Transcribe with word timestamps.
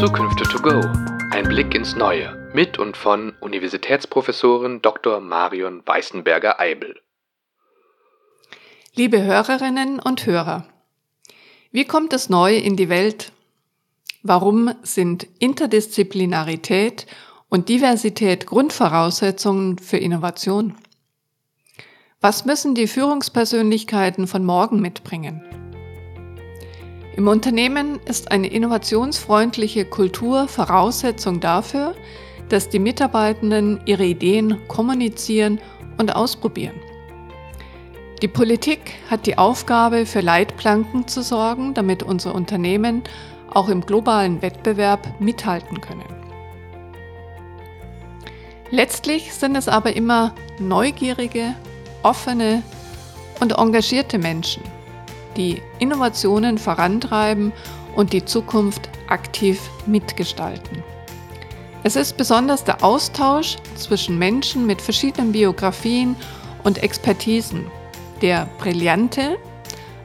Zukünfte 0.00 0.44
to 0.44 0.58
go. 0.62 0.80
Ein 1.30 1.44
Blick 1.44 1.74
ins 1.74 1.94
Neue 1.94 2.50
mit 2.54 2.78
und 2.78 2.96
von 2.96 3.34
Universitätsprofessorin 3.40 4.80
Dr. 4.80 5.20
Marion 5.20 5.82
Weißenberger-Eibel. 5.84 6.98
Liebe 8.94 9.22
Hörerinnen 9.22 9.98
und 9.98 10.24
Hörer, 10.24 10.66
wie 11.70 11.84
kommt 11.84 12.14
das 12.14 12.30
Neue 12.30 12.56
in 12.56 12.76
die 12.76 12.88
Welt? 12.88 13.32
Warum 14.22 14.72
sind 14.82 15.28
Interdisziplinarität 15.38 17.06
und 17.50 17.68
Diversität 17.68 18.46
Grundvoraussetzungen 18.46 19.78
für 19.78 19.98
Innovation? 19.98 20.76
Was 22.22 22.46
müssen 22.46 22.74
die 22.74 22.86
Führungspersönlichkeiten 22.86 24.26
von 24.26 24.46
morgen 24.46 24.80
mitbringen? 24.80 25.59
Im 27.16 27.26
Unternehmen 27.28 27.98
ist 28.06 28.30
eine 28.30 28.46
innovationsfreundliche 28.46 29.84
Kultur 29.84 30.48
Voraussetzung 30.48 31.40
dafür, 31.40 31.94
dass 32.48 32.68
die 32.68 32.78
Mitarbeitenden 32.78 33.80
ihre 33.84 34.04
Ideen 34.04 34.58
kommunizieren 34.68 35.60
und 35.98 36.14
ausprobieren. 36.14 36.80
Die 38.22 38.28
Politik 38.28 38.92
hat 39.08 39.26
die 39.26 39.38
Aufgabe, 39.38 40.04
für 40.06 40.20
Leitplanken 40.20 41.08
zu 41.08 41.22
sorgen, 41.22 41.74
damit 41.74 42.02
unsere 42.02 42.34
Unternehmen 42.34 43.02
auch 43.50 43.68
im 43.68 43.80
globalen 43.80 44.42
Wettbewerb 44.42 45.20
mithalten 45.20 45.80
können. 45.80 46.04
Letztlich 48.70 49.32
sind 49.34 49.56
es 49.56 49.68
aber 49.68 49.96
immer 49.96 50.34
neugierige, 50.60 51.56
offene 52.02 52.62
und 53.40 53.52
engagierte 53.58 54.18
Menschen, 54.18 54.62
die 55.40 55.62
Innovationen 55.78 56.58
vorantreiben 56.58 57.52
und 57.96 58.12
die 58.12 58.24
Zukunft 58.24 58.90
aktiv 59.08 59.58
mitgestalten. 59.86 60.82
Es 61.82 61.96
ist 61.96 62.18
besonders 62.18 62.62
der 62.62 62.84
Austausch 62.84 63.56
zwischen 63.74 64.18
Menschen 64.18 64.66
mit 64.66 64.82
verschiedenen 64.82 65.32
Biografien 65.32 66.14
und 66.62 66.82
Expertisen, 66.82 67.70
der 68.20 68.48
brillante, 68.58 69.38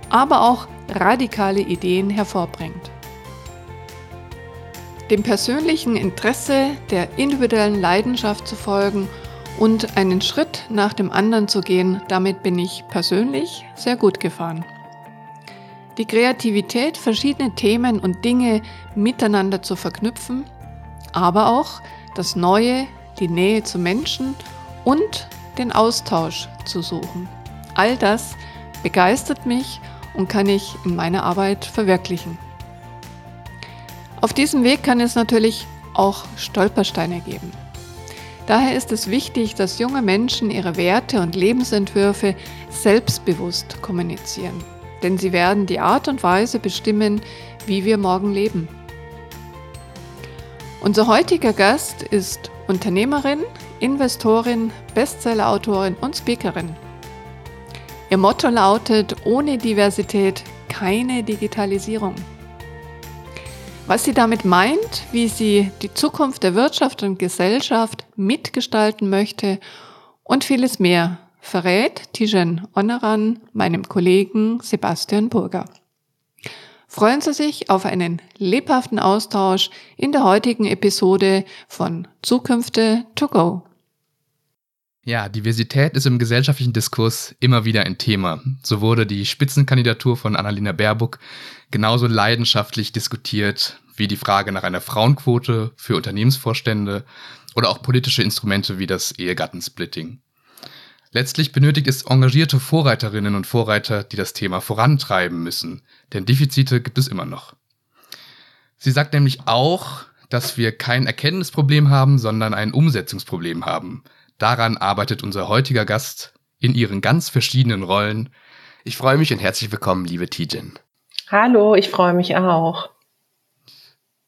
aber 0.09 0.41
auch 0.41 0.67
radikale 0.93 1.59
Ideen 1.59 2.09
hervorbringt. 2.09 2.91
Dem 5.09 5.21
persönlichen 5.21 5.97
Interesse 5.97 6.69
der 6.91 7.09
individuellen 7.17 7.81
Leidenschaft 7.81 8.47
zu 8.47 8.55
folgen 8.55 9.09
und 9.59 9.97
einen 9.97 10.21
Schritt 10.21 10.63
nach 10.69 10.93
dem 10.93 11.11
anderen 11.11 11.49
zu 11.49 11.59
gehen, 11.59 12.01
damit 12.07 12.41
bin 12.41 12.57
ich 12.57 12.85
persönlich 12.89 13.65
sehr 13.75 13.97
gut 13.97 14.21
gefahren. 14.21 14.63
Die 15.97 16.05
Kreativität, 16.05 16.97
verschiedene 16.97 17.55
Themen 17.55 17.99
und 17.99 18.25
Dinge 18.25 18.61
miteinander 18.95 19.61
zu 19.61 19.77
verknüpfen, 19.77 20.43
aber 21.13 21.47
auch 21.47 21.81
das 22.15 22.35
Neue, 22.35 22.87
die 23.19 23.29
Nähe 23.29 23.63
zu 23.63 23.79
Menschen 23.79 24.35
und 24.83 25.27
den 25.57 25.71
Austausch 25.71 26.49
zu 26.65 26.81
suchen. 26.81 27.29
All 27.75 27.95
das 27.95 28.35
begeistert 28.83 29.45
mich 29.45 29.79
und 30.15 30.27
kann 30.27 30.47
ich 30.47 30.75
in 30.83 30.97
meiner 30.97 31.23
Arbeit 31.23 31.63
verwirklichen. 31.63 32.37
Auf 34.19 34.33
diesem 34.33 34.63
Weg 34.63 34.83
kann 34.83 34.99
es 34.99 35.15
natürlich 35.15 35.65
auch 35.93 36.25
Stolpersteine 36.35 37.21
geben. 37.21 37.51
Daher 38.47 38.75
ist 38.75 38.91
es 38.91 39.09
wichtig, 39.09 39.55
dass 39.55 39.79
junge 39.79 40.01
Menschen 40.01 40.51
ihre 40.51 40.75
Werte 40.75 41.21
und 41.21 41.35
Lebensentwürfe 41.35 42.35
selbstbewusst 42.69 43.81
kommunizieren. 43.81 44.63
Denn 45.03 45.17
sie 45.17 45.31
werden 45.31 45.65
die 45.65 45.79
Art 45.79 46.07
und 46.07 46.23
Weise 46.23 46.59
bestimmen, 46.59 47.21
wie 47.65 47.85
wir 47.85 47.97
morgen 47.97 48.33
leben. 48.33 48.67
Unser 50.81 51.07
heutiger 51.07 51.53
Gast 51.53 52.03
ist 52.03 52.51
Unternehmerin, 52.67 53.39
Investorin, 53.79 54.71
Bestsellerautorin 54.93 55.95
und 56.01 56.15
Speakerin. 56.15 56.75
Ihr 58.09 58.17
Motto 58.17 58.49
lautet, 58.49 59.15
ohne 59.25 59.57
Diversität 59.57 60.43
keine 60.69 61.23
Digitalisierung. 61.23 62.15
Was 63.87 64.03
sie 64.03 64.13
damit 64.13 64.45
meint, 64.45 65.03
wie 65.11 65.27
sie 65.27 65.71
die 65.81 65.93
Zukunft 65.93 66.43
der 66.43 66.55
Wirtschaft 66.55 67.03
und 67.03 67.19
Gesellschaft 67.19 68.05
mitgestalten 68.15 69.09
möchte 69.09 69.59
und 70.23 70.43
vieles 70.43 70.79
mehr, 70.79 71.17
verrät 71.45 72.11
Tijen 72.13 72.67
Oneran 72.73 73.39
meinem 73.53 73.87
Kollegen 73.87 74.59
Sebastian 74.61 75.29
Burger. 75.29 75.65
Freuen 76.87 77.21
Sie 77.21 77.33
sich 77.33 77.69
auf 77.69 77.85
einen 77.85 78.21
lebhaften 78.37 78.99
Austausch 78.99 79.69
in 79.95 80.11
der 80.11 80.23
heutigen 80.23 80.65
Episode 80.65 81.45
von 81.67 82.07
Zukünfte 82.23 83.05
to 83.15 83.27
go. 83.27 83.63
Ja, 85.03 85.29
Diversität 85.29 85.93
ist 85.93 86.07
im 86.07 86.17
gesellschaftlichen 86.17 86.73
Diskurs 86.73 87.35
immer 87.39 87.63
wieder 87.63 87.83
ein 87.83 87.99
Thema. 87.99 88.41
So 88.63 88.81
wurde 88.81 89.05
die 89.05 89.25
Spitzenkandidatur 89.27 90.17
von 90.17 90.35
Annalena 90.35 90.71
Baerbock 90.71 91.19
genauso 91.69 92.07
leidenschaftlich 92.07 92.91
diskutiert 92.91 93.79
wie 93.95 94.07
die 94.07 94.17
Frage 94.17 94.51
nach 94.51 94.63
einer 94.63 94.81
Frauenquote 94.81 95.73
für 95.75 95.95
Unternehmensvorstände 95.95 97.05
oder 97.55 97.69
auch 97.69 97.83
politische 97.83 98.23
Instrumente 98.23 98.79
wie 98.79 98.87
das 98.87 99.11
Ehegattensplitting. 99.11 100.21
Letztlich 101.15 101.51
benötigt 101.51 101.87
es 101.87 102.03
engagierte 102.03 102.59
Vorreiterinnen 102.59 103.35
und 103.35 103.47
Vorreiter, 103.47 104.03
die 104.03 104.17
das 104.17 104.33
Thema 104.33 104.59
vorantreiben 104.59 105.41
müssen, 105.41 105.81
denn 106.13 106.25
Defizite 106.25 106.81
gibt 106.81 106.97
es 106.97 107.07
immer 107.07 107.25
noch. 107.25 107.55
Sie 108.77 108.91
sagt 108.91 109.13
nämlich 109.13 109.47
auch, 109.47 110.03
dass 110.29 110.57
wir 110.57 110.77
kein 110.77 111.07
Erkenntnisproblem 111.07 111.89
haben, 111.89 112.19
sondern 112.19 112.53
ein 112.53 112.73
Umsetzungsproblem 112.73 113.65
haben, 113.65 114.03
Daran 114.37 114.75
arbeitet 114.75 115.23
unser 115.23 115.47
heutiger 115.47 115.85
Gast 115.85 116.33
in 116.59 116.75
ihren 116.75 116.99
ganz 116.99 117.29
verschiedenen 117.29 117.83
Rollen. 117.83 118.29
Ich 118.83 118.97
freue 118.97 119.17
mich 119.17 119.31
und 119.31 119.39
herzlich 119.39 119.71
willkommen, 119.71 120.03
liebe 120.03 120.29
Tijen. 120.29 120.77
Hallo, 121.29 121.75
ich 121.75 121.89
freue 121.89 122.13
mich 122.13 122.35
auch. 122.35 122.89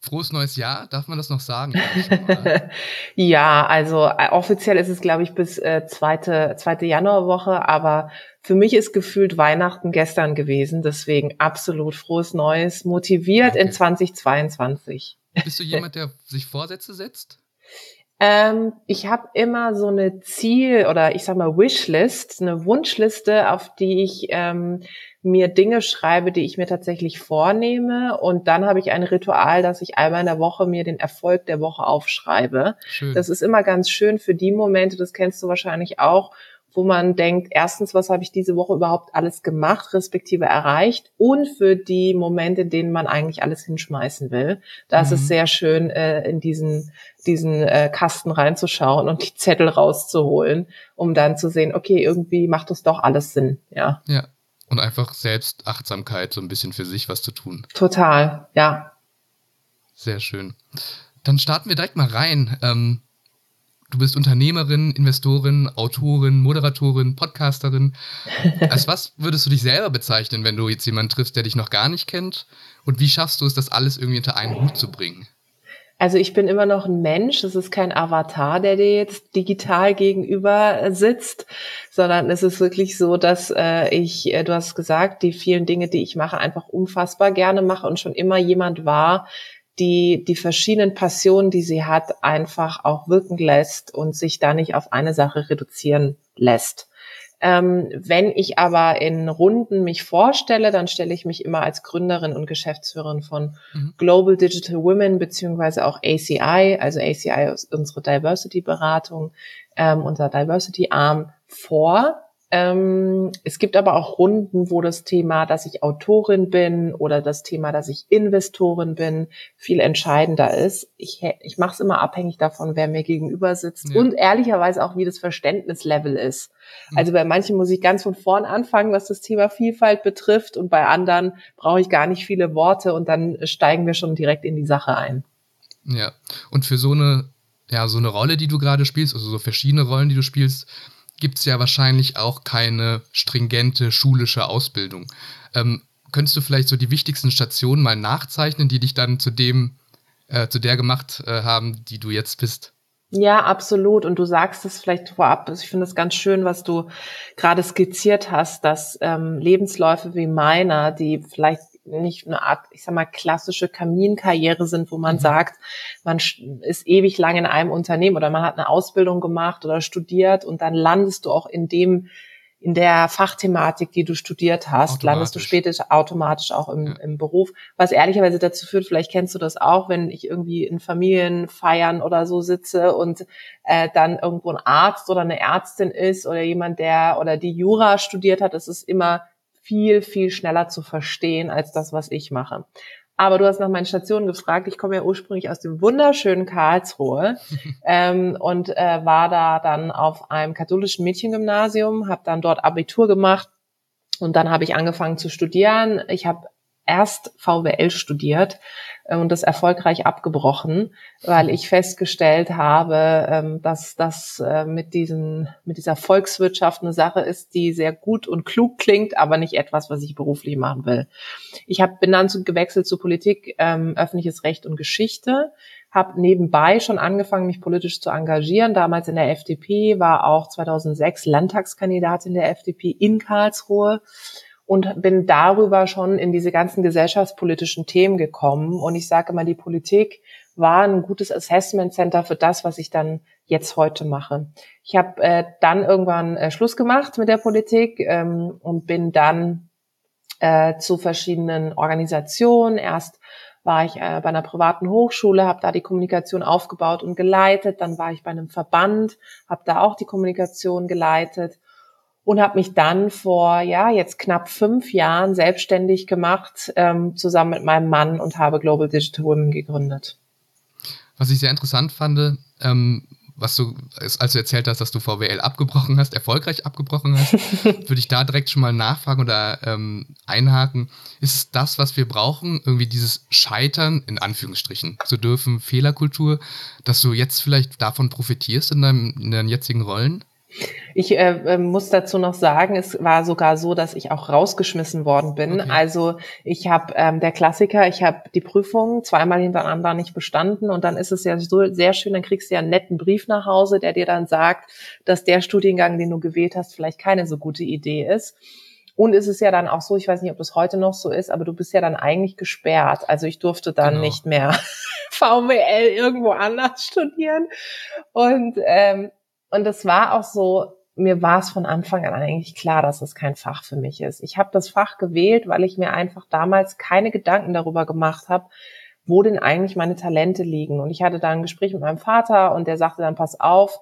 Frohes 0.08 0.32
neues 0.32 0.56
Jahr, 0.56 0.88
darf 0.88 1.08
man 1.08 1.18
das 1.18 1.30
noch 1.30 1.40
sagen? 1.40 1.74
ja, 3.16 3.66
also 3.66 4.06
äh, 4.06 4.30
offiziell 4.30 4.78
ist 4.78 4.90
es, 4.90 5.02
glaube 5.02 5.24
ich, 5.24 5.34
bis 5.34 5.58
äh, 5.58 5.86
zweite, 5.88 6.56
zweite 6.58 6.86
Januarwoche, 6.86 7.68
aber 7.68 8.10
für 8.42 8.56
mich 8.56 8.74
ist 8.74 8.94
gefühlt 8.94 9.38
Weihnachten 9.38 9.92
gestern 9.92 10.34
gewesen, 10.34 10.82
deswegen 10.82 11.40
absolut 11.40 11.96
frohes 11.96 12.34
Neues, 12.34 12.86
motiviert 12.86 13.52
okay. 13.52 13.62
in 13.62 13.72
2022. 13.72 15.18
Bist 15.44 15.60
du 15.60 15.64
jemand, 15.64 15.96
der 15.96 16.12
sich 16.24 16.46
Vorsätze 16.46 16.94
setzt? 16.94 17.40
Ähm, 18.20 18.74
ich 18.88 19.06
habe 19.06 19.28
immer 19.36 19.76
so 19.76 19.88
eine 19.88 20.22
Ziel- 20.22 20.88
oder 20.88 21.16
ich 21.16 21.24
sag 21.24 21.38
mal 21.38 21.56
Wishlist, 21.58 22.42
eine 22.42 22.66
Wunschliste, 22.66 23.52
auf 23.52 23.76
die 23.76 24.04
ich 24.04 24.28
ähm, 24.30 24.82
mir 25.28 25.48
Dinge 25.48 25.82
schreibe, 25.82 26.32
die 26.32 26.46
ich 26.46 26.58
mir 26.58 26.68
tatsächlich 26.68 27.20
vornehme. 27.20 28.18
Und 28.20 28.48
dann 28.48 28.66
habe 28.66 28.80
ich 28.80 28.92
ein 28.92 29.04
Ritual, 29.04 29.62
dass 29.62 29.82
ich 29.82 29.98
einmal 29.98 30.22
in 30.22 30.26
der 30.26 30.40
Woche 30.40 30.66
mir 30.66 30.84
den 30.84 31.00
Erfolg 31.00 31.46
der 31.46 31.60
Woche 31.60 31.86
aufschreibe. 31.86 32.76
Schön. 32.86 33.14
Das 33.14 33.30
ist 33.30 33.42
immer 33.42 33.64
ganz 33.64 33.90
schön 33.90 34.20
für 34.20 34.36
die 34.36 34.52
Momente, 34.52 34.98
das 34.98 35.14
kennst 35.14 35.44
du 35.44 35.48
wahrscheinlich 35.48 36.00
auch, 36.00 36.32
wo 36.74 36.84
man 36.84 37.16
denkt, 37.16 37.48
erstens, 37.52 37.96
was 37.96 38.10
habe 38.10 38.22
ich 38.22 38.32
diese 38.32 38.56
Woche 38.56 38.76
überhaupt 38.76 39.16
alles 39.16 39.42
gemacht, 39.42 39.96
respektive 39.96 40.46
erreicht 40.46 41.12
und 41.18 41.48
für 41.48 41.76
die 41.76 42.14
Momente, 42.14 42.62
in 42.62 42.70
denen 42.70 42.92
man 42.92 43.08
eigentlich 43.08 43.42
alles 43.42 43.64
hinschmeißen 43.64 44.30
will. 44.30 44.62
Da 44.88 45.00
mhm. 45.00 45.04
ist 45.04 45.12
es 45.12 45.22
mhm. 45.22 45.26
sehr 45.26 45.48
schön, 45.48 45.90
äh, 45.90 46.30
in 46.30 46.40
diesen, 46.40 46.92
diesen 47.26 47.64
äh, 47.64 47.90
Kasten 47.92 48.30
reinzuschauen 48.30 49.10
und 49.10 49.24
die 49.24 49.34
Zettel 49.34 49.70
rauszuholen, 49.70 50.68
um 50.96 51.16
dann 51.16 51.36
zu 51.36 51.50
sehen, 51.50 51.74
okay, 51.74 52.04
irgendwie 52.04 52.48
macht 52.48 52.70
das 52.70 52.84
doch 52.84 53.00
alles 53.00 53.34
Sinn, 53.34 53.60
ja. 53.72 54.04
Ja. 54.08 54.28
Und 54.68 54.80
einfach 54.80 55.14
Selbstachtsamkeit, 55.14 56.34
so 56.34 56.42
ein 56.42 56.50
bisschen 56.50 56.74
für 56.74 56.86
sich 56.86 57.08
was 57.10 57.22
zu 57.22 57.32
tun. 57.32 57.66
Total, 57.74 58.48
ja. 58.54 58.92
Sehr 59.96 60.20
schön. 60.20 60.56
Dann 61.24 61.40
starten 61.40 61.70
wir 61.70 61.76
direkt 61.76 61.96
mal 61.96 62.08
rein. 62.08 62.58
Ähm, 62.62 63.02
Du 63.90 64.00
bist 64.00 64.18
Unternehmerin, 64.18 64.92
Investorin, 64.92 65.70
Autorin, 65.76 66.42
Moderatorin, 66.42 67.16
Podcasterin. 67.16 67.96
Als 68.70 68.86
was 68.86 69.14
würdest 69.16 69.46
du 69.46 69.50
dich 69.50 69.62
selber 69.62 69.90
bezeichnen, 69.90 70.44
wenn 70.44 70.58
du 70.58 70.68
jetzt 70.68 70.86
jemanden 70.86 71.10
triffst, 71.10 71.38
der 71.38 71.44
dich 71.44 71.56
noch 71.56 71.70
gar 71.70 71.88
nicht 71.88 72.06
kennt? 72.06 72.48
Und 72.84 73.00
wie 73.00 73.08
schaffst 73.08 73.40
du 73.40 73.46
es, 73.46 73.54
das 73.54 73.70
alles 73.70 73.98
irgendwie 73.98 74.18
unter 74.18 74.36
einen 74.36 74.56
Hut 74.56 74.76
zu 74.76 74.92
bringen? 74.92 75.26
Also 76.00 76.20
ich 76.20 76.34
bin 76.34 76.48
immer 76.48 76.68
noch 76.68 76.86
ein 76.86 77.02
Mensch, 77.02 77.44
es 77.44 77.56
ist 77.56 77.72
kein 77.72 77.92
Avatar, 77.92 78.60
der 78.60 78.76
dir 78.76 78.94
jetzt 78.96 79.36
digital 79.36 79.96
gegenüber 79.96 80.92
sitzt, 80.92 81.48
sondern 81.90 82.30
es 82.30 82.44
ist 82.44 82.60
wirklich 82.60 83.00
so, 83.00 83.18
dass 83.18 83.50
äh, 83.50 83.90
ich, 83.90 84.32
äh, 84.32 84.44
du 84.44 84.54
hast 84.54 84.76
gesagt, 84.76 85.24
die 85.24 85.34
vielen 85.34 85.66
Dinge, 85.66 85.88
die 85.88 86.04
ich 86.04 86.16
mache, 86.16 86.38
einfach 86.38 86.68
unfassbar 86.68 87.32
gerne 87.32 87.64
mache 87.64 87.88
und 87.88 88.00
schon 88.00 88.14
immer 88.14 88.38
jemand 88.38 88.86
war, 88.86 89.28
die 89.80 90.24
die 90.24 90.36
verschiedenen 90.36 90.94
Passionen, 90.94 91.50
die 91.50 91.64
sie 91.64 91.84
hat, 91.84 92.24
einfach 92.24 92.86
auch 92.86 93.08
wirken 93.08 93.38
lässt 93.38 93.94
und 93.94 94.16
sich 94.16 94.38
da 94.38 94.54
nicht 94.54 94.76
auf 94.76 94.94
eine 94.94 95.16
Sache 95.16 95.50
reduzieren 95.50 96.18
lässt. 96.36 96.90
Ähm, 97.40 97.90
wenn 97.94 98.32
ich 98.32 98.58
aber 98.58 99.00
in 99.02 99.30
Runden 99.30 99.84
mich 99.84 100.04
vorstelle, 100.04 100.72
dann 100.72 100.88
stelle 100.88 101.14
ich 101.14 101.24
mich 101.26 101.46
immer 101.46 101.62
als 101.62 101.84
Gründerin 101.84 102.34
und 102.34 102.48
Geschäftsführerin 102.48 103.22
von 103.22 103.56
mhm. 103.74 103.94
Global 103.98 104.38
Digital 104.38 104.84
Women 104.84 105.20
beziehungsweise 105.20 105.86
auch 105.86 106.00
ACI. 106.04 106.78
Also 106.80 107.00
ACI 107.00 107.52
ist 107.54 107.74
unsere 107.74 108.02
Diversity-Beratung, 108.02 109.34
ähm, 109.76 110.02
unser 110.02 110.30
Diversity-Arm 110.30 111.32
vor. 111.46 112.27
Ähm, 112.50 113.34
es 113.44 113.60
gibt 113.60 113.76
aber 113.76 113.96
auch 113.96 114.20
Runden, 114.20 114.72
wo 114.72 114.82
das 114.82 115.04
Thema, 115.04 115.46
dass 115.46 115.66
ich 115.66 115.84
Autorin 115.84 116.50
bin 116.50 116.94
oder 116.94 117.22
das 117.22 117.44
Thema, 117.44 117.74
dass 117.74 117.90
ich 117.90 118.06
Investorin 118.08 118.96
bin, 118.96 119.28
viel 119.58 119.82
entscheidender 119.82 120.54
ist. 120.54 120.90
Ich, 120.96 121.22
ich 121.42 121.58
mache 121.58 121.74
es 121.74 121.80
immer 121.82 122.02
abhängig 122.02 122.38
davon, 122.38 122.78
wer 122.78 122.88
mir 122.88 123.04
gegenüber 123.04 123.54
sitzt 123.56 123.90
ja. 123.90 124.00
und 124.00 124.14
ehrlicherweise 124.14 124.82
auch, 124.82 124.96
wie 124.96 125.04
das 125.04 125.20
Verständnislevel 125.20 126.16
ist. 126.16 126.52
Mhm. 126.92 126.98
Also 126.98 127.12
bei 127.12 127.26
manchen 127.26 127.58
muss 127.58 127.70
ich 127.70 127.82
ganz 127.82 128.04
von 128.04 128.16
vorn 128.16 128.46
anfangen, 128.46 128.94
was 128.94 129.08
das 129.08 129.20
Thema 129.20 129.50
Vielfalt 129.50 130.04
betrifft 130.04 130.56
und 130.56 130.70
bei 130.70 130.86
anderen 130.86 131.34
brauche 131.58 131.82
ich 131.82 131.90
gar 131.90 132.08
nicht 132.08 132.26
viele 132.26 132.56
Worte 132.56 132.94
und 132.94 133.10
dann 133.10 133.46
steigen 133.46 133.86
wir 133.86 133.94
schon 133.94 134.16
direkt 134.16 134.46
in 134.46 134.56
die 134.56 134.66
Sache 134.66 134.96
ein. 134.96 135.26
Ja, 135.84 136.14
und 136.52 136.66
für 136.66 136.78
so 136.78 136.94
eine, 136.94 137.30
ja, 137.70 137.90
so 137.90 137.98
eine 137.98 138.08
Rolle, 138.08 138.38
die 138.38 138.48
du 138.48 138.58
gerade 138.58 138.86
spielst, 138.86 139.16
also 139.16 139.30
so 139.30 139.40
verschiedene 139.40 139.82
Rollen, 139.82 140.08
die 140.08 140.16
du 140.16 140.22
spielst, 140.22 140.68
gibt 141.20 141.40
es 141.40 141.46
ja 141.46 141.60
wahrscheinlich 141.60 142.18
auch 142.18 142.44
keine 142.44 143.02
stringente 143.12 143.92
schulische 143.92 144.48
Ausbildung. 144.48 145.08
Ähm, 145.54 145.82
könntest 146.12 146.38
du 146.38 146.42
vielleicht 146.42 146.68
so 146.68 146.78
die 146.78 146.92
wichtigsten 146.92 147.32
Stationen 147.32 147.82
mal 147.82 147.96
nachzeichnen, 147.96 148.70
die 148.70 148.80
dich 148.80 148.94
dann 148.94 149.20
zu 149.20 149.32
dem, 149.32 149.76
äh, 150.28 150.48
zu 150.48 150.60
der 150.60 150.78
gemacht 150.78 151.24
äh, 151.26 151.44
haben, 151.44 151.84
die 151.86 152.00
du 152.00 152.10
jetzt 152.10 152.40
bist? 152.40 152.74
Ja, 153.10 153.46
absolut. 153.46 154.04
Und 154.04 154.20
du 154.20 154.26
sagst 154.26 154.66
es 154.66 154.82
vielleicht 154.82 155.10
vorab. 155.10 155.50
Ich 155.50 155.70
finde 155.70 155.86
es 155.86 155.96
ganz 155.96 156.14
schön, 156.14 156.44
was 156.44 156.64
du 156.64 156.90
gerade 157.38 157.64
skizziert 157.64 158.32
hast, 158.32 158.66
dass 158.66 158.98
ähm, 159.00 159.40
Lebensläufe 159.40 160.14
wie 160.14 160.28
meiner, 160.28 160.92
die 160.92 161.20
vielleicht 161.20 161.62
nicht 161.88 162.28
eine 162.28 162.42
Art, 162.42 162.66
ich 162.72 162.84
sag 162.84 162.94
mal, 162.94 163.06
klassische 163.06 163.70
Kaminkarriere 163.70 164.68
sind, 164.68 164.92
wo 164.92 164.98
man 164.98 165.16
mhm. 165.16 165.20
sagt, 165.20 165.60
man 166.04 166.18
ist 166.62 166.88
ewig 166.88 167.18
lang 167.18 167.38
in 167.38 167.46
einem 167.46 167.72
Unternehmen 167.72 168.18
oder 168.18 168.30
man 168.30 168.44
hat 168.44 168.58
eine 168.58 168.70
Ausbildung 168.70 169.22
gemacht 169.22 169.66
oder 169.66 169.82
studiert 169.82 170.46
und 170.46 170.62
dann 170.62 170.74
landest 170.74 171.26
du 171.26 171.32
auch 171.32 171.48
in 171.48 171.68
dem, 171.68 172.10
in 172.60 172.74
der 172.74 173.08
Fachthematik, 173.08 173.92
die 173.92 174.04
du 174.04 174.16
studiert 174.16 174.72
hast, 174.72 175.04
landest 175.04 175.36
du 175.36 175.40
später 175.40 175.72
automatisch 175.90 176.52
auch 176.52 176.70
im, 176.70 176.88
ja. 176.88 176.94
im 177.04 177.18
Beruf. 177.18 177.52
Was 177.78 177.92
ehrlicherweise 177.92 178.40
dazu 178.40 178.66
führt, 178.66 178.86
vielleicht 178.86 179.12
kennst 179.12 179.36
du 179.36 179.40
das 179.40 179.58
auch, 179.58 179.90
wenn 179.90 180.10
ich 180.10 180.28
irgendwie 180.28 180.66
in 180.66 180.80
Familienfeiern 180.80 182.02
oder 182.02 182.26
so 182.26 182.42
sitze 182.42 182.96
und 182.96 183.26
äh, 183.64 183.90
dann 183.94 184.18
irgendwo 184.18 184.52
ein 184.52 184.58
Arzt 184.58 185.10
oder 185.10 185.22
eine 185.22 185.40
Ärztin 185.40 185.92
ist 185.92 186.26
oder 186.26 186.42
jemand, 186.42 186.80
der 186.80 187.18
oder 187.22 187.38
die 187.38 187.52
Jura 187.52 188.00
studiert 188.00 188.42
hat, 188.42 188.56
das 188.56 188.68
ist 188.68 188.84
immer 188.84 189.22
viel, 189.68 190.02
viel 190.02 190.30
schneller 190.30 190.70
zu 190.70 190.82
verstehen 190.82 191.50
als 191.50 191.74
das, 191.74 191.92
was 191.92 192.10
ich 192.10 192.32
mache. 192.32 192.64
Aber 193.18 193.38
du 193.38 193.46
hast 193.46 193.60
nach 193.60 193.68
meinen 193.68 193.86
Stationen 193.86 194.28
gefragt. 194.28 194.68
Ich 194.68 194.78
komme 194.78 194.96
ja 194.96 195.02
ursprünglich 195.02 195.50
aus 195.50 195.60
dem 195.60 195.82
wunderschönen 195.82 196.46
Karlsruhe 196.46 197.36
ähm, 197.86 198.38
und 198.40 198.70
äh, 198.70 199.04
war 199.04 199.28
da 199.28 199.60
dann 199.60 199.92
auf 199.92 200.32
einem 200.32 200.54
katholischen 200.54 201.04
Mädchengymnasium, 201.04 202.08
habe 202.08 202.22
dann 202.24 202.42
dort 202.42 202.64
Abitur 202.64 203.08
gemacht 203.08 203.50
und 204.20 204.36
dann 204.38 204.50
habe 204.50 204.64
ich 204.64 204.76
angefangen 204.76 205.18
zu 205.18 205.30
studieren. 205.30 206.02
Ich 206.08 206.26
habe 206.26 206.48
erst 206.86 207.34
VWL 207.38 207.92
studiert 207.92 208.60
und 209.16 209.32
das 209.32 209.44
erfolgreich 209.44 210.06
abgebrochen, 210.06 210.94
weil 211.24 211.50
ich 211.50 211.70
festgestellt 211.70 212.52
habe, 212.52 213.28
ähm, 213.30 213.62
dass 213.62 213.96
das 213.96 214.44
äh, 214.46 214.66
mit 214.66 214.94
diesen, 214.94 215.48
mit 215.64 215.78
dieser 215.78 215.96
Volkswirtschaft 215.96 216.82
eine 216.82 216.92
Sache 216.92 217.22
ist, 217.22 217.54
die 217.54 217.72
sehr 217.72 217.94
gut 217.94 218.28
und 218.28 218.44
klug 218.44 218.78
klingt, 218.78 219.18
aber 219.18 219.38
nicht 219.38 219.54
etwas, 219.54 219.90
was 219.90 220.04
ich 220.04 220.16
beruflich 220.16 220.58
machen 220.58 220.86
will. 220.86 221.08
Ich 221.66 221.80
habe 221.80 221.98
bin 222.02 222.12
dann 222.12 222.28
gewechselt 222.28 222.86
zu 222.86 222.98
Politik, 222.98 223.56
ähm, 223.60 223.94
öffentliches 223.96 224.44
Recht 224.44 224.66
und 224.66 224.76
Geschichte, 224.76 225.54
habe 225.90 226.20
nebenbei 226.20 226.80
schon 226.80 227.00
angefangen, 227.00 227.48
mich 227.48 227.62
politisch 227.62 228.02
zu 228.02 228.10
engagieren. 228.10 228.74
Damals 228.74 229.08
in 229.08 229.16
der 229.16 229.32
FDP, 229.32 230.00
war 230.00 230.26
auch 230.28 230.50
2006 230.50 231.26
Landtagskandidatin 231.26 232.34
der 232.34 232.52
FDP 232.52 232.92
in 232.92 233.20
Karlsruhe 233.20 234.02
und 234.68 235.02
bin 235.02 235.26
darüber 235.26 235.88
schon 235.88 236.20
in 236.20 236.34
diese 236.34 236.52
ganzen 236.52 236.84
gesellschaftspolitischen 236.84 237.86
Themen 237.86 238.18
gekommen. 238.18 238.74
Und 238.74 238.96
ich 238.96 239.08
sage 239.08 239.32
mal, 239.32 239.46
die 239.46 239.56
Politik 239.56 240.22
war 240.58 240.82
ein 240.82 241.04
gutes 241.04 241.32
Assessment 241.32 241.94
Center 241.94 242.24
für 242.26 242.36
das, 242.36 242.66
was 242.66 242.78
ich 242.78 242.90
dann 242.90 243.22
jetzt 243.46 243.78
heute 243.78 244.04
mache. 244.04 244.48
Ich 244.84 244.98
habe 244.98 245.24
äh, 245.24 245.46
dann 245.62 245.86
irgendwann 245.86 246.36
äh, 246.36 246.52
Schluss 246.52 246.76
gemacht 246.76 247.18
mit 247.18 247.30
der 247.30 247.38
Politik 247.38 248.02
ähm, 248.02 248.60
und 248.60 248.86
bin 248.86 249.14
dann 249.14 249.70
äh, 250.42 250.78
zu 250.78 250.98
verschiedenen 250.98 251.72
Organisationen. 251.72 252.78
Erst 252.78 253.22
war 253.64 253.86
ich 253.86 253.96
äh, 253.96 254.20
bei 254.22 254.30
einer 254.30 254.42
privaten 254.42 254.90
Hochschule, 254.90 255.46
habe 255.46 255.60
da 255.62 255.72
die 255.72 255.82
Kommunikation 255.82 256.44
aufgebaut 256.44 257.04
und 257.04 257.16
geleitet. 257.16 257.80
Dann 257.80 257.98
war 257.98 258.12
ich 258.12 258.22
bei 258.22 258.32
einem 258.32 258.50
Verband, 258.50 259.18
habe 259.48 259.62
da 259.64 259.80
auch 259.80 259.96
die 259.96 260.06
Kommunikation 260.06 260.90
geleitet 260.90 261.58
und 262.28 262.42
habe 262.42 262.58
mich 262.58 262.74
dann 262.74 263.10
vor 263.10 263.62
ja 263.62 263.90
jetzt 263.90 264.20
knapp 264.20 264.50
fünf 264.50 264.92
Jahren 264.92 265.34
selbstständig 265.34 266.08
gemacht 266.08 266.74
ähm, 266.76 267.16
zusammen 267.16 267.52
mit 267.52 267.64
meinem 267.64 267.90
Mann 267.90 268.20
und 268.20 268.38
habe 268.38 268.60
Global 268.60 268.90
Digital 268.90 269.24
Women 269.24 269.50
gegründet. 269.50 270.18
Was 271.18 271.30
ich 271.30 271.40
sehr 271.40 271.52
interessant 271.52 271.94
fand, 271.94 272.38
ähm, 272.60 273.08
was 273.38 273.56
du, 273.56 273.76
als 273.96 274.34
du 274.34 274.40
erzählt 274.40 274.68
hast, 274.68 274.82
dass 274.82 274.92
du 274.92 275.00
VWL 275.00 275.40
abgebrochen 275.40 275.98
hast, 275.98 276.16
erfolgreich 276.16 276.66
abgebrochen 276.66 277.18
hast, 277.18 277.32
würde 277.64 278.00
ich 278.00 278.10
da 278.10 278.26
direkt 278.26 278.50
schon 278.50 278.62
mal 278.62 278.74
nachfragen 278.74 279.22
oder 279.22 279.66
ähm, 279.66 280.08
einhaken. 280.26 280.90
Ist 281.22 281.36
es 281.36 281.52
das, 281.52 281.80
was 281.80 281.96
wir 281.96 282.10
brauchen, 282.10 282.60
irgendwie 282.66 282.88
dieses 282.88 283.26
Scheitern, 283.30 284.04
in 284.06 284.20
Anführungsstrichen, 284.20 284.98
zu 285.06 285.16
dürfen, 285.16 285.62
Fehlerkultur, 285.62 286.42
dass 286.84 287.00
du 287.00 287.14
jetzt 287.14 287.40
vielleicht 287.40 287.82
davon 287.82 288.10
profitierst 288.10 288.74
in, 288.74 288.82
deinem, 288.82 289.16
in 289.18 289.32
deinen 289.32 289.48
jetzigen 289.48 289.82
Rollen? 289.82 290.26
Ich 290.96 291.12
äh, 291.12 291.30
äh, 291.46 291.58
muss 291.58 291.90
dazu 291.90 292.18
noch 292.18 292.34
sagen, 292.34 292.76
es 292.76 293.02
war 293.04 293.26
sogar 293.26 293.58
so, 293.58 293.74
dass 293.76 293.94
ich 293.94 294.12
auch 294.12 294.30
rausgeschmissen 294.30 295.06
worden 295.06 295.36
bin. 295.36 295.60
Okay. 295.60 295.70
Also 295.70 296.18
ich 296.44 296.68
habe 296.68 296.94
ähm, 296.96 297.20
der 297.20 297.32
Klassiker, 297.32 297.88
ich 297.88 298.02
habe 298.02 298.22
die 298.34 298.42
Prüfung 298.42 299.04
zweimal 299.04 299.42
hintereinander 299.42 299.94
nicht 299.94 300.14
bestanden 300.14 300.70
und 300.70 300.84
dann 300.84 300.98
ist 300.98 301.12
es 301.12 301.24
ja 301.24 301.38
so 301.38 301.66
sehr 301.74 301.94
schön, 301.94 302.14
dann 302.14 302.22
kriegst 302.22 302.50
du 302.50 302.56
ja 302.56 302.60
einen 302.60 302.70
netten 302.70 302.98
Brief 302.98 303.28
nach 303.28 303.46
Hause, 303.46 303.80
der 303.80 303.94
dir 303.94 304.06
dann 304.06 304.26
sagt, 304.26 304.72
dass 305.06 305.24
der 305.24 305.42
Studiengang, 305.42 306.00
den 306.00 306.10
du 306.10 306.20
gewählt 306.20 306.56
hast, 306.56 306.76
vielleicht 306.76 307.00
keine 307.00 307.28
so 307.28 307.38
gute 307.38 307.64
Idee 307.64 308.08
ist. 308.08 308.36
Und 308.96 309.14
es 309.14 309.28
ist 309.28 309.42
ja 309.42 309.52
dann 309.52 309.68
auch 309.68 309.82
so, 309.82 309.96
ich 309.96 310.08
weiß 310.08 310.24
nicht, 310.24 310.32
ob 310.32 310.40
das 310.40 310.56
heute 310.56 310.78
noch 310.78 310.96
so 310.96 311.12
ist, 311.12 311.30
aber 311.30 311.46
du 311.46 311.54
bist 311.54 311.72
ja 311.72 311.82
dann 311.82 311.96
eigentlich 311.96 312.36
gesperrt. 312.36 313.08
Also 313.08 313.28
ich 313.28 313.38
durfte 313.38 313.72
dann 313.72 313.96
genau. 313.96 314.06
nicht 314.06 314.26
mehr 314.26 314.58
VWL 315.12 315.90
irgendwo 315.96 316.32
anders 316.32 316.84
studieren. 316.84 317.48
Und 318.12 318.58
ähm, 318.66 319.12
und 319.50 319.66
es 319.66 319.86
war 319.86 320.14
auch 320.14 320.24
so, 320.24 320.78
mir 320.96 321.22
war 321.22 321.40
es 321.40 321.50
von 321.52 321.66
Anfang 321.66 322.06
an 322.06 322.14
eigentlich 322.14 322.56
klar, 322.56 322.82
dass 322.82 323.02
es 323.02 323.16
kein 323.16 323.36
Fach 323.36 323.64
für 323.64 323.76
mich 323.76 324.02
ist. 324.02 324.22
Ich 324.24 324.38
habe 324.38 324.50
das 324.52 324.70
Fach 324.70 324.98
gewählt, 324.98 325.48
weil 325.48 325.64
ich 325.64 325.78
mir 325.78 325.94
einfach 325.94 326.26
damals 326.30 326.78
keine 326.78 327.12
Gedanken 327.12 327.54
darüber 327.54 327.86
gemacht 327.86 328.30
habe, 328.30 328.48
wo 329.06 329.22
denn 329.22 329.40
eigentlich 329.40 329.76
meine 329.76 329.96
Talente 329.96 330.44
liegen. 330.44 330.80
Und 330.80 330.90
ich 330.90 331.04
hatte 331.04 331.20
da 331.20 331.30
ein 331.30 331.44
Gespräch 331.44 331.74
mit 331.74 331.82
meinem 331.82 332.00
Vater 332.00 332.54
und 332.56 332.68
der 332.68 332.78
sagte 332.78 333.04
dann, 333.04 333.16
pass 333.16 333.40
auf, 333.40 333.80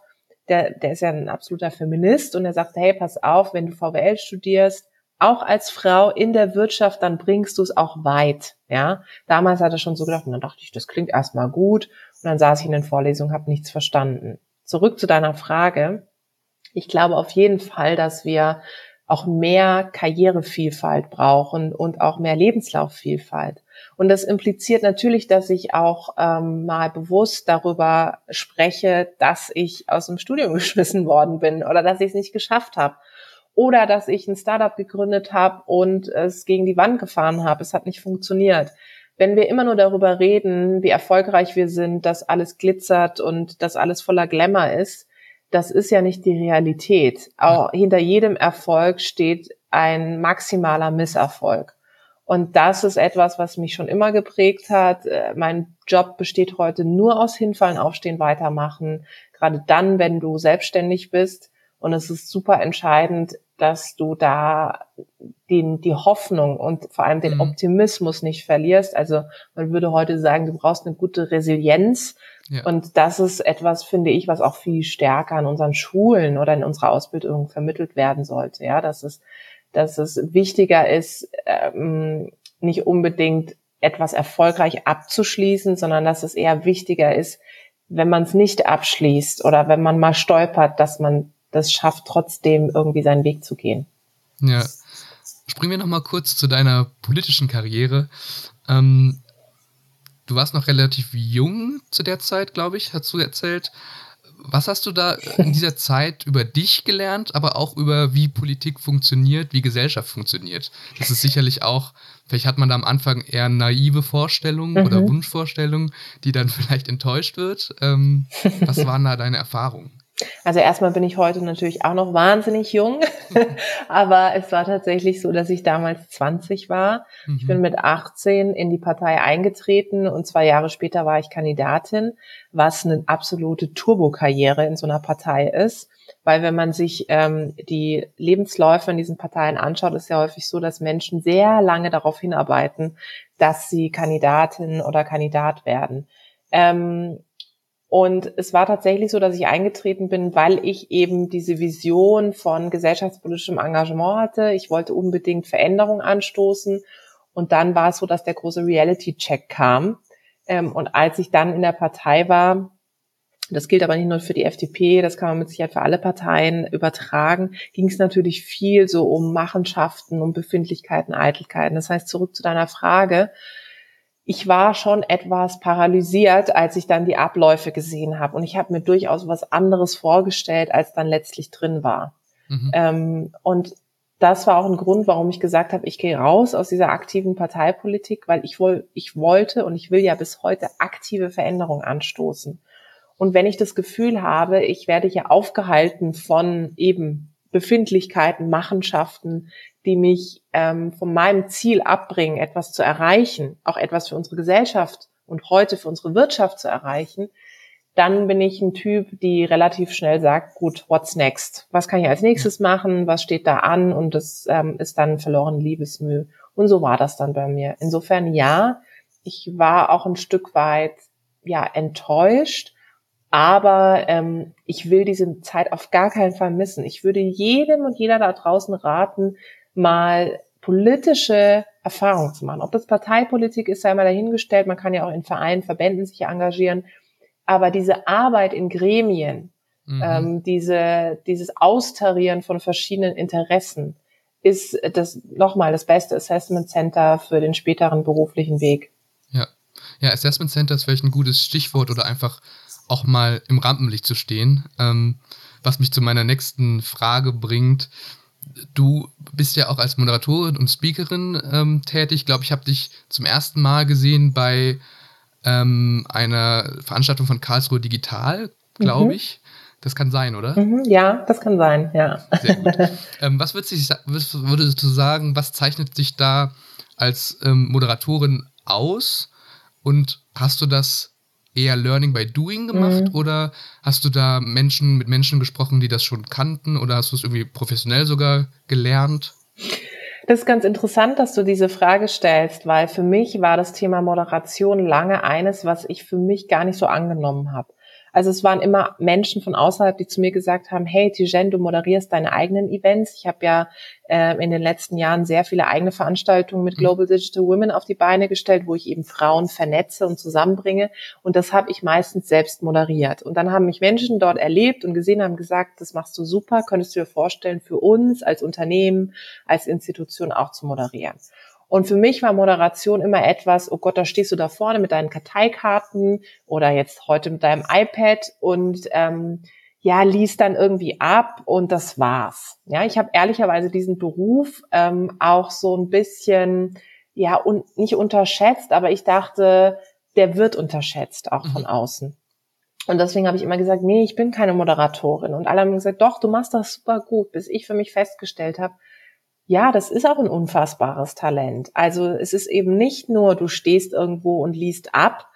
der, 0.50 0.72
der 0.72 0.92
ist 0.92 1.02
ja 1.02 1.10
ein 1.10 1.30
absoluter 1.30 1.72
Feminist 1.72 2.36
und 2.36 2.46
er 2.46 2.54
sagte, 2.54 2.80
hey, 2.80 2.94
pass 2.94 3.22
auf, 3.24 3.54
wenn 3.54 3.68
du 3.68 3.72
VWL 3.72 4.18
studierst, 4.18 4.88
auch 5.18 5.42
als 5.42 5.70
Frau 5.70 6.12
in 6.12 6.34
der 6.34 6.54
Wirtschaft, 6.54 7.02
dann 7.02 7.18
bringst 7.18 7.58
du 7.58 7.64
es 7.64 7.76
auch 7.76 8.04
weit. 8.04 8.58
Ja, 8.68 9.04
damals 9.28 9.62
hat 9.62 9.72
er 9.72 9.78
schon 9.78 9.96
so 9.96 10.06
gedacht, 10.06 10.26
und 10.28 10.34
dann 10.34 10.42
dachte 10.42 10.60
ich, 10.62 10.72
das 10.72 10.88
klingt 10.88 11.10
erstmal 11.10 11.50
gut. 11.50 11.86
Und 11.86 12.26
dann 12.26 12.38
saß 12.38 12.60
ich 12.60 12.66
in 12.66 12.74
den 12.74 12.84
Vorlesungen, 12.84 13.34
habe 13.34 13.50
nichts 13.50 13.72
verstanden 13.72 14.40
zurück 14.66 15.00
zu 15.00 15.08
deiner 15.08 15.34
Frage. 15.34 16.08
Ich 16.74 16.88
glaube 16.88 17.16
auf 17.16 17.32
jeden 17.32 17.60
Fall, 17.60 17.96
dass 17.96 18.26
wir 18.26 18.62
auch 19.08 19.28
mehr 19.28 19.84
Karrierevielfalt 19.94 21.12
brauchen 21.12 21.74
und 21.74 22.02
auch 22.02 22.18
mehr 22.18 22.36
Lebenslaufvielfalt. 22.36 23.64
Und 23.98 24.10
das 24.10 24.24
impliziert 24.24 24.82
natürlich, 24.82 25.28
dass 25.28 25.50
ich 25.52 25.76
auch 25.76 26.16
ähm, 26.18 26.66
mal 26.66 26.90
bewusst 26.90 27.48
darüber 27.48 28.20
spreche, 28.30 29.14
dass 29.20 29.52
ich 29.54 29.88
aus 29.88 30.08
dem 30.08 30.18
Studium 30.18 30.54
geschmissen 30.56 31.06
worden 31.06 31.40
bin 31.40 31.64
oder 31.64 31.84
dass 31.84 32.02
ich 32.02 32.10
es 32.10 32.14
nicht 32.16 32.34
geschafft 32.34 32.78
habe. 32.78 32.96
Oder 33.54 33.86
dass 33.86 34.10
ich 34.10 34.28
ein 34.28 34.36
Startup 34.36 34.76
gegründet 34.76 35.32
habe 35.32 35.64
und 35.66 36.10
es 36.10 36.44
gegen 36.44 36.66
die 36.66 36.76
Wand 36.76 37.00
gefahren 37.00 37.46
habe. 37.46 37.62
Es 37.62 37.74
hat 37.74 37.86
nicht 37.86 38.02
funktioniert 38.02 38.72
wenn 39.18 39.36
wir 39.36 39.48
immer 39.48 39.64
nur 39.64 39.76
darüber 39.76 40.20
reden, 40.20 40.84
wie 40.84 40.90
erfolgreich 40.90 41.56
wir 41.56 41.70
sind, 41.70 42.06
dass 42.06 42.24
alles 42.24 42.58
glitzert 42.58 43.20
und 43.20 43.62
dass 43.62 43.76
alles 43.76 44.02
voller 44.02 44.28
Glamour 44.28 44.72
ist, 44.72 45.08
das 45.52 45.72
ist 45.72 45.90
ja 45.90 46.02
nicht 46.02 46.26
die 46.26 46.38
Realität. 46.38 47.32
Auch 47.38 47.72
hinter 47.72 47.98
jedem 47.98 48.36
Erfolg 48.36 49.00
steht 49.00 49.50
ein 49.72 50.20
maximaler 50.20 50.92
Misserfolg. 50.92 51.76
Und 52.26 52.56
das 52.56 52.84
ist 52.84 52.98
etwas, 52.98 53.38
was 53.38 53.58
mich 53.58 53.76
schon 53.76 53.88
immer 53.88 54.12
geprägt 54.12 54.70
hat. 54.70 55.06
Äh, 55.06 55.34
mein 55.36 55.76
Job 55.88 56.18
besteht 56.18 56.58
heute 56.58 56.84
nur 56.84 57.20
aus 57.20 57.36
Hinfallen, 57.36 57.78
Aufstehen, 57.78 58.20
Weitermachen. 58.20 59.06
Gerade 59.34 59.64
dann, 59.68 60.00
wenn 60.00 60.20
du 60.20 60.38
selbstständig 60.40 61.12
bist. 61.12 61.52
Und 61.80 61.94
es 61.94 62.10
ist 62.10 62.30
super 62.30 62.62
entscheidend, 62.62 63.34
dass 63.58 63.96
du 63.96 64.16
da 64.16 64.86
den, 65.50 65.80
die 65.80 65.94
Hoffnung 65.94 66.58
und 66.58 66.92
vor 66.92 67.06
allem 67.06 67.22
den 67.22 67.36
mhm. 67.36 67.42
Optimismus 67.42 68.22
nicht 68.22 68.46
verlierst. 68.46 68.96
Also 68.96 69.24
man 69.54 69.72
würde 69.72 69.92
heute 69.92 70.20
sagen, 70.20 70.46
du 70.46 70.54
brauchst 70.54 70.86
eine 70.86 70.96
gute 70.96 71.32
Resilienz. 71.32 72.16
Ja. 72.50 72.64
Und 72.66 72.98
das 72.98 73.20
ist 73.20 73.40
etwas, 73.40 73.84
finde 73.84 74.10
ich, 74.10 74.28
was 74.28 74.42
auch 74.42 74.56
viel 74.56 74.84
stärker 74.84 75.36
an 75.36 75.46
unseren 75.46 75.74
Schulen 75.74 76.38
oder 76.38 76.54
in 76.54 76.64
unserer 76.64 76.92
Ausbildung 76.92 77.48
vermittelt 77.48 77.96
werden 77.96 78.26
sollte. 78.26 78.66
Ja, 78.66 78.82
dass 78.82 79.04
es, 79.04 79.22
dass 79.72 79.98
es 79.98 80.34
wichtiger 80.34 80.90
ist, 80.90 81.30
ähm, 81.46 82.32
nicht 82.60 82.88
unbedingt 82.88 83.56
etwas 83.80 84.14
erfolgreich 84.14 84.88
abzuschließen, 84.88 85.78
sondern 85.78 86.04
dass 86.04 86.24
es 86.24 86.34
eher 86.34 86.66
wichtiger 86.66 87.16
ist, 87.16 87.40
wenn 87.88 88.10
man 88.10 88.24
es 88.24 88.34
nicht 88.34 88.66
abschließt 88.66 89.46
oder 89.46 89.68
wenn 89.68 89.82
man 89.82 90.00
mal 90.00 90.16
stolpert, 90.16 90.80
dass 90.80 91.00
man 91.00 91.35
das 91.56 91.72
schafft, 91.72 92.06
trotzdem 92.06 92.70
irgendwie 92.74 93.02
seinen 93.02 93.24
Weg 93.24 93.44
zu 93.44 93.56
gehen. 93.56 93.88
Ja. 94.42 94.66
Springen 95.48 95.72
wir 95.72 95.78
noch 95.78 95.86
mal 95.86 96.02
kurz 96.02 96.36
zu 96.36 96.48
deiner 96.48 96.86
politischen 97.02 97.48
Karriere. 97.48 98.10
Ähm, 98.68 99.22
du 100.26 100.36
warst 100.36 100.54
noch 100.54 100.68
relativ 100.68 101.10
jung 101.14 101.82
zu 101.92 102.04
der 102.04 102.20
Zeit, 102.20 102.54
glaube 102.54 102.78
ich, 102.78 102.94
hast 102.94 103.12
du 103.14 103.20
erzählt. 103.20 103.72
Was 104.38 104.68
hast 104.68 104.86
du 104.86 104.92
da 104.92 105.14
in 105.14 105.54
dieser 105.54 105.76
Zeit 105.78 106.26
über 106.26 106.44
dich 106.44 106.84
gelernt, 106.84 107.36
aber 107.36 107.56
auch 107.56 107.78
über 107.78 108.14
wie 108.14 108.28
Politik 108.28 108.80
funktioniert, 108.80 109.54
wie 109.54 109.62
Gesellschaft 109.62 110.10
funktioniert? 110.10 110.72
Das 111.00 111.10
ist 111.10 111.22
sicherlich 111.22 111.64
auch, 111.64 111.94
vielleicht 112.28 112.46
hat 112.46 112.58
man 112.58 112.70
da 112.70 112.76
am 112.76 112.84
Anfang 112.84 113.22
eher 113.22 113.50
naive 113.50 114.04
Vorstellungen 114.04 114.74
mhm. 114.74 114.86
oder 114.86 115.02
Wunschvorstellungen, 115.08 115.94
die 116.24 116.32
dann 116.32 116.50
vielleicht 116.50 116.88
enttäuscht 116.88 117.38
wird. 117.38 117.74
Ähm, 117.82 118.28
was 118.62 118.86
waren 118.86 119.06
da 119.06 119.16
deine 119.16 119.38
Erfahrungen? 119.38 119.92
Also 120.46 120.62
erstmal 120.62 120.92
bin 120.92 121.04
ich 121.04 121.18
heute 121.18 121.44
natürlich 121.44 121.84
auch 121.84 121.94
noch 121.94 122.14
wahnsinnig 122.14 122.72
jung, 122.72 123.02
aber 123.90 124.34
es 124.36 124.50
war 124.52 124.64
tatsächlich 124.64 125.22
so, 125.22 125.34
dass 125.34 125.50
ich 125.50 125.64
damals 125.64 126.08
20 126.10 126.70
war. 126.70 127.06
Mhm. 127.26 127.38
Ich 127.40 127.48
bin 127.48 127.58
mhm. 127.58 127.64
mit 127.64 127.80
18 127.80 128.54
in 128.54 128.70
die 128.70 128.78
Partei 128.78 129.22
eingetreten 129.22 130.08
und 130.08 130.26
zwei 130.26 130.46
Jahre 130.46 130.70
später 130.70 131.06
war 131.06 131.20
ich 131.20 131.30
Kandidatin, 131.30 132.14
was 132.54 132.86
eine 132.86 133.04
absolute 133.08 133.74
Turbokarriere 133.74 134.66
in 134.66 134.78
so 134.78 134.88
einer 134.88 135.00
Partei 135.00 135.48
ist. 135.48 135.90
Weil 136.24 136.44
wenn 136.44 136.56
man 136.56 136.72
sich 136.72 137.06
ähm, 137.10 137.56
die 137.68 138.08
Lebensläufe 138.18 138.92
in 138.92 138.98
diesen 138.98 139.18
Parteien 139.18 139.58
anschaut, 139.58 139.94
ist 139.96 140.10
ja 140.10 140.20
häufig 140.20 140.48
so, 140.48 140.60
dass 140.60 140.80
Menschen 140.80 141.22
sehr 141.22 141.62
lange 141.62 141.90
darauf 141.90 142.20
hinarbeiten, 142.20 142.98
dass 143.38 143.70
sie 143.70 143.90
Kandidatin 143.90 144.82
oder 144.82 145.04
Kandidat 145.04 145.66
werden. 145.66 146.08
Ähm, 146.52 147.20
und 147.98 148.34
es 148.36 148.52
war 148.52 148.66
tatsächlich 148.66 149.10
so, 149.10 149.20
dass 149.20 149.38
ich 149.38 149.48
eingetreten 149.48 150.10
bin, 150.10 150.36
weil 150.36 150.60
ich 150.66 150.92
eben 150.92 151.30
diese 151.30 151.60
Vision 151.60 152.34
von 152.34 152.70
gesellschaftspolitischem 152.70 153.58
Engagement 153.58 154.20
hatte. 154.20 154.52
Ich 154.52 154.70
wollte 154.70 154.94
unbedingt 154.94 155.48
Veränderung 155.48 156.02
anstoßen. 156.02 156.84
Und 157.32 157.54
dann 157.54 157.74
war 157.74 157.88
es 157.88 158.00
so, 158.00 158.06
dass 158.06 158.26
der 158.26 158.34
große 158.34 158.66
Reality-Check 158.66 159.48
kam. 159.48 160.00
Ähm, 160.46 160.74
und 160.74 160.94
als 160.94 161.20
ich 161.20 161.32
dann 161.32 161.54
in 161.56 161.62
der 161.62 161.72
Partei 161.72 162.28
war, 162.28 162.78
das 163.50 163.70
gilt 163.70 163.82
aber 163.82 163.96
nicht 163.96 164.10
nur 164.10 164.20
für 164.20 164.34
die 164.34 164.44
FDP, 164.44 165.02
das 165.02 165.16
kann 165.16 165.30
man 165.30 165.40
mit 165.40 165.48
Sicherheit 165.48 165.72
für 165.72 165.82
alle 165.82 165.98
Parteien 165.98 166.68
übertragen, 166.68 167.56
ging 167.72 167.88
es 167.88 167.98
natürlich 167.98 168.44
viel 168.44 168.90
so 168.90 169.08
um 169.08 169.32
Machenschaften, 169.32 170.22
um 170.22 170.34
Befindlichkeiten, 170.34 171.14
Eitelkeiten. 171.14 171.76
Das 171.76 171.90
heißt, 171.90 172.10
zurück 172.10 172.36
zu 172.36 172.44
deiner 172.44 172.68
Frage, 172.68 173.32
ich 174.26 174.48
war 174.48 174.74
schon 174.74 175.04
etwas 175.04 175.60
paralysiert, 175.60 176.56
als 176.56 176.76
ich 176.76 176.88
dann 176.88 177.06
die 177.06 177.16
Abläufe 177.16 177.72
gesehen 177.72 178.20
habe. 178.20 178.36
Und 178.36 178.44
ich 178.44 178.58
habe 178.58 178.74
mir 178.74 178.82
durchaus 178.82 179.28
was 179.28 179.52
anderes 179.52 179.96
vorgestellt, 179.96 180.74
als 180.74 180.94
dann 180.94 181.06
letztlich 181.06 181.52
drin 181.52 181.84
war. 181.84 182.16
Mhm. 182.50 182.72
Ähm, 182.74 183.32
und 183.44 183.76
das 184.18 184.48
war 184.48 184.58
auch 184.58 184.66
ein 184.66 184.78
Grund, 184.78 185.06
warum 185.06 185.30
ich 185.30 185.40
gesagt 185.40 185.74
habe, 185.74 185.86
ich 185.86 186.00
gehe 186.00 186.18
raus 186.18 186.56
aus 186.56 186.70
dieser 186.70 186.90
aktiven 186.90 187.36
Parteipolitik, 187.36 188.28
weil 188.28 188.44
ich, 188.44 188.60
woll, 188.60 188.88
ich 188.94 189.16
wollte 189.16 189.64
und 189.64 189.76
ich 189.76 189.92
will 189.92 190.00
ja 190.00 190.16
bis 190.16 190.42
heute 190.42 190.70
aktive 190.80 191.30
Veränderungen 191.30 191.84
anstoßen. 191.84 192.60
Und 193.18 193.34
wenn 193.36 193.46
ich 193.46 193.58
das 193.58 193.76
Gefühl 193.76 194.24
habe, 194.24 194.66
ich 194.66 194.88
werde 194.88 195.08
hier 195.08 195.30
aufgehalten 195.30 196.16
von 196.16 196.74
eben 196.78 197.35
Befindlichkeiten, 197.56 198.50
Machenschaften, 198.50 199.50
die 199.86 199.96
mich 199.96 200.44
ähm, 200.52 200.92
von 200.92 201.14
meinem 201.14 201.48
Ziel 201.48 201.82
abbringen, 201.82 202.36
etwas 202.36 202.74
zu 202.74 202.84
erreichen, 202.84 203.58
auch 203.64 203.78
etwas 203.78 204.10
für 204.10 204.18
unsere 204.18 204.36
Gesellschaft 204.36 205.08
und 205.26 205.50
heute 205.50 205.78
für 205.78 205.88
unsere 205.88 206.14
Wirtschaft 206.16 206.60
zu 206.60 206.68
erreichen, 206.68 207.30
dann 207.94 208.28
bin 208.28 208.42
ich 208.42 208.62
ein 208.62 208.74
Typ, 208.74 209.08
die 209.22 209.46
relativ 209.46 209.94
schnell 209.94 210.20
sagt, 210.20 210.56
gut, 210.56 210.84
what's 210.90 211.16
next? 211.16 211.70
Was 211.72 211.88
kann 211.88 212.02
ich 212.02 212.10
als 212.10 212.22
nächstes 212.22 212.60
machen? 212.60 213.08
Was 213.08 213.24
steht 213.24 213.48
da 213.48 213.60
an? 213.60 213.94
Und 213.94 214.16
das 214.16 214.48
ähm, 214.50 214.76
ist 214.78 214.98
dann 214.98 215.18
verloren 215.18 215.62
Liebesmühe. 215.62 216.28
Und 216.56 216.68
so 216.68 216.82
war 216.82 216.98
das 216.98 217.16
dann 217.16 217.32
bei 217.32 217.48
mir. 217.48 217.78
Insofern 217.80 218.34
ja, 218.34 218.82
ich 219.24 219.50
war 219.54 219.92
auch 219.92 220.06
ein 220.06 220.18
Stück 220.18 220.54
weit 220.56 220.96
ja 221.46 221.66
enttäuscht, 221.66 222.75
aber 223.36 224.06
ähm, 224.08 224.54
ich 224.66 224.90
will 224.90 225.04
diese 225.04 225.42
Zeit 225.42 225.74
auf 225.74 225.92
gar 225.92 226.10
keinen 226.10 226.32
Fall 226.32 226.52
missen. 226.52 226.86
Ich 226.86 227.04
würde 227.04 227.20
jedem 227.20 227.82
und 227.82 228.00
jeder 228.00 228.18
da 228.18 228.32
draußen 228.32 228.74
raten, 228.74 229.36
mal 229.74 230.40
politische 230.62 231.66
Erfahrungen 231.84 232.34
zu 232.34 232.46
machen. 232.46 232.62
Ob 232.62 232.72
das 232.72 232.88
Parteipolitik 232.88 233.68
ist, 233.68 233.82
sei 233.82 233.94
mal 233.94 234.06
dahingestellt. 234.06 234.68
Man 234.68 234.78
kann 234.78 234.94
ja 234.94 235.06
auch 235.06 235.12
in 235.12 235.26
Vereinen, 235.26 235.64
Verbänden 235.64 236.06
sich 236.06 236.22
engagieren. 236.22 236.86
Aber 237.46 237.72
diese 237.72 238.08
Arbeit 238.08 238.54
in 238.54 238.70
Gremien, 238.70 239.52
mhm. 239.86 240.02
ähm, 240.02 240.44
diese, 240.44 241.20
dieses 241.28 241.58
Austarieren 241.58 242.42
von 242.42 242.62
verschiedenen 242.62 243.18
Interessen, 243.18 243.98
ist 244.44 244.80
das 244.94 245.20
nochmal 245.26 245.74
das 245.74 245.84
beste 245.84 246.16
Assessment 246.16 246.70
Center 246.70 247.20
für 247.20 247.42
den 247.42 247.54
späteren 247.54 248.06
beruflichen 248.06 248.62
Weg. 248.62 248.94
Ja, 249.30 249.46
ja, 250.00 250.12
Assessment 250.12 250.52
Center 250.52 250.76
ist 250.76 250.86
vielleicht 250.86 251.04
ein 251.04 251.12
gutes 251.12 251.44
Stichwort 251.44 251.92
oder 251.92 252.06
einfach 252.06 252.40
auch 252.88 253.04
mal 253.04 253.42
im 253.48 253.60
Rampenlicht 253.60 254.06
zu 254.06 254.16
stehen. 254.16 254.66
Ähm, 254.78 255.20
was 255.66 255.80
mich 255.80 255.92
zu 255.92 256.02
meiner 256.02 256.24
nächsten 256.24 256.82
Frage 256.82 257.34
bringt. 257.34 257.90
Du 258.74 259.10
bist 259.34 259.56
ja 259.56 259.70
auch 259.70 259.80
als 259.80 259.98
Moderatorin 259.98 260.56
und 260.56 260.70
Speakerin 260.70 261.42
ähm, 261.52 261.82
tätig. 261.84 262.22
Ich 262.22 262.26
glaube, 262.26 262.44
ich 262.44 262.52
habe 262.52 262.64
dich 262.64 262.92
zum 263.10 263.26
ersten 263.26 263.62
Mal 263.62 263.86
gesehen 263.86 264.34
bei 264.34 264.80
ähm, 265.44 266.06
einer 266.10 266.72
Veranstaltung 266.84 267.26
von 267.26 267.42
Karlsruhe 267.42 267.80
Digital, 267.80 268.52
glaube 268.76 269.06
mhm. 269.06 269.12
ich. 269.12 269.42
Das 269.82 269.96
kann 269.96 270.10
sein, 270.10 270.36
oder? 270.36 270.58
Mhm, 270.60 270.84
ja, 270.86 271.26
das 271.28 271.42
kann 271.42 271.58
sein, 271.58 271.92
ja. 271.94 272.24
Sehr 272.42 272.56
gut. 272.56 272.74
ähm, 273.22 273.40
was 273.40 273.54
würdest 273.54 273.92
du, 274.34 274.48
würdest 274.48 274.82
du 274.82 274.88
sagen, 274.88 275.36
was 275.36 275.52
zeichnet 275.52 275.96
sich 275.96 276.16
da 276.16 276.54
als 276.96 277.38
ähm, 277.44 277.68
Moderatorin 277.72 278.48
aus? 278.64 279.30
Und 279.84 280.22
hast 280.34 280.62
du 280.62 280.66
das 280.66 281.15
eher 281.56 281.76
Learning 281.76 282.14
by 282.14 282.26
Doing 282.26 282.68
gemacht 282.68 283.06
mhm. 283.10 283.16
oder 283.16 283.52
hast 283.82 284.06
du 284.06 284.10
da 284.10 284.40
Menschen 284.42 284.98
mit 284.98 285.08
Menschen 285.08 285.40
gesprochen, 285.40 285.80
die 285.80 285.88
das 285.88 286.04
schon 286.04 286.24
kannten 286.24 286.78
oder 286.78 286.96
hast 286.96 287.12
du 287.12 287.16
es 287.16 287.24
irgendwie 287.24 287.46
professionell 287.46 288.06
sogar 288.06 288.48
gelernt? 288.68 289.34
Das 290.28 290.40
ist 290.40 290.46
ganz 290.46 290.66
interessant, 290.66 291.20
dass 291.20 291.36
du 291.36 291.44
diese 291.44 291.70
Frage 291.70 292.08
stellst, 292.08 292.66
weil 292.66 292.88
für 292.88 293.04
mich 293.04 293.40
war 293.42 293.58
das 293.58 293.74
Thema 293.74 294.02
Moderation 294.02 294.86
lange 294.86 295.24
eines, 295.24 295.66
was 295.66 295.86
ich 295.88 296.04
für 296.04 296.18
mich 296.18 296.48
gar 296.48 296.66
nicht 296.66 296.80
so 296.80 296.88
angenommen 296.88 297.52
habe. 297.52 297.75
Also 298.16 298.30
es 298.30 298.46
waren 298.46 298.62
immer 298.62 298.96
Menschen 298.98 299.42
von 299.42 299.56
außerhalb, 299.56 299.98
die 299.98 300.08
zu 300.08 300.22
mir 300.22 300.32
gesagt 300.32 300.72
haben, 300.72 300.86
hey 300.86 301.12
Tijen, 301.12 301.52
du 301.52 301.58
moderierst 301.58 302.14
deine 302.14 302.32
eigenen 302.32 302.72
Events. 302.72 303.14
Ich 303.18 303.28
habe 303.28 303.46
ja 303.46 303.68
äh, 304.08 304.42
in 304.42 304.52
den 304.52 304.62
letzten 304.62 304.98
Jahren 304.98 305.26
sehr 305.26 305.44
viele 305.44 305.68
eigene 305.68 305.92
Veranstaltungen 305.92 306.64
mit 306.64 306.78
mhm. 306.78 306.80
Global 306.80 307.08
Digital 307.08 307.44
Women 307.44 307.72
auf 307.72 307.84
die 307.84 307.94
Beine 307.94 308.30
gestellt, 308.30 308.68
wo 308.68 308.76
ich 308.76 308.88
eben 308.88 309.04
Frauen 309.04 309.50
vernetze 309.50 310.08
und 310.08 310.18
zusammenbringe. 310.18 310.92
Und 311.24 311.36
das 311.36 311.52
habe 311.52 311.70
ich 311.70 311.84
meistens 311.84 312.30
selbst 312.30 312.64
moderiert. 312.64 313.22
Und 313.22 313.36
dann 313.36 313.52
haben 313.52 313.66
mich 313.66 313.82
Menschen 313.82 314.18
dort 314.18 314.38
erlebt 314.38 314.86
und 314.86 314.94
gesehen, 314.94 315.22
haben 315.22 315.36
gesagt, 315.36 315.82
das 315.82 315.94
machst 315.94 316.18
du 316.18 316.24
super, 316.24 316.64
könntest 316.66 316.96
du 316.96 317.02
dir 317.02 317.06
vorstellen, 317.06 317.60
für 317.60 317.82
uns 317.82 318.24
als 318.24 318.42
Unternehmen, 318.42 319.14
als 319.46 319.68
Institution 319.68 320.32
auch 320.32 320.54
zu 320.54 320.68
moderieren. 320.68 321.18
Und 321.76 321.88
für 321.88 321.98
mich 321.98 322.22
war 322.22 322.32
Moderation 322.32 323.02
immer 323.02 323.28
etwas, 323.28 323.70
oh 323.70 323.78
Gott, 323.78 323.98
da 323.98 324.06
stehst 324.06 324.32
du 324.32 324.38
da 324.38 324.48
vorne 324.48 324.80
mit 324.80 324.94
deinen 324.94 325.10
Karteikarten 325.10 326.22
oder 326.46 326.70
jetzt 326.70 327.06
heute 327.10 327.30
mit 327.30 327.44
deinem 327.44 327.66
iPad 327.70 328.32
und 328.40 328.88
ähm, 328.92 329.44
ja, 329.82 330.04
liest 330.04 330.40
dann 330.40 330.56
irgendwie 330.56 331.02
ab 331.02 331.42
und 331.44 331.74
das 331.74 332.00
war's. 332.00 332.62
Ja, 332.66 332.86
ich 332.86 332.98
habe 332.98 333.10
ehrlicherweise 333.12 333.70
diesen 333.70 333.98
Beruf 333.98 334.62
ähm, 334.72 335.18
auch 335.20 335.52
so 335.52 335.76
ein 335.76 335.90
bisschen, 335.90 336.80
ja, 337.14 337.46
un 337.46 337.66
nicht 337.76 337.96
unterschätzt, 337.96 338.72
aber 338.72 338.92
ich 338.92 339.04
dachte, 339.04 339.78
der 340.16 340.38
wird 340.38 340.56
unterschätzt, 340.56 341.34
auch 341.34 341.46
von 341.46 341.64
mhm. 341.64 341.68
außen. 341.68 342.18
Und 342.88 343.00
deswegen 343.00 343.28
habe 343.28 343.36
ich 343.36 343.44
immer 343.44 343.58
gesagt, 343.58 343.84
nee, 343.84 344.02
ich 344.02 344.16
bin 344.16 344.32
keine 344.32 344.54
Moderatorin. 344.54 345.34
Und 345.34 345.46
alle 345.46 345.60
haben 345.60 345.74
gesagt, 345.74 346.02
doch, 346.02 346.22
du 346.22 346.30
machst 346.30 346.54
das 346.54 346.76
super 346.76 347.02
gut, 347.02 347.34
bis 347.34 347.50
ich 347.50 347.68
für 347.68 347.74
mich 347.74 347.92
festgestellt 347.92 348.60
habe, 348.60 348.76
ja, 349.48 349.72
das 349.72 349.92
ist 349.92 350.08
auch 350.08 350.18
ein 350.18 350.28
unfassbares 350.28 351.16
Talent. 351.16 351.70
Also 351.74 352.08
es 352.10 352.34
ist 352.34 352.48
eben 352.48 352.78
nicht 352.78 353.10
nur, 353.10 353.36
du 353.36 353.48
stehst 353.48 353.94
irgendwo 353.94 354.44
und 354.44 354.56
liest 354.56 354.96
ab, 354.96 355.28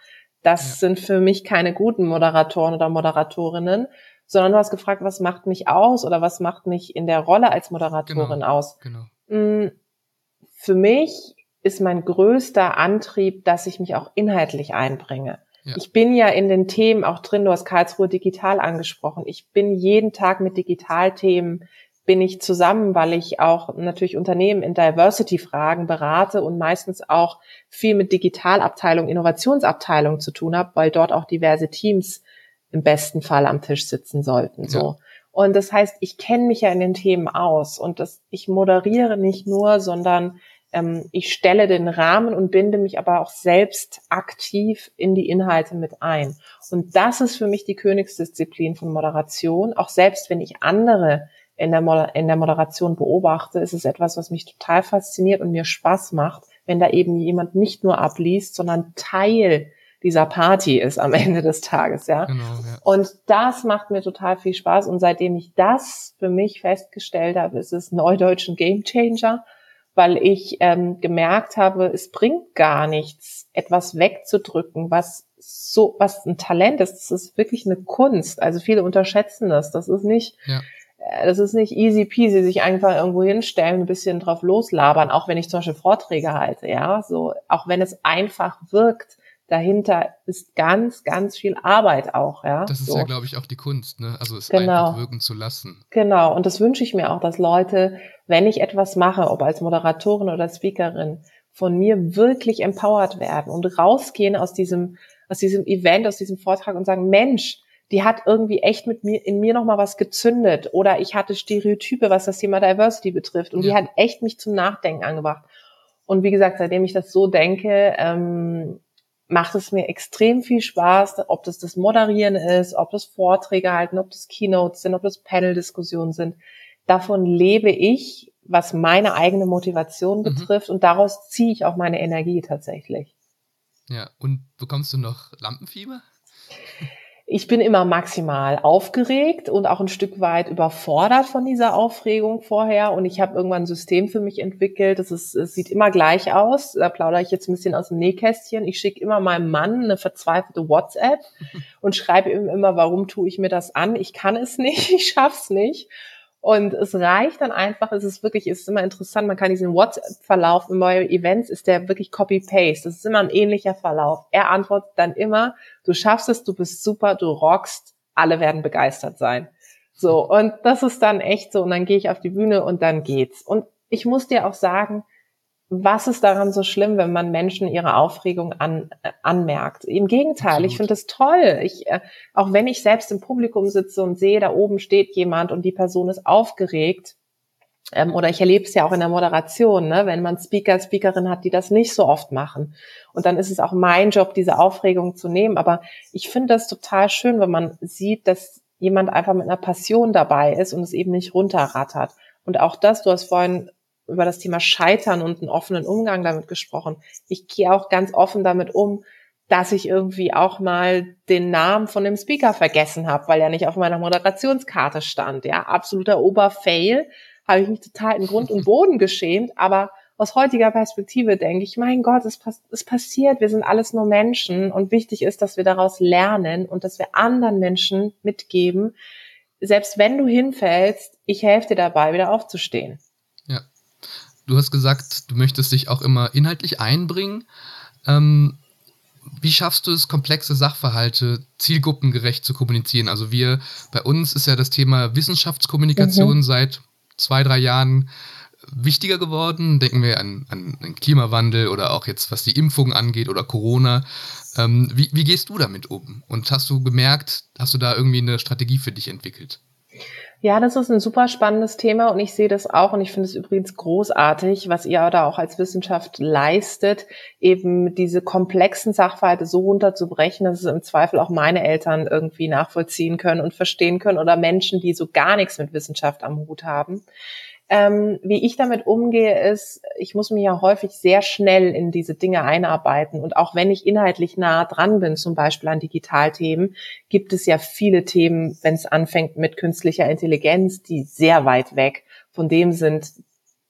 Das 0.42 0.62
ja. 0.62 0.88
sind 0.88 1.00
für 1.00 1.20
mich 1.20 1.44
keine 1.44 1.74
guten 1.74 2.08
Moderatoren 2.08 2.74
oder 2.74 2.90
Moderatorinnen, 2.90 3.88
sondern 4.26 4.54
du 4.54 4.58
hast 4.58 4.72
gefragt, 4.72 5.04
was 5.04 5.20
macht 5.20 5.48
mich 5.48 5.68
aus 5.68 6.06
oder 6.06 6.22
was 6.22 6.40
macht 6.40 6.66
mich 6.66 6.96
in 6.96 7.08
der 7.08 7.20
Rolle 7.20 7.52
als 7.52 7.72
Moderatorin 7.72 8.40
genau, 8.40 8.48
aus? 8.48 8.80
Genau. 8.80 9.06
Mm, 9.28 9.72
für 10.54 10.76
mich 10.76 11.36
ist 11.62 11.82
mein 11.82 12.06
größter 12.06 12.78
Antrieb, 12.78 13.44
dass 13.44 13.68
ich 13.68 13.80
mich 13.80 13.96
auch 13.96 14.12
inhaltlich 14.16 14.74
einbringe. 14.74 15.40
Ja. 15.64 15.76
Ich 15.78 15.92
bin 15.92 16.16
ja 16.16 16.30
in 16.30 16.48
den 16.48 16.68
Themen 16.68 17.04
auch 17.04 17.20
drin, 17.20 17.44
du 17.44 17.52
hast 17.52 17.66
Karlsruhe 17.66 18.08
digital 18.08 18.60
angesprochen. 18.60 19.24
Ich 19.26 19.52
bin 19.52 19.76
jeden 19.76 20.14
Tag 20.14 20.40
mit 20.40 20.56
Digitalthemen 20.58 21.68
bin 22.10 22.22
ich 22.22 22.42
zusammen, 22.42 22.96
weil 22.96 23.14
ich 23.14 23.40
auch 23.40 23.76
natürlich 23.76 24.18
Unternehmen 24.18 24.64
in 24.64 24.74
Diversity-Fragen 24.74 25.86
berate 25.86 26.42
und 26.42 26.58
meistens 26.58 27.08
auch 27.08 27.40
viel 27.68 27.94
mit 27.94 28.12
Digitalabteilung, 28.12 29.08
Innovationsabteilung 29.08 30.20
zu 30.20 30.32
tun 30.32 30.58
habe, 30.58 30.72
weil 30.74 30.90
dort 30.90 31.12
auch 31.12 31.26
diverse 31.26 31.70
Teams 31.70 32.24
im 32.72 32.82
besten 32.82 33.22
Fall 33.22 33.46
am 33.46 33.62
Tisch 33.62 33.88
sitzen 33.88 34.24
sollten. 34.24 34.68
So. 34.68 34.80
Ja. 34.80 34.96
Und 35.30 35.56
das 35.56 35.72
heißt, 35.72 35.98
ich 36.00 36.18
kenne 36.18 36.46
mich 36.46 36.62
ja 36.62 36.72
in 36.72 36.80
den 36.80 36.96
Themen 36.96 37.28
aus 37.28 37.78
und 37.78 38.00
das, 38.00 38.24
ich 38.32 38.48
moderiere 38.48 39.16
nicht 39.16 39.46
nur, 39.46 39.80
sondern 39.80 40.40
ähm, 40.74 41.06
ich 41.12 41.32
stelle 41.32 41.68
den 41.68 41.88
Rahmen 41.88 42.34
und 42.34 42.50
binde 42.50 42.80
mich 42.80 42.98
aber 42.98 43.22
auch 43.22 43.30
selbst 43.30 44.02
aktiv 44.10 44.90
in 44.98 45.14
die 45.14 45.30
Inhalte 45.30 45.76
mit 45.76 46.02
ein. 46.02 46.36
Und 46.72 46.96
das 46.96 47.22
ist 47.22 47.38
für 47.38 47.46
mich 47.46 47.66
die 47.66 47.76
Königsdisziplin 47.76 48.76
von 48.76 48.92
Moderation. 48.92 49.74
Auch 49.74 49.90
selbst 49.90 50.32
wenn 50.32 50.42
ich 50.42 50.64
andere 50.64 51.30
in 51.60 51.72
der, 51.72 52.16
in 52.16 52.28
der 52.28 52.38
Moderation 52.38 52.96
beobachte, 52.96 53.60
ist 53.60 53.74
es 53.74 53.84
etwas, 53.84 54.16
was 54.16 54.32
mich 54.32 54.46
total 54.46 54.82
fasziniert 54.82 55.42
und 55.42 55.52
mir 55.52 55.66
Spaß 55.66 56.14
macht, 56.14 56.44
wenn 56.66 56.80
da 56.80 56.90
eben 56.90 57.18
jemand 57.18 57.54
nicht 57.54 57.84
nur 57.84 58.00
abliest, 58.00 58.56
sondern 58.56 58.94
Teil 58.96 59.72
dieser 60.02 60.26
Party 60.26 60.80
ist 60.80 60.98
am 60.98 61.14
Ende 61.26 61.42
des 61.42 61.60
Tages, 61.60 62.08
ja. 62.08 62.26
Genau, 62.26 62.44
ja. 62.44 62.78
Und 62.84 63.10
das 63.26 63.66
macht 63.66 63.92
mir 63.92 64.02
total 64.02 64.38
viel 64.38 64.54
Spaß. 64.54 64.88
Und 64.88 65.00
seitdem 65.00 65.36
ich 65.36 65.54
das 65.56 66.16
für 66.18 66.30
mich 66.30 66.62
festgestellt 66.62 67.36
habe, 67.36 67.60
ist 67.60 67.74
es 67.74 67.92
neudeutschen 67.92 68.56
Game 68.56 68.84
Changer 68.84 69.44
weil 70.00 70.16
ich 70.16 70.58
ähm, 70.62 71.02
gemerkt 71.02 71.58
habe, 71.58 71.88
es 71.88 72.10
bringt 72.10 72.56
gar 72.56 72.88
nichts, 72.88 73.50
etwas 73.52 73.98
wegzudrücken, 73.98 74.90
was 74.90 75.28
so, 75.38 75.98
was 76.00 76.26
ein 76.26 76.38
Talent 76.38 76.80
ist. 76.80 76.94
Das 76.94 77.12
ist 77.12 77.38
wirklich 77.38 77.66
eine 77.66 77.76
Kunst. 77.76 78.42
Also 78.42 78.62
viele 78.62 78.84
unterschätzen 78.84 79.50
das. 79.50 79.72
Das 79.72 79.90
ist 79.90 80.06
nicht, 80.06 80.38
ja. 80.46 80.62
Äh, 81.00 81.26
das 81.26 81.40
ist 81.40 81.54
nicht 81.54 81.72
easy 81.72 82.06
peasy, 82.06 82.44
sich 82.44 82.62
einfach 82.62 82.96
irgendwo 82.96 83.24
hinstellen, 83.24 83.82
ein 83.82 83.86
bisschen 83.88 84.20
drauf 84.20 84.42
loslabern, 84.42 85.10
auch 85.10 85.28
wenn 85.28 85.38
ich 85.38 85.50
zum 85.50 85.60
Beispiel 85.60 85.74
Vorträge 85.74 86.34
halte, 86.34 86.68
ja, 86.68 87.02
so, 87.02 87.34
auch 87.48 87.68
wenn 87.68 87.82
es 87.82 88.04
einfach 88.04 88.60
wirkt, 88.70 89.18
dahinter 89.48 90.10
ist 90.26 90.56
ganz, 90.56 91.04
ganz 91.04 91.38
viel 91.38 91.56
Arbeit 91.64 92.14
auch, 92.14 92.44
ja. 92.44 92.66
Das 92.66 92.80
ist 92.80 92.88
so. 92.88 92.98
ja, 92.98 93.04
glaube 93.04 93.26
ich, 93.26 93.36
auch 93.36 93.46
die 93.46 93.56
Kunst, 93.56 94.00
ne? 94.00 94.16
Also 94.20 94.38
es 94.38 94.50
genau. 94.50 94.90
einfach 94.90 95.00
wirken 95.00 95.20
zu 95.20 95.34
lassen. 95.34 95.84
Genau. 95.90 96.36
Und 96.36 96.46
das 96.46 96.60
wünsche 96.60 96.84
ich 96.84 96.94
mir 96.94 97.12
auch, 97.12 97.20
dass 97.20 97.40
Leute, 97.40 98.00
wenn 98.28 98.46
ich 98.46 98.62
etwas 98.62 98.96
mache, 98.96 99.30
ob 99.30 99.42
als 99.42 99.62
Moderatorin 99.62 100.30
oder 100.30 100.48
Speakerin, 100.48 101.24
von 101.52 101.78
mir 101.78 102.16
wirklich 102.16 102.62
empowered 102.62 103.20
werden 103.20 103.52
und 103.52 103.66
rausgehen 103.78 104.36
aus 104.36 104.54
diesem, 104.54 104.98
aus 105.28 105.40
diesem 105.40 105.66
Event, 105.66 106.08
aus 106.08 106.18
diesem 106.18 106.38
Vortrag 106.38 106.76
und 106.76 106.86
sagen, 106.86 107.10
Mensch, 107.10 107.58
die 107.92 108.04
hat 108.04 108.24
irgendwie 108.26 108.60
echt 108.60 108.88
mit 108.88 109.04
mir, 109.04 109.26
in 109.26 109.40
mir 109.40 109.54
nochmal 109.54 109.78
was 109.78 109.98
gezündet 109.98 110.70
oder 110.74 111.00
ich 111.00 111.16
hatte 111.16 111.36
Stereotype, 111.36 112.10
was 112.10 112.26
das 112.26 112.38
Thema 112.38 112.60
Diversity 112.60 113.12
betrifft 113.12 113.54
und 113.54 113.64
ja. 113.64 113.70
die 113.70 113.76
hat 113.76 113.92
echt 113.96 114.22
mich 114.22 114.40
zum 114.40 114.54
Nachdenken 114.54 115.04
angebracht. 115.04 115.46
Und 116.06 116.24
wie 116.24 116.32
gesagt, 116.32 116.58
seitdem 116.58 116.84
ich 116.86 116.94
das 116.94 117.12
so 117.12 117.28
denke, 117.28 117.96
ähm, 117.98 118.80
macht 119.28 119.54
es 119.56 119.72
mir 119.72 119.88
extrem 119.90 120.42
viel 120.42 120.62
Spaß, 120.62 121.30
ob 121.30 121.44
das 121.44 121.60
das 121.60 121.76
Moderieren 121.76 122.36
ist, 122.36 122.74
ob 122.74 122.90
das 122.90 123.06
Vorträge 123.06 123.72
halten, 123.72 124.00
ob 124.00 124.10
das 124.10 124.28
Keynotes 124.28 124.82
sind, 124.82 124.96
ob 124.96 125.04
das 125.04 125.20
Panel-Diskussionen 125.20 126.14
sind. 126.14 126.36
Davon 126.88 127.26
lebe 127.26 127.70
ich, 127.70 128.34
was 128.42 128.74
meine 128.74 129.14
eigene 129.14 129.46
Motivation 129.46 130.20
mhm. 130.20 130.24
betrifft 130.24 130.70
und 130.70 130.84
daraus 130.84 131.30
ziehe 131.30 131.52
ich 131.52 131.66
auch 131.66 131.76
meine 131.76 132.02
Energie 132.02 132.42
tatsächlich. 132.42 133.16
Ja, 133.88 134.10
und 134.20 134.46
bekommst 134.58 134.94
du 134.94 134.98
noch 134.98 135.32
Lampenfieber? 135.40 136.02
ich 137.32 137.46
bin 137.46 137.62
immer 137.62 137.86
maximal 137.86 138.58
aufgeregt 138.58 139.50
und 139.50 139.68
auch 139.68 139.80
ein 139.80 139.88
Stück 139.88 140.20
weit 140.20 140.50
überfordert 140.50 141.28
von 141.28 141.46
dieser 141.46 141.76
Aufregung 141.76 142.42
vorher. 142.42 142.92
Und 142.92 143.06
ich 143.06 143.22
habe 143.22 143.36
irgendwann 143.36 143.64
ein 143.64 143.68
System 143.68 144.08
für 144.08 144.20
mich 144.20 144.40
entwickelt. 144.40 144.98
Das, 144.98 145.12
ist, 145.12 145.36
es 145.36 145.54
sieht 145.54 145.70
immer 145.70 145.92
gleich 145.92 146.34
aus. 146.34 146.74
Da 146.74 146.90
plaudere 146.90 147.22
ich 147.22 147.30
jetzt 147.30 147.48
ein 147.48 147.52
bisschen 147.52 147.76
aus 147.76 147.90
dem 147.90 148.00
Nähkästchen. 148.00 148.68
Ich 148.68 148.80
schicke 148.80 149.00
immer 149.00 149.20
meinem 149.20 149.52
Mann 149.52 149.84
eine 149.84 149.98
verzweifelte 149.98 150.68
WhatsApp 150.68 151.20
und 151.82 151.96
schreibe 151.96 152.32
ihm 152.32 152.50
immer, 152.50 152.76
warum 152.76 153.08
tue 153.08 153.28
ich 153.28 153.38
mir 153.38 153.50
das 153.50 153.76
an? 153.76 153.96
Ich 153.96 154.12
kann 154.14 154.36
es 154.36 154.58
nicht, 154.58 154.90
ich 154.92 155.12
schaff's 155.14 155.52
nicht. 155.52 155.88
Und 156.42 156.74
es 156.74 156.96
reicht 156.96 157.42
dann 157.42 157.52
einfach, 157.52 157.92
es 157.92 158.04
ist 158.06 158.24
wirklich, 158.24 158.48
es 158.48 158.62
ist 158.62 158.70
immer 158.70 158.84
interessant, 158.84 159.28
man 159.28 159.36
kann 159.36 159.50
diesen 159.50 159.74
WhatsApp-Verlauf 159.74 160.70
in 160.70 160.78
neue 160.78 161.10
Events, 161.10 161.50
ist 161.50 161.68
der 161.68 161.88
wirklich 161.90 162.12
Copy-Paste. 162.12 162.88
Das 162.88 162.96
ist 162.96 163.06
immer 163.06 163.20
ein 163.20 163.30
ähnlicher 163.30 163.76
Verlauf. 163.76 164.26
Er 164.32 164.50
antwortet 164.50 164.92
dann 164.96 165.14
immer, 165.14 165.56
du 165.84 165.94
schaffst 165.94 166.30
es, 166.30 166.44
du 166.44 166.54
bist 166.54 166.82
super, 166.82 167.16
du 167.16 167.30
rockst, 167.30 167.94
alle 168.16 168.40
werden 168.40 168.62
begeistert 168.62 169.18
sein. 169.18 169.50
So, 169.94 170.26
und 170.26 170.54
das 170.64 170.82
ist 170.82 171.02
dann 171.02 171.20
echt 171.20 171.52
so, 171.52 171.64
und 171.64 171.72
dann 171.72 171.86
gehe 171.86 171.98
ich 171.98 172.10
auf 172.10 172.22
die 172.22 172.30
Bühne 172.30 172.64
und 172.64 172.82
dann 172.82 173.04
geht's. 173.04 173.42
Und 173.42 173.66
ich 173.90 174.06
muss 174.06 174.28
dir 174.28 174.48
auch 174.48 174.54
sagen, 174.54 175.04
was 175.70 176.08
ist 176.08 176.24
daran 176.24 176.52
so 176.52 176.64
schlimm, 176.64 176.98
wenn 176.98 177.12
man 177.12 177.30
Menschen 177.30 177.68
ihre 177.68 177.96
Aufregung 177.96 178.54
an, 178.54 178.90
äh, 179.04 179.12
anmerkt? 179.22 179.86
Im 179.86 180.08
Gegenteil, 180.08 180.54
Absolut. 180.54 180.72
ich 180.72 180.78
finde 180.78 180.90
das 180.90 181.06
toll. 181.06 181.60
Ich, 181.62 181.88
äh, 181.88 182.00
auch 182.34 182.52
wenn 182.52 182.68
ich 182.68 182.82
selbst 182.82 183.12
im 183.12 183.20
Publikum 183.20 183.68
sitze 183.70 184.02
und 184.02 184.18
sehe, 184.18 184.40
da 184.40 184.52
oben 184.52 184.80
steht 184.80 185.16
jemand 185.16 185.52
und 185.52 185.62
die 185.62 185.72
Person 185.72 186.10
ist 186.10 186.26
aufgeregt, 186.26 187.16
ähm, 187.92 188.14
oder 188.14 188.30
ich 188.30 188.40
erlebe 188.40 188.66
es 188.66 188.74
ja 188.74 188.86
auch 188.86 188.92
in 188.92 189.00
der 189.00 189.10
Moderation, 189.10 189.88
ne, 189.88 190.06
wenn 190.06 190.22
man 190.22 190.38
Speaker, 190.38 190.80
Speakerin 190.80 191.30
hat, 191.30 191.44
die 191.44 191.50
das 191.50 191.72
nicht 191.72 191.94
so 191.94 192.06
oft 192.06 192.32
machen. 192.32 192.76
Und 193.14 193.26
dann 193.26 193.38
ist 193.38 193.52
es 193.52 193.60
auch 193.60 193.72
mein 193.72 194.12
Job, 194.12 194.34
diese 194.34 194.60
Aufregung 194.60 195.16
zu 195.16 195.28
nehmen. 195.30 195.58
Aber 195.58 195.82
ich 196.12 196.30
finde 196.30 196.54
das 196.54 196.68
total 196.68 197.10
schön, 197.10 197.40
wenn 197.40 197.52
man 197.52 197.78
sieht, 197.82 198.28
dass 198.28 198.62
jemand 198.80 199.10
einfach 199.10 199.34
mit 199.34 199.44
einer 199.44 199.58
Passion 199.58 200.14
dabei 200.14 200.54
ist 200.54 200.74
und 200.74 200.82
es 200.82 200.94
eben 200.94 201.12
nicht 201.12 201.34
runterrattert. 201.34 202.14
Und 202.46 202.60
auch 202.60 202.76
das, 202.76 203.04
du 203.04 203.12
hast 203.12 203.26
vorhin 203.26 203.70
über 204.10 204.26
das 204.26 204.40
Thema 204.40 204.60
Scheitern 204.60 205.22
und 205.22 205.42
einen 205.42 205.50
offenen 205.50 205.86
Umgang 205.86 206.24
damit 206.24 206.48
gesprochen. 206.48 206.98
Ich 207.28 207.48
gehe 207.48 207.72
auch 207.72 207.90
ganz 207.90 208.14
offen 208.14 208.44
damit 208.44 208.74
um, 208.74 209.04
dass 209.48 209.72
ich 209.72 209.88
irgendwie 209.88 210.34
auch 210.34 210.60
mal 210.60 211.16
den 211.28 211.50
Namen 211.50 211.88
von 211.88 212.04
dem 212.04 212.16
Speaker 212.16 212.54
vergessen 212.54 213.08
habe, 213.08 213.28
weil 213.28 213.42
er 213.42 213.50
nicht 213.50 213.68
auf 213.68 213.76
meiner 213.76 213.98
Moderationskarte 213.98 215.02
stand. 215.02 215.44
Ja, 215.46 215.64
absoluter 215.64 216.20
Oberfail. 216.20 217.10
Habe 217.48 217.62
ich 217.62 217.68
mich 217.68 217.80
total 217.80 218.18
in 218.18 218.28
Grund 218.28 218.52
und 218.52 218.66
Boden 218.66 219.00
geschämt, 219.00 219.52
aber 219.58 219.90
aus 220.18 220.36
heutiger 220.36 220.70
Perspektive 220.70 221.38
denke 221.38 221.64
ich, 221.64 221.78
mein 221.78 222.04
Gott, 222.04 222.26
es, 222.26 222.38
pass 222.38 222.62
es 222.72 222.84
passiert, 222.84 223.40
wir 223.40 223.50
sind 223.50 223.64
alles 223.64 223.94
nur 223.94 224.06
Menschen 224.06 224.72
und 224.72 224.92
wichtig 224.92 225.22
ist, 225.22 225.42
dass 225.42 225.56
wir 225.56 225.64
daraus 225.64 226.00
lernen 226.00 226.66
und 226.66 226.84
dass 226.84 227.00
wir 227.00 227.08
anderen 227.14 227.60
Menschen 227.60 228.14
mitgeben, 228.22 228.96
selbst 229.62 229.98
wenn 229.98 230.18
du 230.18 230.28
hinfällst, 230.28 231.18
ich 231.26 231.44
helfe 231.44 231.70
dir 231.70 231.76
dabei, 231.76 232.14
wieder 232.14 232.32
aufzustehen. 232.32 233.00
Du 234.50 234.58
hast 234.58 234.72
gesagt, 234.72 235.30
du 235.30 235.36
möchtest 235.36 235.72
dich 235.72 235.90
auch 235.90 236.02
immer 236.02 236.34
inhaltlich 236.34 236.80
einbringen. 236.80 237.44
Ähm, 238.08 238.58
wie 239.42 239.52
schaffst 239.52 239.86
du 239.86 239.92
es, 239.92 240.08
komplexe 240.08 240.56
Sachverhalte 240.56 241.46
zielgruppengerecht 241.60 242.44
zu 242.44 242.56
kommunizieren? 242.56 243.10
Also 243.10 243.32
wir, 243.32 243.60
bei 243.92 244.02
uns 244.02 244.34
ist 244.34 244.48
ja 244.48 244.56
das 244.56 244.72
Thema 244.72 245.16
Wissenschaftskommunikation 245.16 246.38
mhm. 246.38 246.44
seit 246.44 246.82
zwei, 247.16 247.44
drei 247.44 247.60
Jahren 247.60 248.10
wichtiger 248.72 249.20
geworden. 249.20 249.80
Denken 249.80 250.02
wir 250.02 250.20
an, 250.20 250.48
an, 250.50 250.78
den 250.82 250.96
Klimawandel 250.96 251.68
oder 251.68 251.92
auch 251.92 252.08
jetzt, 252.08 252.32
was 252.32 252.42
die 252.42 252.54
Impfung 252.54 252.92
angeht 252.92 253.30
oder 253.30 253.44
Corona. 253.44 254.04
Ähm, 254.58 254.90
wie, 254.96 255.10
wie 255.14 255.26
gehst 255.26 255.50
du 255.50 255.60
damit 255.60 255.92
um? 255.92 256.24
Und 256.28 256.50
hast 256.50 256.72
du 256.72 256.82
gemerkt, 256.82 257.44
hast 257.60 257.76
du 257.76 257.78
da 257.78 257.96
irgendwie 257.96 258.18
eine 258.18 258.40
Strategie 258.40 258.80
für 258.80 258.92
dich 258.92 259.10
entwickelt? 259.10 259.60
Ja, 260.42 260.62
das 260.62 260.78
ist 260.78 260.90
ein 260.90 261.02
super 261.02 261.28
spannendes 261.28 261.76
Thema 261.76 262.08
und 262.08 262.20
ich 262.22 262.34
sehe 262.34 262.48
das 262.48 262.66
auch 262.66 262.94
und 262.94 263.02
ich 263.02 263.12
finde 263.12 263.28
es 263.28 263.36
übrigens 263.36 263.76
großartig, 263.76 264.70
was 264.70 264.86
ihr 264.86 265.10
da 265.10 265.26
auch 265.26 265.38
als 265.38 265.60
Wissenschaft 265.60 266.18
leistet, 266.18 267.08
eben 267.42 267.94
diese 267.94 268.22
komplexen 268.22 268.94
Sachverhalte 268.94 269.46
so 269.46 269.60
runterzubrechen, 269.60 270.46
dass 270.46 270.60
es 270.60 270.66
im 270.66 270.82
Zweifel 270.82 271.20
auch 271.20 271.30
meine 271.30 271.68
Eltern 271.68 272.08
irgendwie 272.08 272.48
nachvollziehen 272.48 273.18
können 273.18 273.42
und 273.42 273.54
verstehen 273.54 274.00
können 274.00 274.18
oder 274.18 274.38
Menschen, 274.38 274.80
die 274.80 274.94
so 274.94 275.08
gar 275.08 275.36
nichts 275.36 275.58
mit 275.58 275.74
Wissenschaft 275.74 276.24
am 276.24 276.38
Hut 276.48 276.64
haben. 276.64 277.04
Ähm, 277.72 278.20
wie 278.24 278.44
ich 278.44 278.56
damit 278.56 278.88
umgehe, 278.88 279.48
ist, 279.52 279.82
ich 279.96 280.16
muss 280.16 280.32
mich 280.32 280.44
ja 280.44 280.60
häufig 280.60 280.92
sehr 280.92 281.22
schnell 281.22 281.76
in 281.76 281.92
diese 281.92 282.16
Dinge 282.16 282.44
einarbeiten. 282.44 283.22
Und 283.22 283.38
auch 283.38 283.54
wenn 283.54 283.70
ich 283.70 283.86
inhaltlich 283.86 284.38
nah 284.38 284.66
dran 284.66 285.00
bin, 285.00 285.16
zum 285.16 285.36
Beispiel 285.36 285.70
an 285.70 285.80
Digitalthemen, 285.80 286.76
gibt 287.10 287.32
es 287.32 287.46
ja 287.46 287.60
viele 287.60 288.06
Themen, 288.06 288.58
wenn 288.64 288.74
es 288.74 288.88
anfängt 288.88 289.38
mit 289.38 289.56
künstlicher 289.56 290.10
Intelligenz, 290.10 290.82
die 290.82 291.04
sehr 291.04 291.46
weit 291.46 291.76
weg 291.76 292.06
von 292.32 292.50
dem 292.50 292.72
sind, 292.72 293.12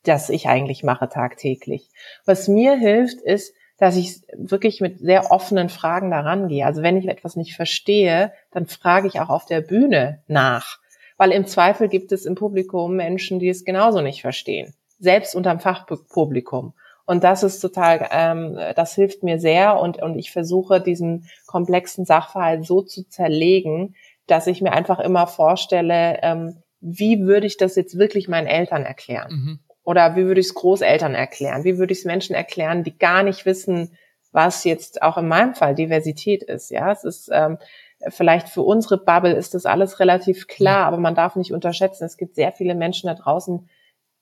das 0.03 0.29
ich 0.29 0.47
eigentlich 0.47 0.81
mache 0.83 1.09
tagtäglich. 1.09 1.89
Was 2.25 2.47
mir 2.47 2.77
hilft, 2.77 3.19
ist, 3.19 3.53
dass 3.79 3.97
ich 3.97 4.21
wirklich 4.33 4.81
mit 4.81 4.99
sehr 4.99 5.31
offenen 5.31 5.69
Fragen 5.69 6.11
daran 6.11 6.47
gehe. 6.47 6.65
Also 6.65 6.81
wenn 6.83 6.97
ich 6.97 7.07
etwas 7.07 7.35
nicht 7.35 7.55
verstehe, 7.55 8.31
dann 8.51 8.67
frage 8.67 9.07
ich 9.07 9.19
auch 9.19 9.29
auf 9.29 9.45
der 9.45 9.61
Bühne 9.61 10.21
nach. 10.27 10.79
Weil 11.19 11.33
im 11.33 11.45
Zweifel 11.45 11.89
gibt 11.89 12.13
es 12.13 12.25
im 12.25 12.35
Publikum 12.35 12.95
Menschen, 12.95 13.39
die 13.39 13.49
es 13.49 13.65
genauso 13.65 13.99
nicht 13.99 14.21
verstehen. 14.21 14.73
Selbst 14.99 15.35
unterm 15.35 15.59
Fachpublikum. 15.59 16.73
Und 17.05 17.25
das 17.25 17.43
ist 17.43 17.59
total, 17.59 18.07
ähm, 18.11 18.57
das 18.75 18.95
hilft 18.95 19.21
mir 19.21 19.37
sehr 19.37 19.79
und, 19.79 20.01
und 20.01 20.17
ich 20.17 20.31
versuche 20.31 20.79
diesen 20.79 21.27
komplexen 21.45 22.05
Sachverhalt 22.05 22.65
so 22.65 22.81
zu 22.81 23.03
zerlegen, 23.09 23.95
dass 24.27 24.47
ich 24.47 24.61
mir 24.61 24.71
einfach 24.71 24.99
immer 24.99 25.27
vorstelle, 25.27 26.19
ähm, 26.21 26.63
wie 26.79 27.19
würde 27.21 27.47
ich 27.47 27.57
das 27.57 27.75
jetzt 27.75 27.97
wirklich 27.97 28.29
meinen 28.29 28.47
Eltern 28.47 28.85
erklären? 28.85 29.31
Mhm. 29.31 29.59
Oder 29.83 30.15
wie 30.15 30.23
würde 30.23 30.39
ich 30.39 30.47
es 30.47 30.53
Großeltern 30.53 31.15
erklären? 31.15 31.65
Wie 31.65 31.77
würde 31.77 31.91
ich 31.91 31.99
es 31.99 32.05
Menschen 32.05 32.35
erklären, 32.35 32.85
die 32.85 32.97
gar 32.97 33.23
nicht 33.23 33.45
wissen, 33.45 33.97
was 34.31 34.63
jetzt 34.63 35.01
auch 35.01 35.17
in 35.17 35.27
meinem 35.27 35.53
Fall 35.53 35.75
Diversität 35.75 36.43
ist? 36.43 36.71
Ja, 36.71 36.91
es 36.93 37.03
ist 37.03 37.29
ähm, 37.33 37.57
vielleicht 38.07 38.49
für 38.49 38.61
unsere 38.61 38.97
Bubble 38.97 39.33
ist 39.33 39.53
das 39.53 39.65
alles 39.65 39.99
relativ 39.99 40.47
klar, 40.47 40.85
aber 40.85 40.97
man 40.97 41.15
darf 41.15 41.35
nicht 41.35 41.53
unterschätzen, 41.53 42.05
es 42.05 42.17
gibt 42.17 42.35
sehr 42.35 42.51
viele 42.51 42.75
Menschen 42.75 43.07
da 43.07 43.13
draußen, 43.13 43.69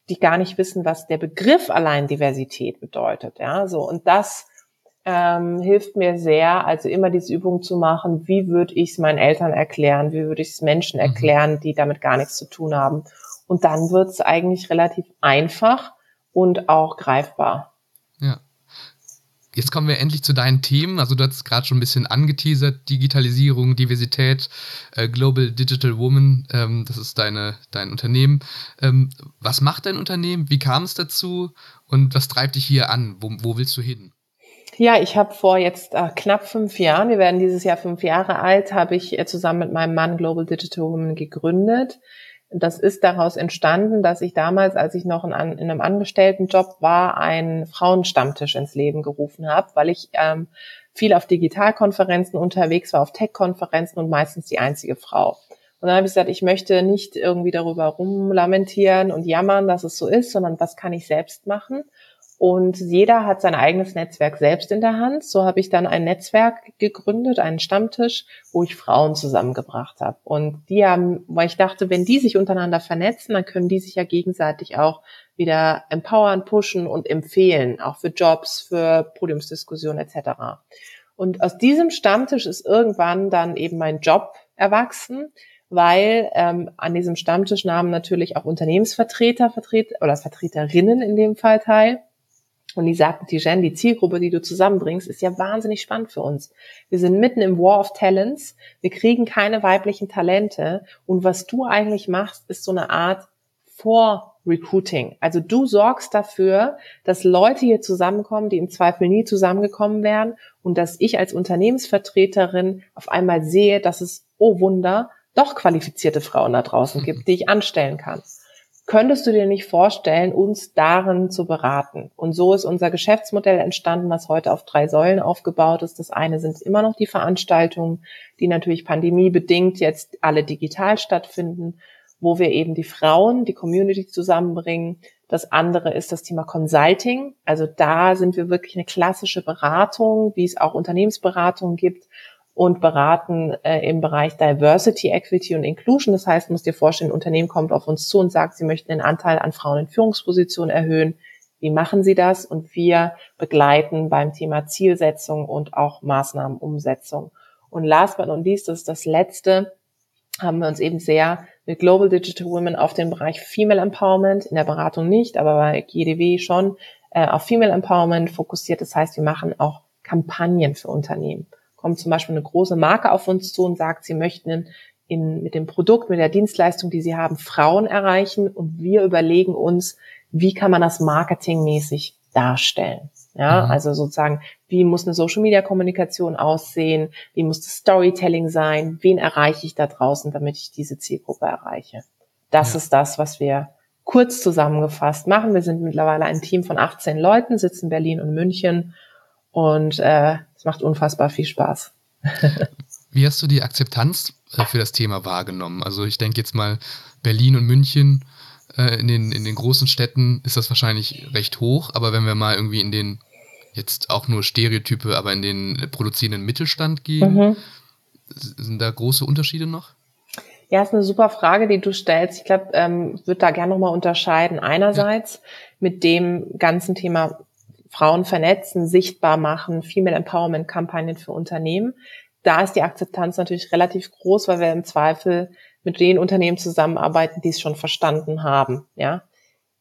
die 0.09 0.19
gar 0.19 0.37
nicht 0.37 0.57
wissen, 0.57 0.85
was 0.85 1.07
der 1.07 1.17
Begriff 1.17 1.69
allein 1.69 2.07
Diversität 2.07 2.79
bedeutet. 2.79 3.39
Ja, 3.39 3.67
so 3.67 3.87
und 3.87 4.07
das 4.07 4.47
ähm, 5.05 5.61
hilft 5.61 5.95
mir 5.95 6.17
sehr, 6.17 6.65
also 6.65 6.89
immer 6.89 7.09
diese 7.09 7.33
Übung 7.33 7.61
zu 7.61 7.77
machen, 7.77 8.27
wie 8.27 8.47
würde 8.47 8.73
ich 8.73 8.91
es 8.91 8.97
meinen 8.97 9.17
Eltern 9.17 9.53
erklären, 9.53 10.11
wie 10.11 10.25
würde 10.25 10.41
ich 10.41 10.49
es 10.49 10.61
Menschen 10.61 10.99
mhm. 10.99 11.05
erklären, 11.05 11.59
die 11.61 11.73
damit 11.73 12.01
gar 12.01 12.17
nichts 12.17 12.35
zu 12.37 12.49
tun 12.49 12.75
haben. 12.75 13.03
Und 13.47 13.63
dann 13.63 13.89
wird 13.91 14.09
es 14.09 14.19
eigentlich 14.19 14.69
relativ 14.69 15.05
einfach 15.21 15.93
und 16.33 16.67
auch 16.67 16.97
greifbar. 16.97 17.73
Ja. 18.19 18.41
Jetzt 19.57 19.71
kommen 19.71 19.87
wir 19.87 19.97
endlich 19.97 20.21
zu 20.21 20.33
deinen 20.33 20.61
Themen. 20.61 20.99
Also 20.99 21.15
du 21.15 21.23
hast 21.23 21.43
gerade 21.43 21.65
schon 21.65 21.77
ein 21.77 21.79
bisschen 21.79 22.05
angeteasert, 22.05 22.87
Digitalisierung, 22.89 23.75
Diversität, 23.75 24.49
äh, 24.95 25.09
Global 25.09 25.49
Digital 25.49 25.97
Woman, 25.97 26.47
ähm, 26.53 26.85
das 26.87 26.97
ist 26.97 27.17
deine, 27.17 27.55
dein 27.71 27.89
Unternehmen. 27.89 28.41
Ähm, 28.79 29.09
was 29.39 29.61
macht 29.61 29.87
dein 29.87 29.97
Unternehmen? 29.97 30.51
Wie 30.51 30.59
kam 30.59 30.83
es 30.83 30.93
dazu? 30.93 31.49
Und 31.87 32.13
was 32.13 32.27
treibt 32.27 32.53
dich 32.53 32.65
hier 32.65 32.91
an? 32.91 33.15
Wo, 33.19 33.31
wo 33.41 33.57
willst 33.57 33.75
du 33.77 33.81
hin? 33.81 34.13
Ja, 34.77 35.01
ich 35.01 35.17
habe 35.17 35.33
vor 35.33 35.57
jetzt 35.57 35.95
äh, 35.95 36.09
knapp 36.15 36.47
fünf 36.47 36.77
Jahren, 36.77 37.09
wir 37.09 37.17
werden 37.17 37.39
dieses 37.39 37.63
Jahr 37.63 37.77
fünf 37.77 38.03
Jahre 38.03 38.37
alt, 38.37 38.73
habe 38.73 38.95
ich 38.95 39.17
äh, 39.17 39.25
zusammen 39.25 39.57
mit 39.57 39.73
meinem 39.73 39.95
Mann 39.95 40.17
Global 40.17 40.45
Digital 40.45 40.83
Woman 40.83 41.15
gegründet. 41.15 41.97
Das 42.49 42.79
ist 42.79 43.03
daraus 43.03 43.35
entstanden, 43.35 44.01
dass 44.01 44.21
ich 44.21 44.33
damals, 44.33 44.75
als 44.75 44.95
ich 44.95 45.03
noch 45.03 45.25
in, 45.25 45.31
in 45.31 45.69
einem 45.69 45.81
Angestelltenjob 45.81 46.77
war, 46.79 47.17
einen 47.17 47.65
Frauenstammtisch 47.65 48.55
ins 48.55 48.73
Leben 48.73 49.01
gerufen 49.01 49.49
habe, 49.49 49.71
weil 49.73 49.89
ich 49.89 50.09
ähm, 50.13 50.47
viel 50.93 51.13
auf 51.13 51.25
Digitalkonferenzen 51.25 52.39
unterwegs 52.39 52.93
war, 52.93 53.01
auf 53.01 53.11
Tech-Konferenzen 53.11 53.99
und 53.99 54.09
meistens 54.09 54.45
die 54.45 54.59
einzige 54.59 54.95
Frau. 54.95 55.37
Und 55.79 55.87
dann 55.87 55.97
habe 55.97 56.07
ich 56.07 56.11
gesagt, 56.11 56.29
ich 56.29 56.41
möchte 56.41 56.81
nicht 56.81 57.15
irgendwie 57.15 57.51
darüber 57.51 57.85
rumlamentieren 57.85 59.11
und 59.11 59.25
jammern, 59.25 59.67
dass 59.67 59.83
es 59.83 59.97
so 59.97 60.07
ist, 60.07 60.31
sondern 60.31 60.59
was 60.59 60.75
kann 60.75 60.93
ich 60.93 61.05
selbst 61.05 61.45
machen? 61.45 61.83
Und 62.39 62.79
jeder 62.79 63.25
hat 63.25 63.41
sein 63.41 63.55
eigenes 63.55 63.95
Netzwerk 63.95 64.37
selbst 64.37 64.71
in 64.71 64.79
der 64.79 64.97
Hand. 64.97 65.23
So 65.23 65.43
habe 65.43 65.59
ich 65.59 65.69
dann 65.69 65.87
ein 65.87 66.03
Netzwerk 66.03 66.77
gegründet, 66.77 67.39
einen 67.39 67.57
Stammtisch, 67.57 68.25
wo 68.51 68.61
ich 68.61 68.75
Frauen 68.75 69.15
zusammengebracht 69.15 70.01
habe. 70.01 70.19
Und 70.23 70.63
die 70.69 70.85
haben, 70.85 71.23
weil 71.27 71.47
ich 71.47 71.57
dachte, 71.57 71.89
wenn 71.89 72.05
die 72.05 72.19
sich 72.19 72.37
untereinander 72.37 72.79
vernetzen, 72.79 73.33
dann 73.33 73.45
können 73.45 73.69
die 73.69 73.79
sich 73.79 73.95
ja 73.95 74.03
gegenseitig 74.03 74.77
auch 74.77 75.01
wieder 75.35 75.85
empowern, 75.89 76.45
pushen 76.45 76.85
und 76.85 77.09
empfehlen, 77.09 77.81
auch 77.81 77.97
für 77.97 78.09
Jobs, 78.09 78.61
für 78.61 79.11
Podiumsdiskussionen 79.17 79.97
etc. 79.97 80.59
Und 81.15 81.41
aus 81.41 81.57
diesem 81.57 81.89
Stammtisch 81.89 82.45
ist 82.45 82.67
irgendwann 82.67 83.31
dann 83.31 83.55
eben 83.55 83.79
mein 83.79 83.99
Job 83.99 84.33
erwachsen, 84.55 85.33
weil 85.69 86.29
ähm, 86.33 86.69
an 86.77 86.93
diesem 86.93 87.15
Stammtisch 87.15 87.65
nahmen 87.65 87.89
natürlich 87.89 88.37
auch 88.37 88.45
Unternehmensvertreter 88.45 89.49
vertret 89.49 89.93
oder 90.01 90.15
Vertreterinnen 90.15 91.01
in 91.01 91.15
dem 91.15 91.35
Fall 91.35 91.59
teil. 91.59 92.03
Und 92.77 92.85
die 92.85 92.93
sagten, 92.93 93.25
die 93.25 93.37
Jen, 93.37 93.61
die 93.61 93.73
Zielgruppe, 93.73 94.19
die 94.19 94.29
du 94.29 94.41
zusammenbringst, 94.41 95.07
ist 95.07 95.21
ja 95.21 95.37
wahnsinnig 95.37 95.81
spannend 95.81 96.11
für 96.11 96.21
uns. 96.21 96.51
Wir 96.89 96.99
sind 96.99 97.19
mitten 97.19 97.41
im 97.41 97.57
War 97.57 97.79
of 97.79 97.93
Talents. 97.93 98.55
Wir 98.81 98.91
kriegen 98.91 99.25
keine 99.25 99.63
weiblichen 99.63 100.09
Talente. 100.09 100.83
Und 101.05 101.23
was 101.23 101.47
du 101.47 101.65
eigentlich 101.65 102.07
machst, 102.07 102.43
ist 102.49 102.63
so 102.63 102.71
eine 102.71 102.91
Art 102.91 103.27
Vor-Recruiting. 103.65 105.17
Also 105.19 105.39
du 105.39 105.65
sorgst 105.65 106.13
dafür, 106.13 106.77
dass 107.03 107.23
Leute 107.23 107.61
hier 107.61 107.81
zusammenkommen, 107.81 108.49
die 108.49 108.57
im 108.57 108.69
Zweifel 108.69 109.07
nie 109.07 109.23
zusammengekommen 109.23 110.03
wären 110.03 110.35
und 110.61 110.77
dass 110.77 110.99
ich 110.99 111.17
als 111.17 111.33
Unternehmensvertreterin 111.33 112.83
auf 112.93 113.09
einmal 113.09 113.43
sehe, 113.43 113.79
dass 113.79 114.01
es, 114.01 114.27
oh 114.37 114.59
Wunder, 114.59 115.09
doch 115.33 115.55
qualifizierte 115.55 116.21
Frauen 116.21 116.53
da 116.53 116.61
draußen 116.61 117.03
gibt, 117.03 117.27
die 117.27 117.33
ich 117.33 117.49
anstellen 117.49 117.97
kann 117.97 118.21
könntest 118.87 119.27
du 119.27 119.31
dir 119.33 119.45
nicht 119.45 119.65
vorstellen, 119.65 120.33
uns 120.33 120.73
darin 120.73 121.29
zu 121.29 121.45
beraten? 121.45 122.09
Und 122.15 122.33
so 122.33 122.53
ist 122.53 122.65
unser 122.65 122.89
Geschäftsmodell 122.89 123.59
entstanden, 123.59 124.09
was 124.09 124.29
heute 124.29 124.51
auf 124.51 124.63
drei 124.63 124.87
Säulen 124.87 125.19
aufgebaut 125.19 125.83
ist. 125.83 125.99
Das 125.99 126.09
eine 126.09 126.39
sind 126.39 126.61
immer 126.61 126.81
noch 126.81 126.95
die 126.95 127.05
Veranstaltungen, 127.05 128.03
die 128.39 128.47
natürlich 128.47 128.85
pandemiebedingt 128.85 129.79
jetzt 129.79 130.17
alle 130.21 130.43
digital 130.43 130.97
stattfinden, 130.97 131.79
wo 132.21 132.39
wir 132.39 132.49
eben 132.49 132.73
die 132.73 132.85
Frauen, 132.85 133.45
die 133.45 133.53
Community 133.53 134.07
zusammenbringen. 134.07 135.01
Das 135.27 135.51
andere 135.51 135.93
ist 135.93 136.13
das 136.13 136.23
Thema 136.23 136.45
Consulting. 136.45 137.35
Also 137.43 137.67
da 137.67 138.15
sind 138.15 138.37
wir 138.37 138.49
wirklich 138.49 138.77
eine 138.77 138.85
klassische 138.85 139.43
Beratung, 139.43 140.31
wie 140.35 140.45
es 140.45 140.55
auch 140.55 140.73
Unternehmensberatungen 140.73 141.75
gibt 141.75 142.05
und 142.57 142.81
beraten 142.81 143.55
äh, 143.61 143.87
im 143.87 144.01
Bereich 144.01 144.35
Diversity, 144.35 145.11
Equity 145.11 145.55
und 145.55 145.63
Inclusion. 145.63 146.11
Das 146.11 146.25
heißt, 146.25 146.49
muss 146.49 146.63
dir 146.63 146.73
vorstellen, 146.73 147.11
ein 147.11 147.13
Unternehmen 147.13 147.47
kommt 147.47 147.71
auf 147.71 147.87
uns 147.87 148.07
zu 148.07 148.17
und 148.17 148.31
sagt, 148.31 148.57
sie 148.57 148.65
möchten 148.65 148.89
den 148.89 148.99
Anteil 148.99 149.37
an 149.37 149.51
Frauen 149.51 149.81
in 149.81 149.87
Führungspositionen 149.87 150.75
erhöhen. 150.75 151.19
Wie 151.59 151.69
machen 151.69 152.03
sie 152.03 152.15
das? 152.15 152.45
Und 152.45 152.75
wir 152.75 153.13
begleiten 153.37 154.09
beim 154.09 154.33
Thema 154.33 154.65
Zielsetzung 154.65 155.45
und 155.45 155.75
auch 155.75 156.01
Maßnahmenumsetzung. 156.01 157.29
Und 157.69 157.83
last 157.83 158.17
but 158.17 158.25
not 158.25 158.43
least, 158.43 158.67
das 158.69 158.79
ist 158.79 158.87
das 158.87 159.05
letzte, 159.05 159.73
haben 160.39 160.57
wir 160.57 160.67
uns 160.67 160.79
eben 160.79 160.97
sehr 160.97 161.45
mit 161.67 161.77
Global 161.77 162.09
Digital 162.09 162.47
Women 162.47 162.75
auf 162.75 162.95
den 162.95 163.11
Bereich 163.11 163.39
Female 163.39 163.81
Empowerment, 163.81 164.47
in 164.47 164.55
der 164.55 164.63
Beratung 164.63 165.07
nicht, 165.09 165.37
aber 165.37 165.57
bei 165.57 165.81
GDW 165.81 166.39
schon, 166.39 166.75
äh, 167.11 167.27
auf 167.27 167.43
Female 167.43 167.71
Empowerment 167.71 168.31
fokussiert. 168.31 168.81
Das 168.81 168.95
heißt, 168.95 169.15
wir 169.15 169.23
machen 169.23 169.53
auch 169.59 169.81
Kampagnen 170.01 170.73
für 170.73 170.87
Unternehmen 170.87 171.45
kommt 171.77 171.99
zum 171.99 172.09
Beispiel 172.09 172.35
eine 172.35 172.43
große 172.43 172.75
Marke 172.75 173.11
auf 173.11 173.27
uns 173.29 173.53
zu 173.53 173.63
und 173.63 173.77
sagt, 173.77 174.03
sie 174.03 174.13
möchten 174.13 174.67
in, 175.07 175.41
mit 175.41 175.55
dem 175.55 175.65
Produkt, 175.65 176.09
mit 176.09 176.19
der 176.19 176.27
Dienstleistung, 176.27 176.89
die 176.89 177.01
sie 177.01 177.15
haben, 177.15 177.37
Frauen 177.37 177.85
erreichen 177.85 178.49
und 178.49 178.81
wir 178.81 179.03
überlegen 179.03 179.55
uns, 179.55 179.97
wie 180.31 180.53
kann 180.53 180.71
man 180.71 180.81
das 180.81 180.99
marketingmäßig 180.99 182.17
darstellen. 182.33 183.09
Ja, 183.33 183.65
mhm. 183.65 183.71
also 183.71 183.93
sozusagen, 183.93 184.41
wie 184.67 184.83
muss 184.83 185.05
eine 185.05 185.13
Social 185.13 185.41
Media 185.41 185.61
Kommunikation 185.61 186.35
aussehen? 186.35 187.09
Wie 187.33 187.43
muss 187.43 187.61
das 187.61 187.77
Storytelling 187.77 188.49
sein? 188.49 188.97
Wen 189.01 189.17
erreiche 189.19 189.65
ich 189.65 189.75
da 189.75 189.87
draußen, 189.87 190.31
damit 190.31 190.57
ich 190.57 190.71
diese 190.71 190.97
Zielgruppe 190.97 191.45
erreiche? 191.45 192.01
Das 192.49 192.73
ja. 192.73 192.77
ist 192.77 192.91
das, 192.91 193.17
was 193.19 193.39
wir 193.39 193.69
kurz 194.03 194.41
zusammengefasst 194.41 195.27
machen. 195.27 195.53
Wir 195.53 195.61
sind 195.61 195.81
mittlerweile 195.81 196.25
ein 196.25 196.41
Team 196.41 196.63
von 196.63 196.77
18 196.77 197.17
Leuten, 197.17 197.57
sitzen 197.57 197.85
in 197.85 197.89
Berlin 197.89 198.21
und 198.21 198.33
München 198.33 198.95
und 199.51 199.99
äh, 199.99 200.37
es 200.57 200.65
macht 200.65 200.81
unfassbar 200.81 201.29
viel 201.29 201.45
Spaß. 201.45 201.91
Wie 203.11 203.25
hast 203.25 203.41
du 203.41 203.47
die 203.47 203.61
Akzeptanz 203.61 204.33
äh, 204.57 204.65
für 204.65 204.77
das 204.77 204.91
Thema 204.91 205.23
wahrgenommen? 205.23 205.83
Also 205.83 206.05
ich 206.05 206.17
denke 206.17 206.37
jetzt 206.37 206.55
mal 206.55 206.79
Berlin 207.23 207.55
und 207.55 207.65
München, 207.65 208.25
äh, 208.75 208.99
in, 208.99 209.07
den, 209.07 209.31
in 209.31 209.43
den 209.43 209.55
großen 209.55 209.87
Städten 209.87 210.41
ist 210.45 210.57
das 210.57 210.69
wahrscheinlich 210.69 211.27
recht 211.33 211.59
hoch, 211.59 211.91
aber 211.93 212.11
wenn 212.11 212.25
wir 212.25 212.35
mal 212.35 212.55
irgendwie 212.55 212.81
in 212.81 212.91
den, 212.91 213.19
jetzt 213.73 214.09
auch 214.09 214.27
nur 214.27 214.43
Stereotype, 214.43 215.15
aber 215.15 215.31
in 215.31 215.41
den 215.41 215.89
produzierenden 215.91 216.43
Mittelstand 216.43 217.03
gehen, 217.03 217.33
mhm. 217.33 217.55
sind 218.35 218.79
da 218.79 218.89
große 218.89 219.25
Unterschiede 219.25 219.67
noch? 219.67 219.91
Ja, 220.69 220.81
ist 220.81 220.93
eine 220.93 221.03
super 221.03 221.29
Frage, 221.29 221.67
die 221.67 221.79
du 221.79 221.93
stellst. 221.93 222.39
Ich 222.39 222.43
glaube, 222.43 222.71
ähm, 222.73 223.21
würde 223.25 223.39
da 223.39 223.51
gerne 223.51 223.69
nochmal 223.69 223.93
unterscheiden. 223.93 224.59
Einerseits 224.59 225.35
ja. 225.35 225.39
mit 225.79 226.03
dem 226.03 226.57
ganzen 226.57 226.93
Thema 226.93 227.39
Frauen 227.89 228.25
vernetzen, 228.25 228.87
sichtbar 228.87 229.37
machen, 229.37 229.83
Female 229.83 230.15
Empowerment 230.15 230.67
Kampagnen 230.67 231.17
für 231.17 231.31
Unternehmen. 231.31 231.93
Da 232.43 232.61
ist 232.61 232.73
die 232.73 232.81
Akzeptanz 232.81 233.37
natürlich 233.37 233.71
relativ 233.71 234.11
groß, 234.11 234.47
weil 234.47 234.59
wir 234.59 234.71
im 234.71 234.83
Zweifel 234.83 235.51
mit 235.83 235.99
den 235.99 236.19
Unternehmen 236.19 236.57
zusammenarbeiten, 236.57 237.41
die 237.41 237.49
es 237.49 237.59
schon 237.59 237.75
verstanden 237.75 238.43
haben, 238.43 238.87
ja. 238.95 239.23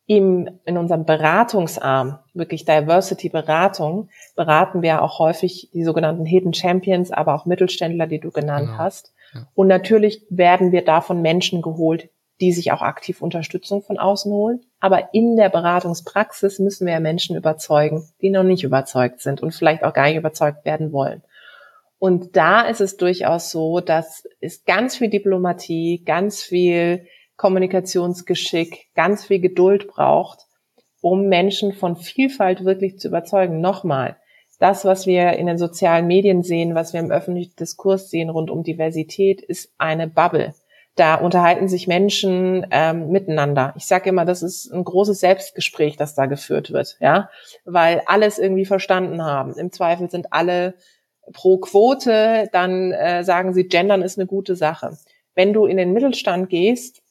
Im, 0.08 0.60
in 0.64 0.78
unserem 0.78 1.04
Beratungsarm, 1.04 2.20
wirklich 2.32 2.64
Diversity 2.64 3.28
Beratung, 3.28 4.08
beraten 4.36 4.80
wir 4.80 5.02
auch 5.02 5.18
häufig 5.18 5.68
die 5.74 5.82
sogenannten 5.82 6.24
Hidden 6.24 6.54
Champions, 6.54 7.10
aber 7.10 7.34
auch 7.34 7.44
Mittelständler, 7.44 8.06
die 8.06 8.20
du 8.20 8.30
genannt 8.30 8.68
genau. 8.68 8.78
hast. 8.78 9.12
Und 9.54 9.66
natürlich 9.66 10.24
werden 10.30 10.70
wir 10.70 10.84
davon 10.84 11.22
Menschen 11.22 11.60
geholt, 11.60 12.08
die 12.40 12.52
sich 12.52 12.72
auch 12.72 12.82
aktiv 12.82 13.22
Unterstützung 13.22 13.82
von 13.82 13.98
außen 13.98 14.30
holen. 14.30 14.60
Aber 14.80 15.14
in 15.14 15.36
der 15.36 15.48
Beratungspraxis 15.48 16.58
müssen 16.58 16.86
wir 16.86 17.00
Menschen 17.00 17.36
überzeugen, 17.36 18.08
die 18.20 18.30
noch 18.30 18.42
nicht 18.42 18.64
überzeugt 18.64 19.20
sind 19.20 19.42
und 19.42 19.54
vielleicht 19.54 19.82
auch 19.84 19.92
gar 19.92 20.06
nicht 20.06 20.16
überzeugt 20.16 20.64
werden 20.64 20.92
wollen. 20.92 21.22
Und 21.98 22.36
da 22.36 22.62
ist 22.62 22.80
es 22.80 22.96
durchaus 22.96 23.50
so, 23.50 23.80
dass 23.80 24.24
es 24.40 24.64
ganz 24.64 24.96
viel 24.96 25.08
Diplomatie, 25.08 26.02
ganz 26.04 26.42
viel 26.42 27.06
Kommunikationsgeschick, 27.36 28.88
ganz 28.94 29.24
viel 29.24 29.40
Geduld 29.40 29.88
braucht, 29.88 30.40
um 31.00 31.28
Menschen 31.28 31.72
von 31.72 31.96
Vielfalt 31.96 32.64
wirklich 32.64 32.98
zu 32.98 33.08
überzeugen. 33.08 33.60
Nochmal, 33.60 34.16
das, 34.58 34.84
was 34.84 35.06
wir 35.06 35.32
in 35.32 35.46
den 35.46 35.58
sozialen 35.58 36.06
Medien 36.06 36.42
sehen, 36.42 36.74
was 36.74 36.92
wir 36.92 37.00
im 37.00 37.10
öffentlichen 37.10 37.56
Diskurs 37.56 38.10
sehen 38.10 38.30
rund 38.30 38.50
um 38.50 38.62
Diversität, 38.62 39.42
ist 39.42 39.72
eine 39.78 40.08
Bubble. 40.08 40.54
Da 40.96 41.16
unterhalten 41.16 41.68
sich 41.68 41.86
Menschen 41.86 42.66
ähm, 42.70 43.10
miteinander. 43.10 43.74
Ich 43.76 43.86
sage 43.86 44.08
immer, 44.08 44.24
das 44.24 44.42
ist 44.42 44.72
ein 44.72 44.82
großes 44.82 45.20
Selbstgespräch, 45.20 45.96
das 45.96 46.14
da 46.14 46.26
geführt 46.26 46.72
wird, 46.72 46.96
ja, 47.00 47.30
weil 47.64 48.02
alles 48.06 48.38
irgendwie 48.38 48.64
verstanden 48.64 49.22
haben. 49.22 49.54
Im 49.54 49.70
Zweifel 49.72 50.10
sind 50.10 50.32
alle 50.32 50.74
pro 51.32 51.58
Quote, 51.58 52.48
dann 52.52 52.92
äh, 52.92 53.24
sagen 53.24 53.52
sie, 53.52 53.68
Gendern 53.68 54.02
ist 54.02 54.18
eine 54.18 54.26
gute 54.26 54.56
Sache. 54.56 54.96
Wenn 55.34 55.52
du 55.52 55.66
in 55.66 55.76
den 55.76 55.92
Mittelstand 55.92 56.48
gehst, 56.48 57.02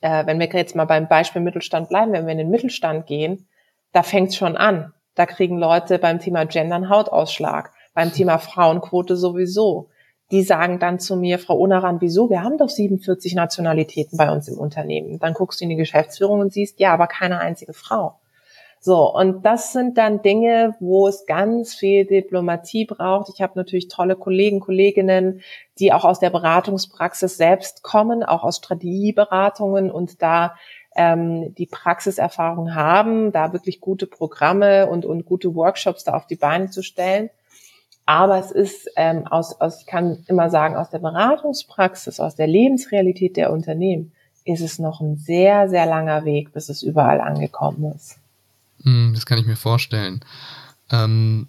äh, 0.00 0.26
wenn 0.26 0.38
wir 0.38 0.46
jetzt 0.46 0.76
mal 0.76 0.84
beim 0.84 1.08
Beispiel 1.08 1.42
Mittelstand 1.42 1.88
bleiben, 1.88 2.12
wenn 2.12 2.26
wir 2.26 2.32
in 2.32 2.38
den 2.38 2.50
Mittelstand 2.50 3.06
gehen, 3.06 3.46
da 3.92 4.02
fängt 4.02 4.30
es 4.30 4.36
schon 4.36 4.56
an. 4.56 4.92
Da 5.14 5.26
kriegen 5.26 5.58
Leute 5.58 5.98
beim 5.98 6.18
Thema 6.18 6.44
Gendern 6.44 6.88
Hautausschlag, 6.88 7.72
beim 7.92 8.12
Thema 8.12 8.38
Frauenquote 8.38 9.16
sowieso. 9.16 9.90
Die 10.30 10.42
sagen 10.42 10.78
dann 10.78 10.98
zu 10.98 11.16
mir, 11.16 11.38
Frau 11.38 11.56
Unaran, 11.56 12.00
wieso? 12.00 12.30
Wir 12.30 12.42
haben 12.42 12.58
doch 12.58 12.70
47 12.70 13.34
Nationalitäten 13.34 14.16
bei 14.16 14.30
uns 14.30 14.48
im 14.48 14.58
Unternehmen. 14.58 15.18
Dann 15.18 15.34
guckst 15.34 15.60
du 15.60 15.64
in 15.64 15.70
die 15.70 15.76
Geschäftsführung 15.76 16.40
und 16.40 16.52
siehst, 16.52 16.80
ja, 16.80 16.92
aber 16.92 17.06
keine 17.06 17.38
einzige 17.40 17.74
Frau. 17.74 18.18
So, 18.86 19.10
und 19.14 19.46
das 19.46 19.72
sind 19.72 19.96
dann 19.96 20.20
Dinge, 20.20 20.74
wo 20.78 21.08
es 21.08 21.24
ganz 21.24 21.74
viel 21.74 22.04
Diplomatie 22.04 22.84
braucht. 22.84 23.30
Ich 23.34 23.40
habe 23.40 23.54
natürlich 23.56 23.88
tolle 23.88 24.14
Kollegen, 24.14 24.60
Kolleginnen, 24.60 25.40
die 25.78 25.94
auch 25.94 26.04
aus 26.04 26.20
der 26.20 26.28
Beratungspraxis 26.28 27.38
selbst 27.38 27.82
kommen, 27.82 28.22
auch 28.22 28.44
aus 28.44 28.58
Strategieberatungen 28.58 29.90
und 29.90 30.20
da 30.20 30.56
ähm, 30.96 31.54
die 31.54 31.64
Praxiserfahrung 31.64 32.74
haben, 32.74 33.32
da 33.32 33.54
wirklich 33.54 33.80
gute 33.80 34.06
Programme 34.06 34.86
und, 34.86 35.06
und 35.06 35.24
gute 35.24 35.54
Workshops 35.54 36.04
da 36.04 36.12
auf 36.12 36.26
die 36.26 36.36
Beine 36.36 36.68
zu 36.68 36.82
stellen. 36.82 37.30
Aber 38.06 38.38
es 38.38 38.50
ist 38.50 38.88
ähm, 38.96 39.26
aus, 39.26 39.60
aus, 39.60 39.80
ich 39.80 39.86
kann 39.86 40.24
immer 40.26 40.50
sagen, 40.50 40.76
aus 40.76 40.90
der 40.90 40.98
Beratungspraxis, 40.98 42.20
aus 42.20 42.36
der 42.36 42.46
Lebensrealität 42.46 43.36
der 43.36 43.50
Unternehmen, 43.50 44.12
ist 44.44 44.60
es 44.60 44.78
noch 44.78 45.00
ein 45.00 45.16
sehr, 45.16 45.68
sehr 45.70 45.86
langer 45.86 46.24
Weg, 46.24 46.52
bis 46.52 46.68
es 46.68 46.82
überall 46.82 47.20
angekommen 47.20 47.92
ist. 47.94 48.18
Hm, 48.82 49.12
das 49.14 49.24
kann 49.24 49.38
ich 49.38 49.46
mir 49.46 49.56
vorstellen. 49.56 50.20
Ähm, 50.90 51.48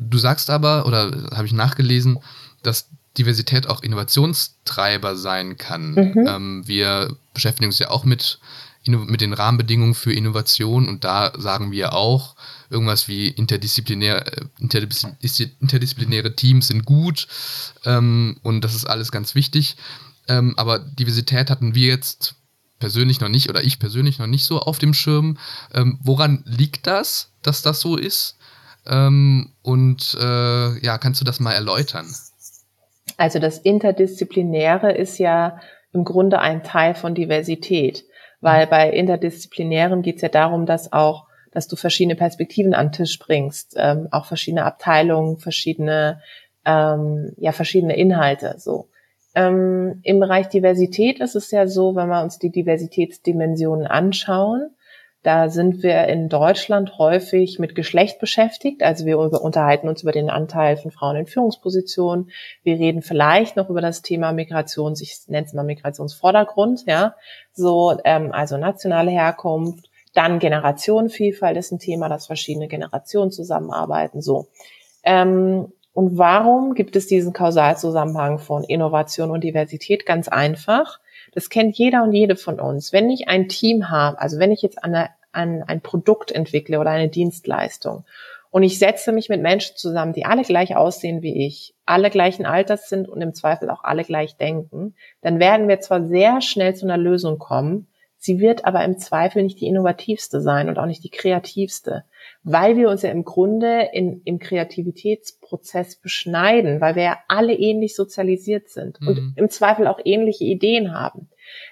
du 0.00 0.18
sagst 0.18 0.50
aber, 0.50 0.86
oder 0.86 1.30
habe 1.34 1.46
ich 1.46 1.52
nachgelesen, 1.52 2.18
dass 2.64 2.90
Diversität 3.16 3.68
auch 3.68 3.82
Innovationstreiber 3.82 5.16
sein 5.16 5.56
kann. 5.56 5.92
Mhm. 5.92 6.26
Ähm, 6.26 6.62
wir 6.66 7.16
beschäftigen 7.34 7.66
uns 7.66 7.78
ja 7.78 7.90
auch 7.90 8.04
mit, 8.04 8.40
mit 8.88 9.20
den 9.20 9.32
Rahmenbedingungen 9.32 9.94
für 9.94 10.12
Innovation 10.12 10.88
und 10.88 11.04
da 11.04 11.32
sagen 11.36 11.70
wir 11.70 11.92
auch, 11.92 12.36
irgendwas 12.70 13.08
wie 13.08 13.28
interdisziplinär, 13.28 14.26
äh, 14.26 14.44
interdisziplinäre 14.58 16.34
Teams 16.34 16.68
sind 16.68 16.84
gut 16.84 17.28
ähm, 17.84 18.38
und 18.42 18.62
das 18.62 18.74
ist 18.74 18.86
alles 18.86 19.12
ganz 19.12 19.34
wichtig. 19.34 19.76
Ähm, 20.28 20.54
aber 20.56 20.78
Diversität 20.78 21.50
hatten 21.50 21.74
wir 21.74 21.88
jetzt 21.88 22.34
persönlich 22.78 23.20
noch 23.20 23.28
nicht 23.28 23.48
oder 23.48 23.62
ich 23.62 23.78
persönlich 23.78 24.18
noch 24.18 24.26
nicht 24.26 24.44
so 24.44 24.60
auf 24.60 24.78
dem 24.78 24.94
Schirm. 24.94 25.38
Ähm, 25.74 25.98
woran 26.02 26.42
liegt 26.46 26.86
das, 26.86 27.32
dass 27.42 27.62
das 27.62 27.80
so 27.80 27.96
ist? 27.96 28.36
Ähm, 28.86 29.52
und 29.62 30.16
äh, 30.20 30.78
ja, 30.84 30.98
kannst 30.98 31.20
du 31.20 31.24
das 31.24 31.40
mal 31.40 31.52
erläutern? 31.52 32.06
Also 33.16 33.38
das 33.38 33.58
Interdisziplinäre 33.58 34.92
ist 34.92 35.18
ja 35.18 35.60
im 35.92 36.04
Grunde 36.04 36.40
ein 36.40 36.62
Teil 36.62 36.94
von 36.94 37.14
Diversität, 37.14 38.04
weil 38.40 38.66
bei 38.66 38.90
Interdisziplinären 38.90 40.02
geht 40.02 40.16
es 40.16 40.22
ja 40.22 40.28
darum, 40.28 40.66
dass 40.66 40.92
auch, 40.92 41.26
dass 41.50 41.68
du 41.68 41.76
verschiedene 41.76 42.16
Perspektiven 42.16 42.74
an 42.74 42.86
den 42.86 42.92
Tisch 42.92 43.18
bringst, 43.18 43.74
ähm, 43.76 44.08
auch 44.10 44.26
verschiedene 44.26 44.64
Abteilungen, 44.64 45.38
verschiedene, 45.38 46.20
ähm, 46.64 47.32
ja 47.36 47.52
verschiedene 47.52 47.96
Inhalte 47.96 48.54
so. 48.58 48.88
Ähm, 49.34 50.00
Im 50.02 50.20
Bereich 50.20 50.48
Diversität 50.48 51.20
ist 51.20 51.36
es 51.36 51.50
ja 51.50 51.66
so, 51.66 51.94
wenn 51.94 52.08
wir 52.08 52.22
uns 52.22 52.38
die 52.38 52.50
Diversitätsdimensionen 52.50 53.86
anschauen, 53.86 54.70
da 55.22 55.48
sind 55.48 55.82
wir 55.82 56.04
in 56.06 56.28
Deutschland 56.28 56.96
häufig 56.98 57.58
mit 57.58 57.74
Geschlecht 57.74 58.20
beschäftigt. 58.20 58.82
Also 58.82 59.04
wir 59.04 59.18
unterhalten 59.18 59.88
uns 59.88 60.02
über 60.02 60.12
den 60.12 60.30
Anteil 60.30 60.76
von 60.76 60.92
Frauen 60.92 61.16
in 61.16 61.26
Führungspositionen. 61.26 62.30
Wir 62.62 62.78
reden 62.78 63.02
vielleicht 63.02 63.56
noch 63.56 63.68
über 63.68 63.80
das 63.80 64.02
Thema 64.02 64.32
Migrations, 64.32 65.00
ich 65.00 65.18
nenne 65.26 65.46
es 65.46 65.52
mal 65.52 65.64
Migrationsvordergrund, 65.64 66.84
ja. 66.86 67.14
So, 67.52 67.98
ähm, 68.04 68.30
also 68.32 68.56
nationale 68.56 69.10
Herkunft. 69.10 69.90
Dann 70.14 70.38
Generationenvielfalt 70.38 71.56
ist 71.56 71.72
ein 71.72 71.78
Thema, 71.78 72.08
dass 72.08 72.26
verschiedene 72.26 72.68
Generationen 72.68 73.30
zusammenarbeiten. 73.30 74.22
So. 74.22 74.46
Ähm, 75.02 75.72
und 75.92 76.16
warum 76.16 76.74
gibt 76.74 76.94
es 76.94 77.08
diesen 77.08 77.32
Kausalzusammenhang 77.32 78.38
von 78.38 78.62
Innovation 78.62 79.32
und 79.32 79.42
Diversität? 79.42 80.06
Ganz 80.06 80.28
einfach. 80.28 81.00
Das 81.32 81.50
kennt 81.50 81.76
jeder 81.76 82.02
und 82.02 82.12
jede 82.12 82.36
von 82.36 82.60
uns. 82.60 82.92
Wenn 82.92 83.10
ich 83.10 83.28
ein 83.28 83.48
Team 83.48 83.90
habe, 83.90 84.20
also 84.20 84.38
wenn 84.38 84.52
ich 84.52 84.62
jetzt 84.62 84.82
an, 84.82 84.94
eine, 84.94 85.10
an 85.32 85.62
ein 85.62 85.80
Produkt 85.80 86.32
entwickle 86.32 86.78
oder 86.78 86.90
eine 86.90 87.08
Dienstleistung 87.08 88.04
und 88.50 88.62
ich 88.62 88.78
setze 88.78 89.12
mich 89.12 89.28
mit 89.28 89.42
Menschen 89.42 89.76
zusammen, 89.76 90.12
die 90.12 90.24
alle 90.24 90.42
gleich 90.42 90.76
aussehen 90.76 91.22
wie 91.22 91.46
ich, 91.46 91.74
alle 91.86 92.10
gleichen 92.10 92.46
Alters 92.46 92.88
sind 92.88 93.08
und 93.08 93.20
im 93.20 93.34
Zweifel 93.34 93.70
auch 93.70 93.84
alle 93.84 94.04
gleich 94.04 94.36
denken, 94.36 94.94
dann 95.20 95.38
werden 95.38 95.68
wir 95.68 95.80
zwar 95.80 96.06
sehr 96.06 96.40
schnell 96.40 96.74
zu 96.74 96.86
einer 96.86 96.96
Lösung 96.96 97.38
kommen, 97.38 97.86
sie 98.18 98.40
wird 98.40 98.64
aber 98.64 98.84
im 98.84 98.98
Zweifel 98.98 99.42
nicht 99.42 99.60
die 99.60 99.66
innovativste 99.66 100.40
sein 100.40 100.68
und 100.68 100.78
auch 100.78 100.86
nicht 100.86 101.04
die 101.04 101.10
kreativste 101.10 102.04
weil 102.42 102.76
wir 102.76 102.88
uns 102.88 103.02
ja 103.02 103.10
im 103.10 103.24
Grunde 103.24 103.90
in, 103.92 104.22
im 104.24 104.38
Kreativitätsprozess 104.38 105.96
beschneiden, 105.96 106.80
weil 106.80 106.94
wir 106.94 107.02
ja 107.02 107.18
alle 107.28 107.54
ähnlich 107.54 107.94
sozialisiert 107.94 108.68
sind 108.68 109.00
mhm. 109.00 109.08
und 109.08 109.32
im 109.36 109.50
Zweifel 109.50 109.86
auch 109.86 110.00
ähnliche 110.04 110.44
Ideen 110.44 110.94
haben. 110.94 111.28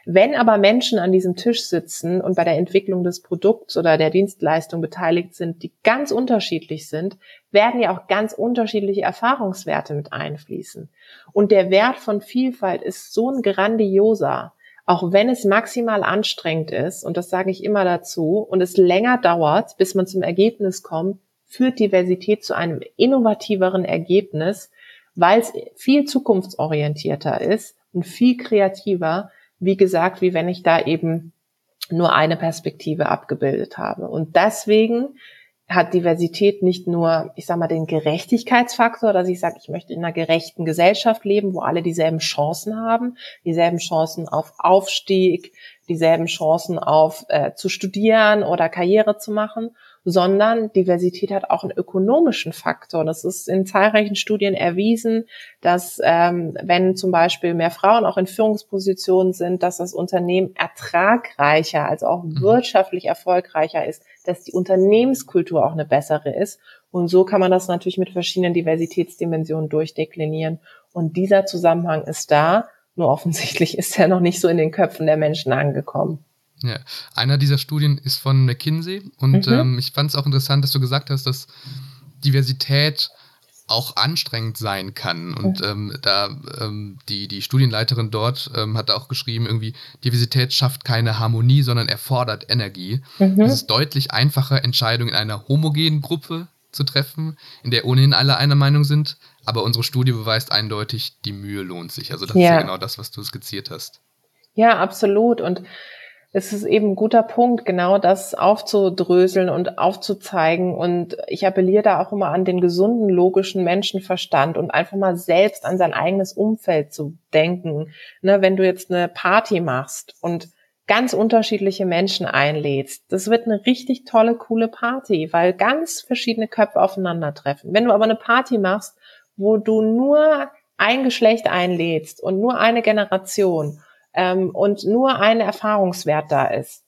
Wenn 0.06 0.35
aber 0.35 0.56
Menschen 0.56 0.98
an 0.98 1.12
diesem 1.12 1.37
Tisch 1.37 1.64
sitzen 1.64 2.22
und 2.22 2.37
bei 2.37 2.44
der 2.44 2.56
Entwicklung 2.56 3.04
des 3.04 3.20
Produkts 3.20 3.76
oder 3.76 3.98
der 3.98 4.09
Dienstleistung 4.09 4.80
beteiligt 4.80 5.35
sind, 5.35 5.62
die 5.62 5.72
ganz 5.82 6.12
unterschiedlich 6.12 6.88
sind, 6.88 7.18
werden 7.50 7.80
ja 7.80 7.94
auch 7.94 8.06
ganz 8.06 8.32
unterschiedliche 8.32 9.02
Erfahrungswerte 9.02 9.94
mit 9.94 10.14
einfließen. 10.14 10.88
Und 11.32 11.52
der 11.52 11.70
Wert 11.70 11.96
von 11.96 12.22
Vielfalt 12.22 12.82
ist 12.82 13.12
so 13.12 13.30
ein 13.30 13.42
grandioser, 13.42 14.54
auch 14.87 15.12
wenn 15.12 15.29
es 15.29 15.44
maximal 15.44 16.05
anstrengend 16.05 16.70
ist, 16.70 17.05
und 17.05 17.16
das 17.16 17.29
sage 17.29 17.51
ich 17.51 17.64
immer 17.64 17.85
dazu, 17.85 18.38
und 18.38 18.61
es 18.61 18.77
länger 18.77 19.18
dauert, 19.18 19.77
bis 19.77 19.94
man 19.94 20.07
zum 20.07 20.22
Ergebnis 20.22 20.83
kommt, 20.83 21.18
führt 21.44 21.81
Diversität 21.81 22.44
zu 22.44 22.55
einem 22.55 22.81
innovativeren 22.96 23.85
Ergebnis, 23.85 24.70
weil 25.16 25.40
es 25.40 25.53
viel 25.75 26.05
zukunftsorientierter 26.05 27.40
ist 27.40 27.77
und 27.92 28.05
viel 28.05 28.37
kreativer, 28.37 29.31
wie 29.59 29.77
gesagt, 29.77 30.20
wie 30.20 30.35
wenn 30.35 30.49
ich 30.49 30.62
da 30.62 30.81
eben 30.81 31.33
nur 31.90 32.12
eine 32.12 32.37
Perspektive 32.37 33.09
abgebildet 33.09 33.79
habe. 33.79 34.09
Und 34.09 34.37
deswegen 34.37 35.18
hat 35.68 35.94
Diversität 35.94 36.62
nicht 36.62 36.87
nur, 36.87 37.33
ich 37.35 37.44
sag 37.44 37.59
mal, 37.59 37.66
den 37.66 37.87
Gerechtigkeitsfaktor, 37.87 39.12
dass 39.12 39.29
ich 39.29 39.40
sage, 39.40 39.57
ich 39.61 39.68
möchte 39.68 39.92
in 39.92 40.05
einer 40.05 40.12
gerechten 40.12 40.64
Gesellschaft 40.64 41.24
leben, 41.24 41.55
wo 41.55 41.61
alle 41.61 41.83
dieselben 41.83 42.18
Chancen 42.18 42.76
haben, 42.76 43.16
dieselben 43.44 43.79
Chancen 43.79 44.29
auf 44.29 44.52
Aufstieg, 44.59 45.52
dieselben 45.88 46.26
Chancen 46.26 46.79
auf 46.79 47.24
äh, 47.29 47.55
zu 47.55 47.68
studieren 47.68 48.44
oder 48.44 48.68
Karriere 48.68 49.18
zu 49.18 49.33
machen, 49.33 49.76
sondern 50.09 50.73
Diversität 50.73 51.33
hat 51.33 51.51
auch 51.51 51.64
einen 51.64 51.77
ökonomischen 51.77 52.53
Faktor. 52.53 53.05
Das 53.05 53.25
ist 53.25 53.49
in 53.49 53.66
zahlreichen 53.66 54.14
Studien 54.14 54.55
erwiesen, 54.55 55.25
dass 55.61 56.01
ähm, 56.01 56.57
wenn 56.62 56.95
zum 56.95 57.11
Beispiel 57.11 57.55
mehr 57.55 57.73
Frauen 57.73 58.05
auch 58.05 58.16
in 58.16 58.29
Führungspositionen 58.29 59.33
sind, 59.33 59.64
dass 59.64 59.79
das 59.79 59.95
Unternehmen 59.95 60.55
ertragreicher, 60.55 61.88
also 61.88 62.07
auch 62.07 62.23
mhm. 62.23 62.40
wirtschaftlich 62.40 63.07
erfolgreicher 63.07 63.85
ist, 63.85 64.05
dass 64.25 64.45
die 64.45 64.53
Unternehmenskultur 64.53 65.66
auch 65.66 65.73
eine 65.73 65.85
bessere 65.85 66.33
ist. 66.33 66.61
Und 66.92 67.09
so 67.09 67.25
kann 67.25 67.40
man 67.40 67.51
das 67.51 67.66
natürlich 67.66 67.99
mit 67.99 68.11
verschiedenen 68.11 68.55
Diversitätsdimensionen 68.55 69.69
durchdeklinieren. 69.69 70.61
Und 70.92 71.16
dieser 71.16 71.47
Zusammenhang 71.47 72.05
ist 72.05 72.31
da, 72.31 72.69
nur 72.95 73.09
offensichtlich 73.09 73.77
ist 73.79 73.99
er 73.99 74.07
noch 74.07 74.21
nicht 74.21 74.40
so 74.40 74.47
in 74.47 74.57
den 74.57 74.71
Köpfen 74.71 75.07
der 75.07 75.16
Menschen 75.16 75.53
angekommen. 75.53 76.25
Ja, 76.62 76.79
einer 77.14 77.37
dieser 77.37 77.59
Studien 77.59 77.99
ist 77.99 78.19
von 78.19 78.45
McKinsey 78.45 79.11
und 79.19 79.47
mhm. 79.47 79.53
ähm, 79.53 79.79
ich 79.79 79.92
fand 79.92 80.11
es 80.11 80.16
auch 80.16 80.25
interessant, 80.25 80.64
dass 80.64 80.71
du 80.71 80.81
gesagt 80.81 81.11
hast, 81.11 81.27
dass 81.27 81.49
Diversität 82.25 83.11
auch 83.69 83.97
anstrengend 83.97 84.57
sein 84.57 84.95
kann. 84.95 85.35
Und 85.35 85.61
ähm, 85.62 85.97
da 86.03 86.29
ähm, 86.61 86.99
die, 87.09 87.29
die 87.29 87.42
Studienleiterin 87.42 88.11
dort 88.11 88.51
ähm, 88.55 88.79
hat 88.79 88.90
auch 88.90 89.09
geschrieben, 89.09 89.47
irgendwie, 89.47 89.75
Diversität 90.05 90.53
schafft 90.53 90.85
keine 90.85 91.19
Harmonie, 91.19 91.62
sondern 91.62 91.88
erfordert 91.88 92.47
Energie. 92.49 93.01
Mhm. 93.19 93.40
Es 93.40 93.53
ist 93.53 93.66
deutlich 93.66 94.12
einfacher, 94.12 94.62
Entscheidungen 94.64 95.11
in 95.11 95.16
einer 95.16 95.49
homogenen 95.49 96.01
Gruppe 96.01 96.47
zu 96.71 96.85
treffen, 96.85 97.37
in 97.64 97.71
der 97.71 97.87
ohnehin 97.87 98.12
alle 98.12 98.37
einer 98.37 98.55
Meinung 98.55 98.85
sind. 98.85 99.16
Aber 99.45 99.64
unsere 99.64 99.83
Studie 99.83 100.12
beweist 100.12 100.53
eindeutig, 100.53 101.16
die 101.25 101.33
Mühe 101.33 101.62
lohnt 101.62 101.90
sich. 101.90 102.12
Also 102.12 102.27
das 102.27 102.37
ja. 102.37 102.42
ist 102.42 102.49
ja 102.51 102.61
genau 102.61 102.77
das, 102.79 102.99
was 102.99 103.11
du 103.11 103.23
skizziert 103.25 103.71
hast. 103.71 104.01
Ja, 104.55 104.79
absolut. 104.79 105.40
Und 105.40 105.62
es 106.37 106.53
ist 106.53 106.64
eben 106.64 106.90
ein 106.90 106.96
guter 106.96 107.22
Punkt, 107.22 107.64
genau 107.64 107.96
das 107.96 108.35
aufzudröseln 108.35 109.49
und 109.49 109.79
aufzuzeigen. 109.79 110.75
Und 110.75 111.16
ich 111.29 111.46
appelliere 111.46 111.83
da 111.83 112.03
auch 112.03 112.12
immer 112.12 112.29
an 112.29 112.44
den 112.44 112.61
gesunden, 112.61 113.09
logischen 113.09 113.64
Menschenverstand 113.64 114.59
und 114.59 114.70
einfach 114.70 114.99
mal 114.99 115.16
selbst 115.16 115.64
an 115.64 115.79
sein 115.79 115.94
eigenes 115.94 116.35
Umfeld 116.35 116.92
zu 116.92 117.16
denken. 117.33 117.90
Ne, 118.20 118.42
wenn 118.42 118.57
du 118.57 118.66
jetzt 118.66 118.90
eine 118.90 119.09
Party 119.09 119.62
machst 119.62 120.14
und 120.20 120.51
ganz 120.87 121.14
unterschiedliche 121.14 121.87
Menschen 121.87 122.27
einlädst, 122.27 123.11
das 123.11 123.31
wird 123.31 123.46
eine 123.46 123.64
richtig 123.64 124.05
tolle, 124.05 124.35
coole 124.35 124.68
Party, 124.68 125.33
weil 125.33 125.55
ganz 125.55 126.03
verschiedene 126.03 126.49
Köpfe 126.49 126.83
aufeinandertreffen. 126.83 127.72
Wenn 127.72 127.87
du 127.87 127.92
aber 127.92 128.05
eine 128.05 128.14
Party 128.14 128.59
machst, 128.59 128.94
wo 129.38 129.57
du 129.57 129.81
nur 129.81 130.51
ein 130.77 131.03
Geschlecht 131.03 131.46
einlädst 131.46 132.22
und 132.22 132.42
nur 132.42 132.59
eine 132.59 132.83
Generation 132.83 133.81
ähm, 134.16 134.50
und 134.50 134.85
nur 134.85 135.20
ein 135.20 135.40
Erfahrungswert 135.40 136.33
da 136.33 136.46
ist, 136.46 136.85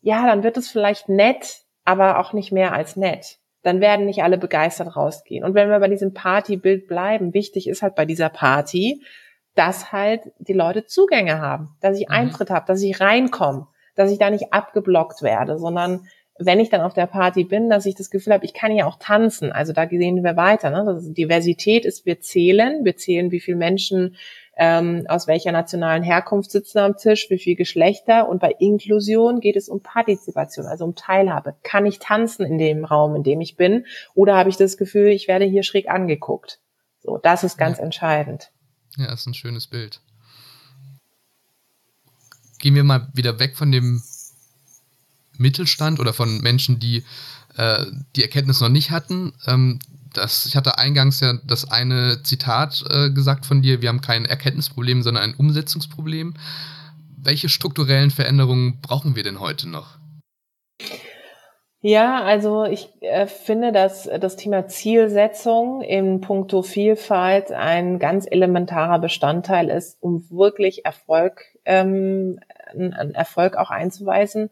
ja, 0.00 0.26
dann 0.26 0.42
wird 0.42 0.56
es 0.56 0.70
vielleicht 0.70 1.08
nett, 1.08 1.62
aber 1.84 2.18
auch 2.18 2.32
nicht 2.32 2.52
mehr 2.52 2.72
als 2.72 2.96
nett. 2.96 3.38
Dann 3.62 3.80
werden 3.80 4.06
nicht 4.06 4.22
alle 4.22 4.38
begeistert 4.38 4.94
rausgehen. 4.94 5.44
Und 5.44 5.54
wenn 5.54 5.68
wir 5.68 5.80
bei 5.80 5.88
diesem 5.88 6.14
Partybild 6.14 6.86
bleiben, 6.86 7.34
wichtig 7.34 7.68
ist 7.68 7.82
halt 7.82 7.96
bei 7.96 8.04
dieser 8.04 8.28
Party, 8.28 9.02
dass 9.54 9.90
halt 9.90 10.30
die 10.38 10.52
Leute 10.52 10.84
Zugänge 10.84 11.40
haben, 11.40 11.76
dass 11.80 11.98
ich 11.98 12.08
mhm. 12.08 12.14
Eintritt 12.14 12.50
habe, 12.50 12.66
dass 12.66 12.80
ich 12.82 13.00
reinkomme, 13.00 13.66
dass 13.96 14.12
ich 14.12 14.18
da 14.18 14.30
nicht 14.30 14.52
abgeblockt 14.52 15.22
werde, 15.22 15.58
sondern 15.58 16.06
wenn 16.38 16.60
ich 16.60 16.70
dann 16.70 16.82
auf 16.82 16.94
der 16.94 17.06
Party 17.06 17.42
bin, 17.42 17.68
dass 17.68 17.84
ich 17.84 17.96
das 17.96 18.10
Gefühl 18.10 18.34
habe, 18.34 18.44
ich 18.44 18.54
kann 18.54 18.70
ja 18.70 18.86
auch 18.86 18.96
tanzen. 19.00 19.50
Also 19.50 19.72
da 19.72 19.88
sehen 19.88 20.22
wir 20.22 20.36
weiter. 20.36 20.70
Ne? 20.70 20.84
Also 20.86 21.12
Diversität 21.12 21.84
ist, 21.84 22.06
wir 22.06 22.20
zählen, 22.20 22.84
wir 22.84 22.96
zählen, 22.96 23.32
wie 23.32 23.40
viele 23.40 23.56
Menschen 23.56 24.14
ähm, 24.58 25.04
aus 25.08 25.28
welcher 25.28 25.52
nationalen 25.52 26.02
Herkunft 26.02 26.50
sitzen 26.50 26.78
am 26.78 26.96
Tisch, 26.96 27.28
wie 27.30 27.38
viel 27.38 27.54
Geschlechter. 27.54 28.28
Und 28.28 28.40
bei 28.40 28.50
Inklusion 28.58 29.40
geht 29.40 29.54
es 29.54 29.68
um 29.68 29.80
Partizipation, 29.82 30.66
also 30.66 30.84
um 30.84 30.96
Teilhabe. 30.96 31.54
Kann 31.62 31.86
ich 31.86 32.00
tanzen 32.00 32.44
in 32.44 32.58
dem 32.58 32.84
Raum, 32.84 33.14
in 33.14 33.22
dem 33.22 33.40
ich 33.40 33.56
bin? 33.56 33.86
Oder 34.14 34.36
habe 34.36 34.50
ich 34.50 34.56
das 34.56 34.76
Gefühl, 34.76 35.08
ich 35.08 35.28
werde 35.28 35.44
hier 35.44 35.62
schräg 35.62 35.88
angeguckt? 35.88 36.58
So, 36.98 37.18
das 37.18 37.44
ist 37.44 37.56
ganz 37.56 37.78
ja. 37.78 37.84
entscheidend. 37.84 38.50
Ja, 38.96 39.12
ist 39.12 39.26
ein 39.26 39.34
schönes 39.34 39.68
Bild. 39.68 40.00
Gehen 42.58 42.74
wir 42.74 42.82
mal 42.82 43.08
wieder 43.14 43.38
weg 43.38 43.56
von 43.56 43.70
dem 43.70 44.02
Mittelstand 45.36 46.00
oder 46.00 46.12
von 46.12 46.40
Menschen, 46.40 46.80
die 46.80 47.04
äh, 47.56 47.86
die 48.16 48.22
Erkenntnis 48.22 48.60
noch 48.60 48.68
nicht 48.68 48.90
hatten. 48.90 49.32
Ähm, 49.46 49.78
das, 50.14 50.46
ich 50.46 50.56
hatte 50.56 50.78
eingangs 50.78 51.20
ja 51.20 51.34
das 51.46 51.70
eine 51.70 52.22
Zitat 52.22 52.84
äh, 52.90 53.10
gesagt 53.10 53.46
von 53.46 53.62
dir, 53.62 53.82
wir 53.82 53.88
haben 53.88 54.00
kein 54.00 54.24
Erkenntnisproblem, 54.24 55.02
sondern 55.02 55.24
ein 55.24 55.34
Umsetzungsproblem. 55.34 56.34
Welche 57.16 57.48
strukturellen 57.48 58.10
Veränderungen 58.10 58.80
brauchen 58.80 59.16
wir 59.16 59.22
denn 59.22 59.40
heute 59.40 59.68
noch? 59.68 59.98
Ja, 61.80 62.24
also 62.24 62.64
ich 62.64 62.90
äh, 63.02 63.26
finde, 63.26 63.70
dass 63.70 64.10
das 64.20 64.34
Thema 64.34 64.66
Zielsetzung 64.66 65.80
in 65.80 66.20
puncto 66.20 66.62
Vielfalt 66.62 67.52
ein 67.52 68.00
ganz 68.00 68.26
elementarer 68.28 68.98
Bestandteil 68.98 69.68
ist, 69.68 69.96
um 70.02 70.28
wirklich 70.28 70.84
Erfolg, 70.84 71.44
ähm, 71.64 72.40
einen 72.72 73.14
Erfolg 73.14 73.56
auch 73.56 73.70
einzuweisen. 73.70 74.50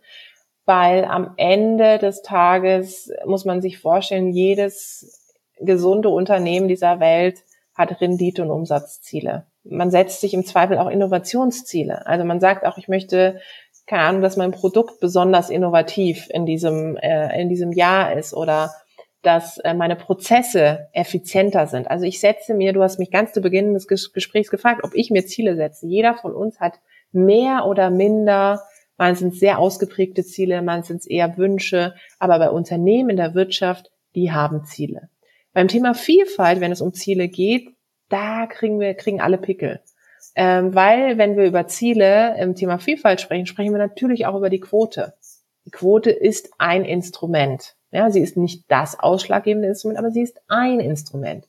Weil 0.66 1.04
am 1.04 1.34
Ende 1.36 1.98
des 1.98 2.22
Tages 2.22 3.10
muss 3.24 3.44
man 3.44 3.60
sich 3.60 3.78
vorstellen, 3.78 4.32
jedes 4.32 5.25
gesunde 5.60 6.08
Unternehmen 6.08 6.68
dieser 6.68 7.00
Welt 7.00 7.42
hat 7.74 8.00
Rendite- 8.00 8.42
und 8.42 8.50
Umsatzziele. 8.50 9.46
Man 9.64 9.90
setzt 9.90 10.20
sich 10.20 10.34
im 10.34 10.44
Zweifel 10.44 10.78
auch 10.78 10.88
Innovationsziele. 10.88 12.06
Also 12.06 12.24
man 12.24 12.40
sagt 12.40 12.64
auch, 12.64 12.78
ich 12.78 12.88
möchte, 12.88 13.40
keine 13.86 14.02
Ahnung, 14.02 14.22
dass 14.22 14.36
mein 14.36 14.52
Produkt 14.52 15.00
besonders 15.00 15.50
innovativ 15.50 16.28
in 16.30 16.46
diesem, 16.46 16.96
äh, 16.96 17.40
in 17.40 17.48
diesem 17.48 17.72
Jahr 17.72 18.16
ist 18.16 18.32
oder 18.32 18.70
dass 19.22 19.58
äh, 19.58 19.74
meine 19.74 19.96
Prozesse 19.96 20.88
effizienter 20.92 21.66
sind. 21.66 21.90
Also 21.90 22.04
ich 22.04 22.20
setze 22.20 22.54
mir, 22.54 22.72
du 22.72 22.82
hast 22.82 22.98
mich 22.98 23.10
ganz 23.10 23.32
zu 23.32 23.40
Beginn 23.40 23.74
des 23.74 23.88
Gesprächs 23.88 24.50
gefragt, 24.50 24.82
ob 24.84 24.94
ich 24.94 25.10
mir 25.10 25.26
Ziele 25.26 25.56
setze. 25.56 25.86
Jeder 25.86 26.14
von 26.14 26.32
uns 26.32 26.60
hat 26.60 26.74
mehr 27.12 27.66
oder 27.66 27.90
minder, 27.90 28.62
man 28.96 29.16
sind 29.16 29.34
sehr 29.34 29.58
ausgeprägte 29.58 30.24
Ziele, 30.24 30.62
man 30.62 30.84
sind 30.84 31.06
eher 31.06 31.36
Wünsche, 31.36 31.94
aber 32.18 32.38
bei 32.38 32.50
Unternehmen 32.50 33.10
in 33.10 33.16
der 33.16 33.34
Wirtschaft, 33.34 33.90
die 34.14 34.32
haben 34.32 34.64
Ziele. 34.64 35.08
Beim 35.56 35.68
Thema 35.68 35.94
Vielfalt, 35.94 36.60
wenn 36.60 36.70
es 36.70 36.82
um 36.82 36.92
Ziele 36.92 37.28
geht, 37.28 37.74
da 38.10 38.46
kriegen 38.46 38.78
wir, 38.78 38.92
kriegen 38.92 39.22
alle 39.22 39.38
Pickel. 39.38 39.80
Ähm, 40.34 40.74
weil, 40.74 41.16
wenn 41.16 41.38
wir 41.38 41.46
über 41.46 41.66
Ziele 41.66 42.36
im 42.38 42.54
Thema 42.54 42.78
Vielfalt 42.78 43.22
sprechen, 43.22 43.46
sprechen 43.46 43.72
wir 43.72 43.78
natürlich 43.78 44.26
auch 44.26 44.36
über 44.36 44.50
die 44.50 44.60
Quote. 44.60 45.14
Die 45.64 45.70
Quote 45.70 46.10
ist 46.10 46.50
ein 46.58 46.84
Instrument. 46.84 47.74
Ja, 47.90 48.10
sie 48.10 48.20
ist 48.20 48.36
nicht 48.36 48.70
das 48.70 49.00
ausschlaggebende 49.00 49.68
Instrument, 49.68 49.98
aber 49.98 50.10
sie 50.10 50.20
ist 50.20 50.42
ein 50.46 50.78
Instrument. 50.78 51.48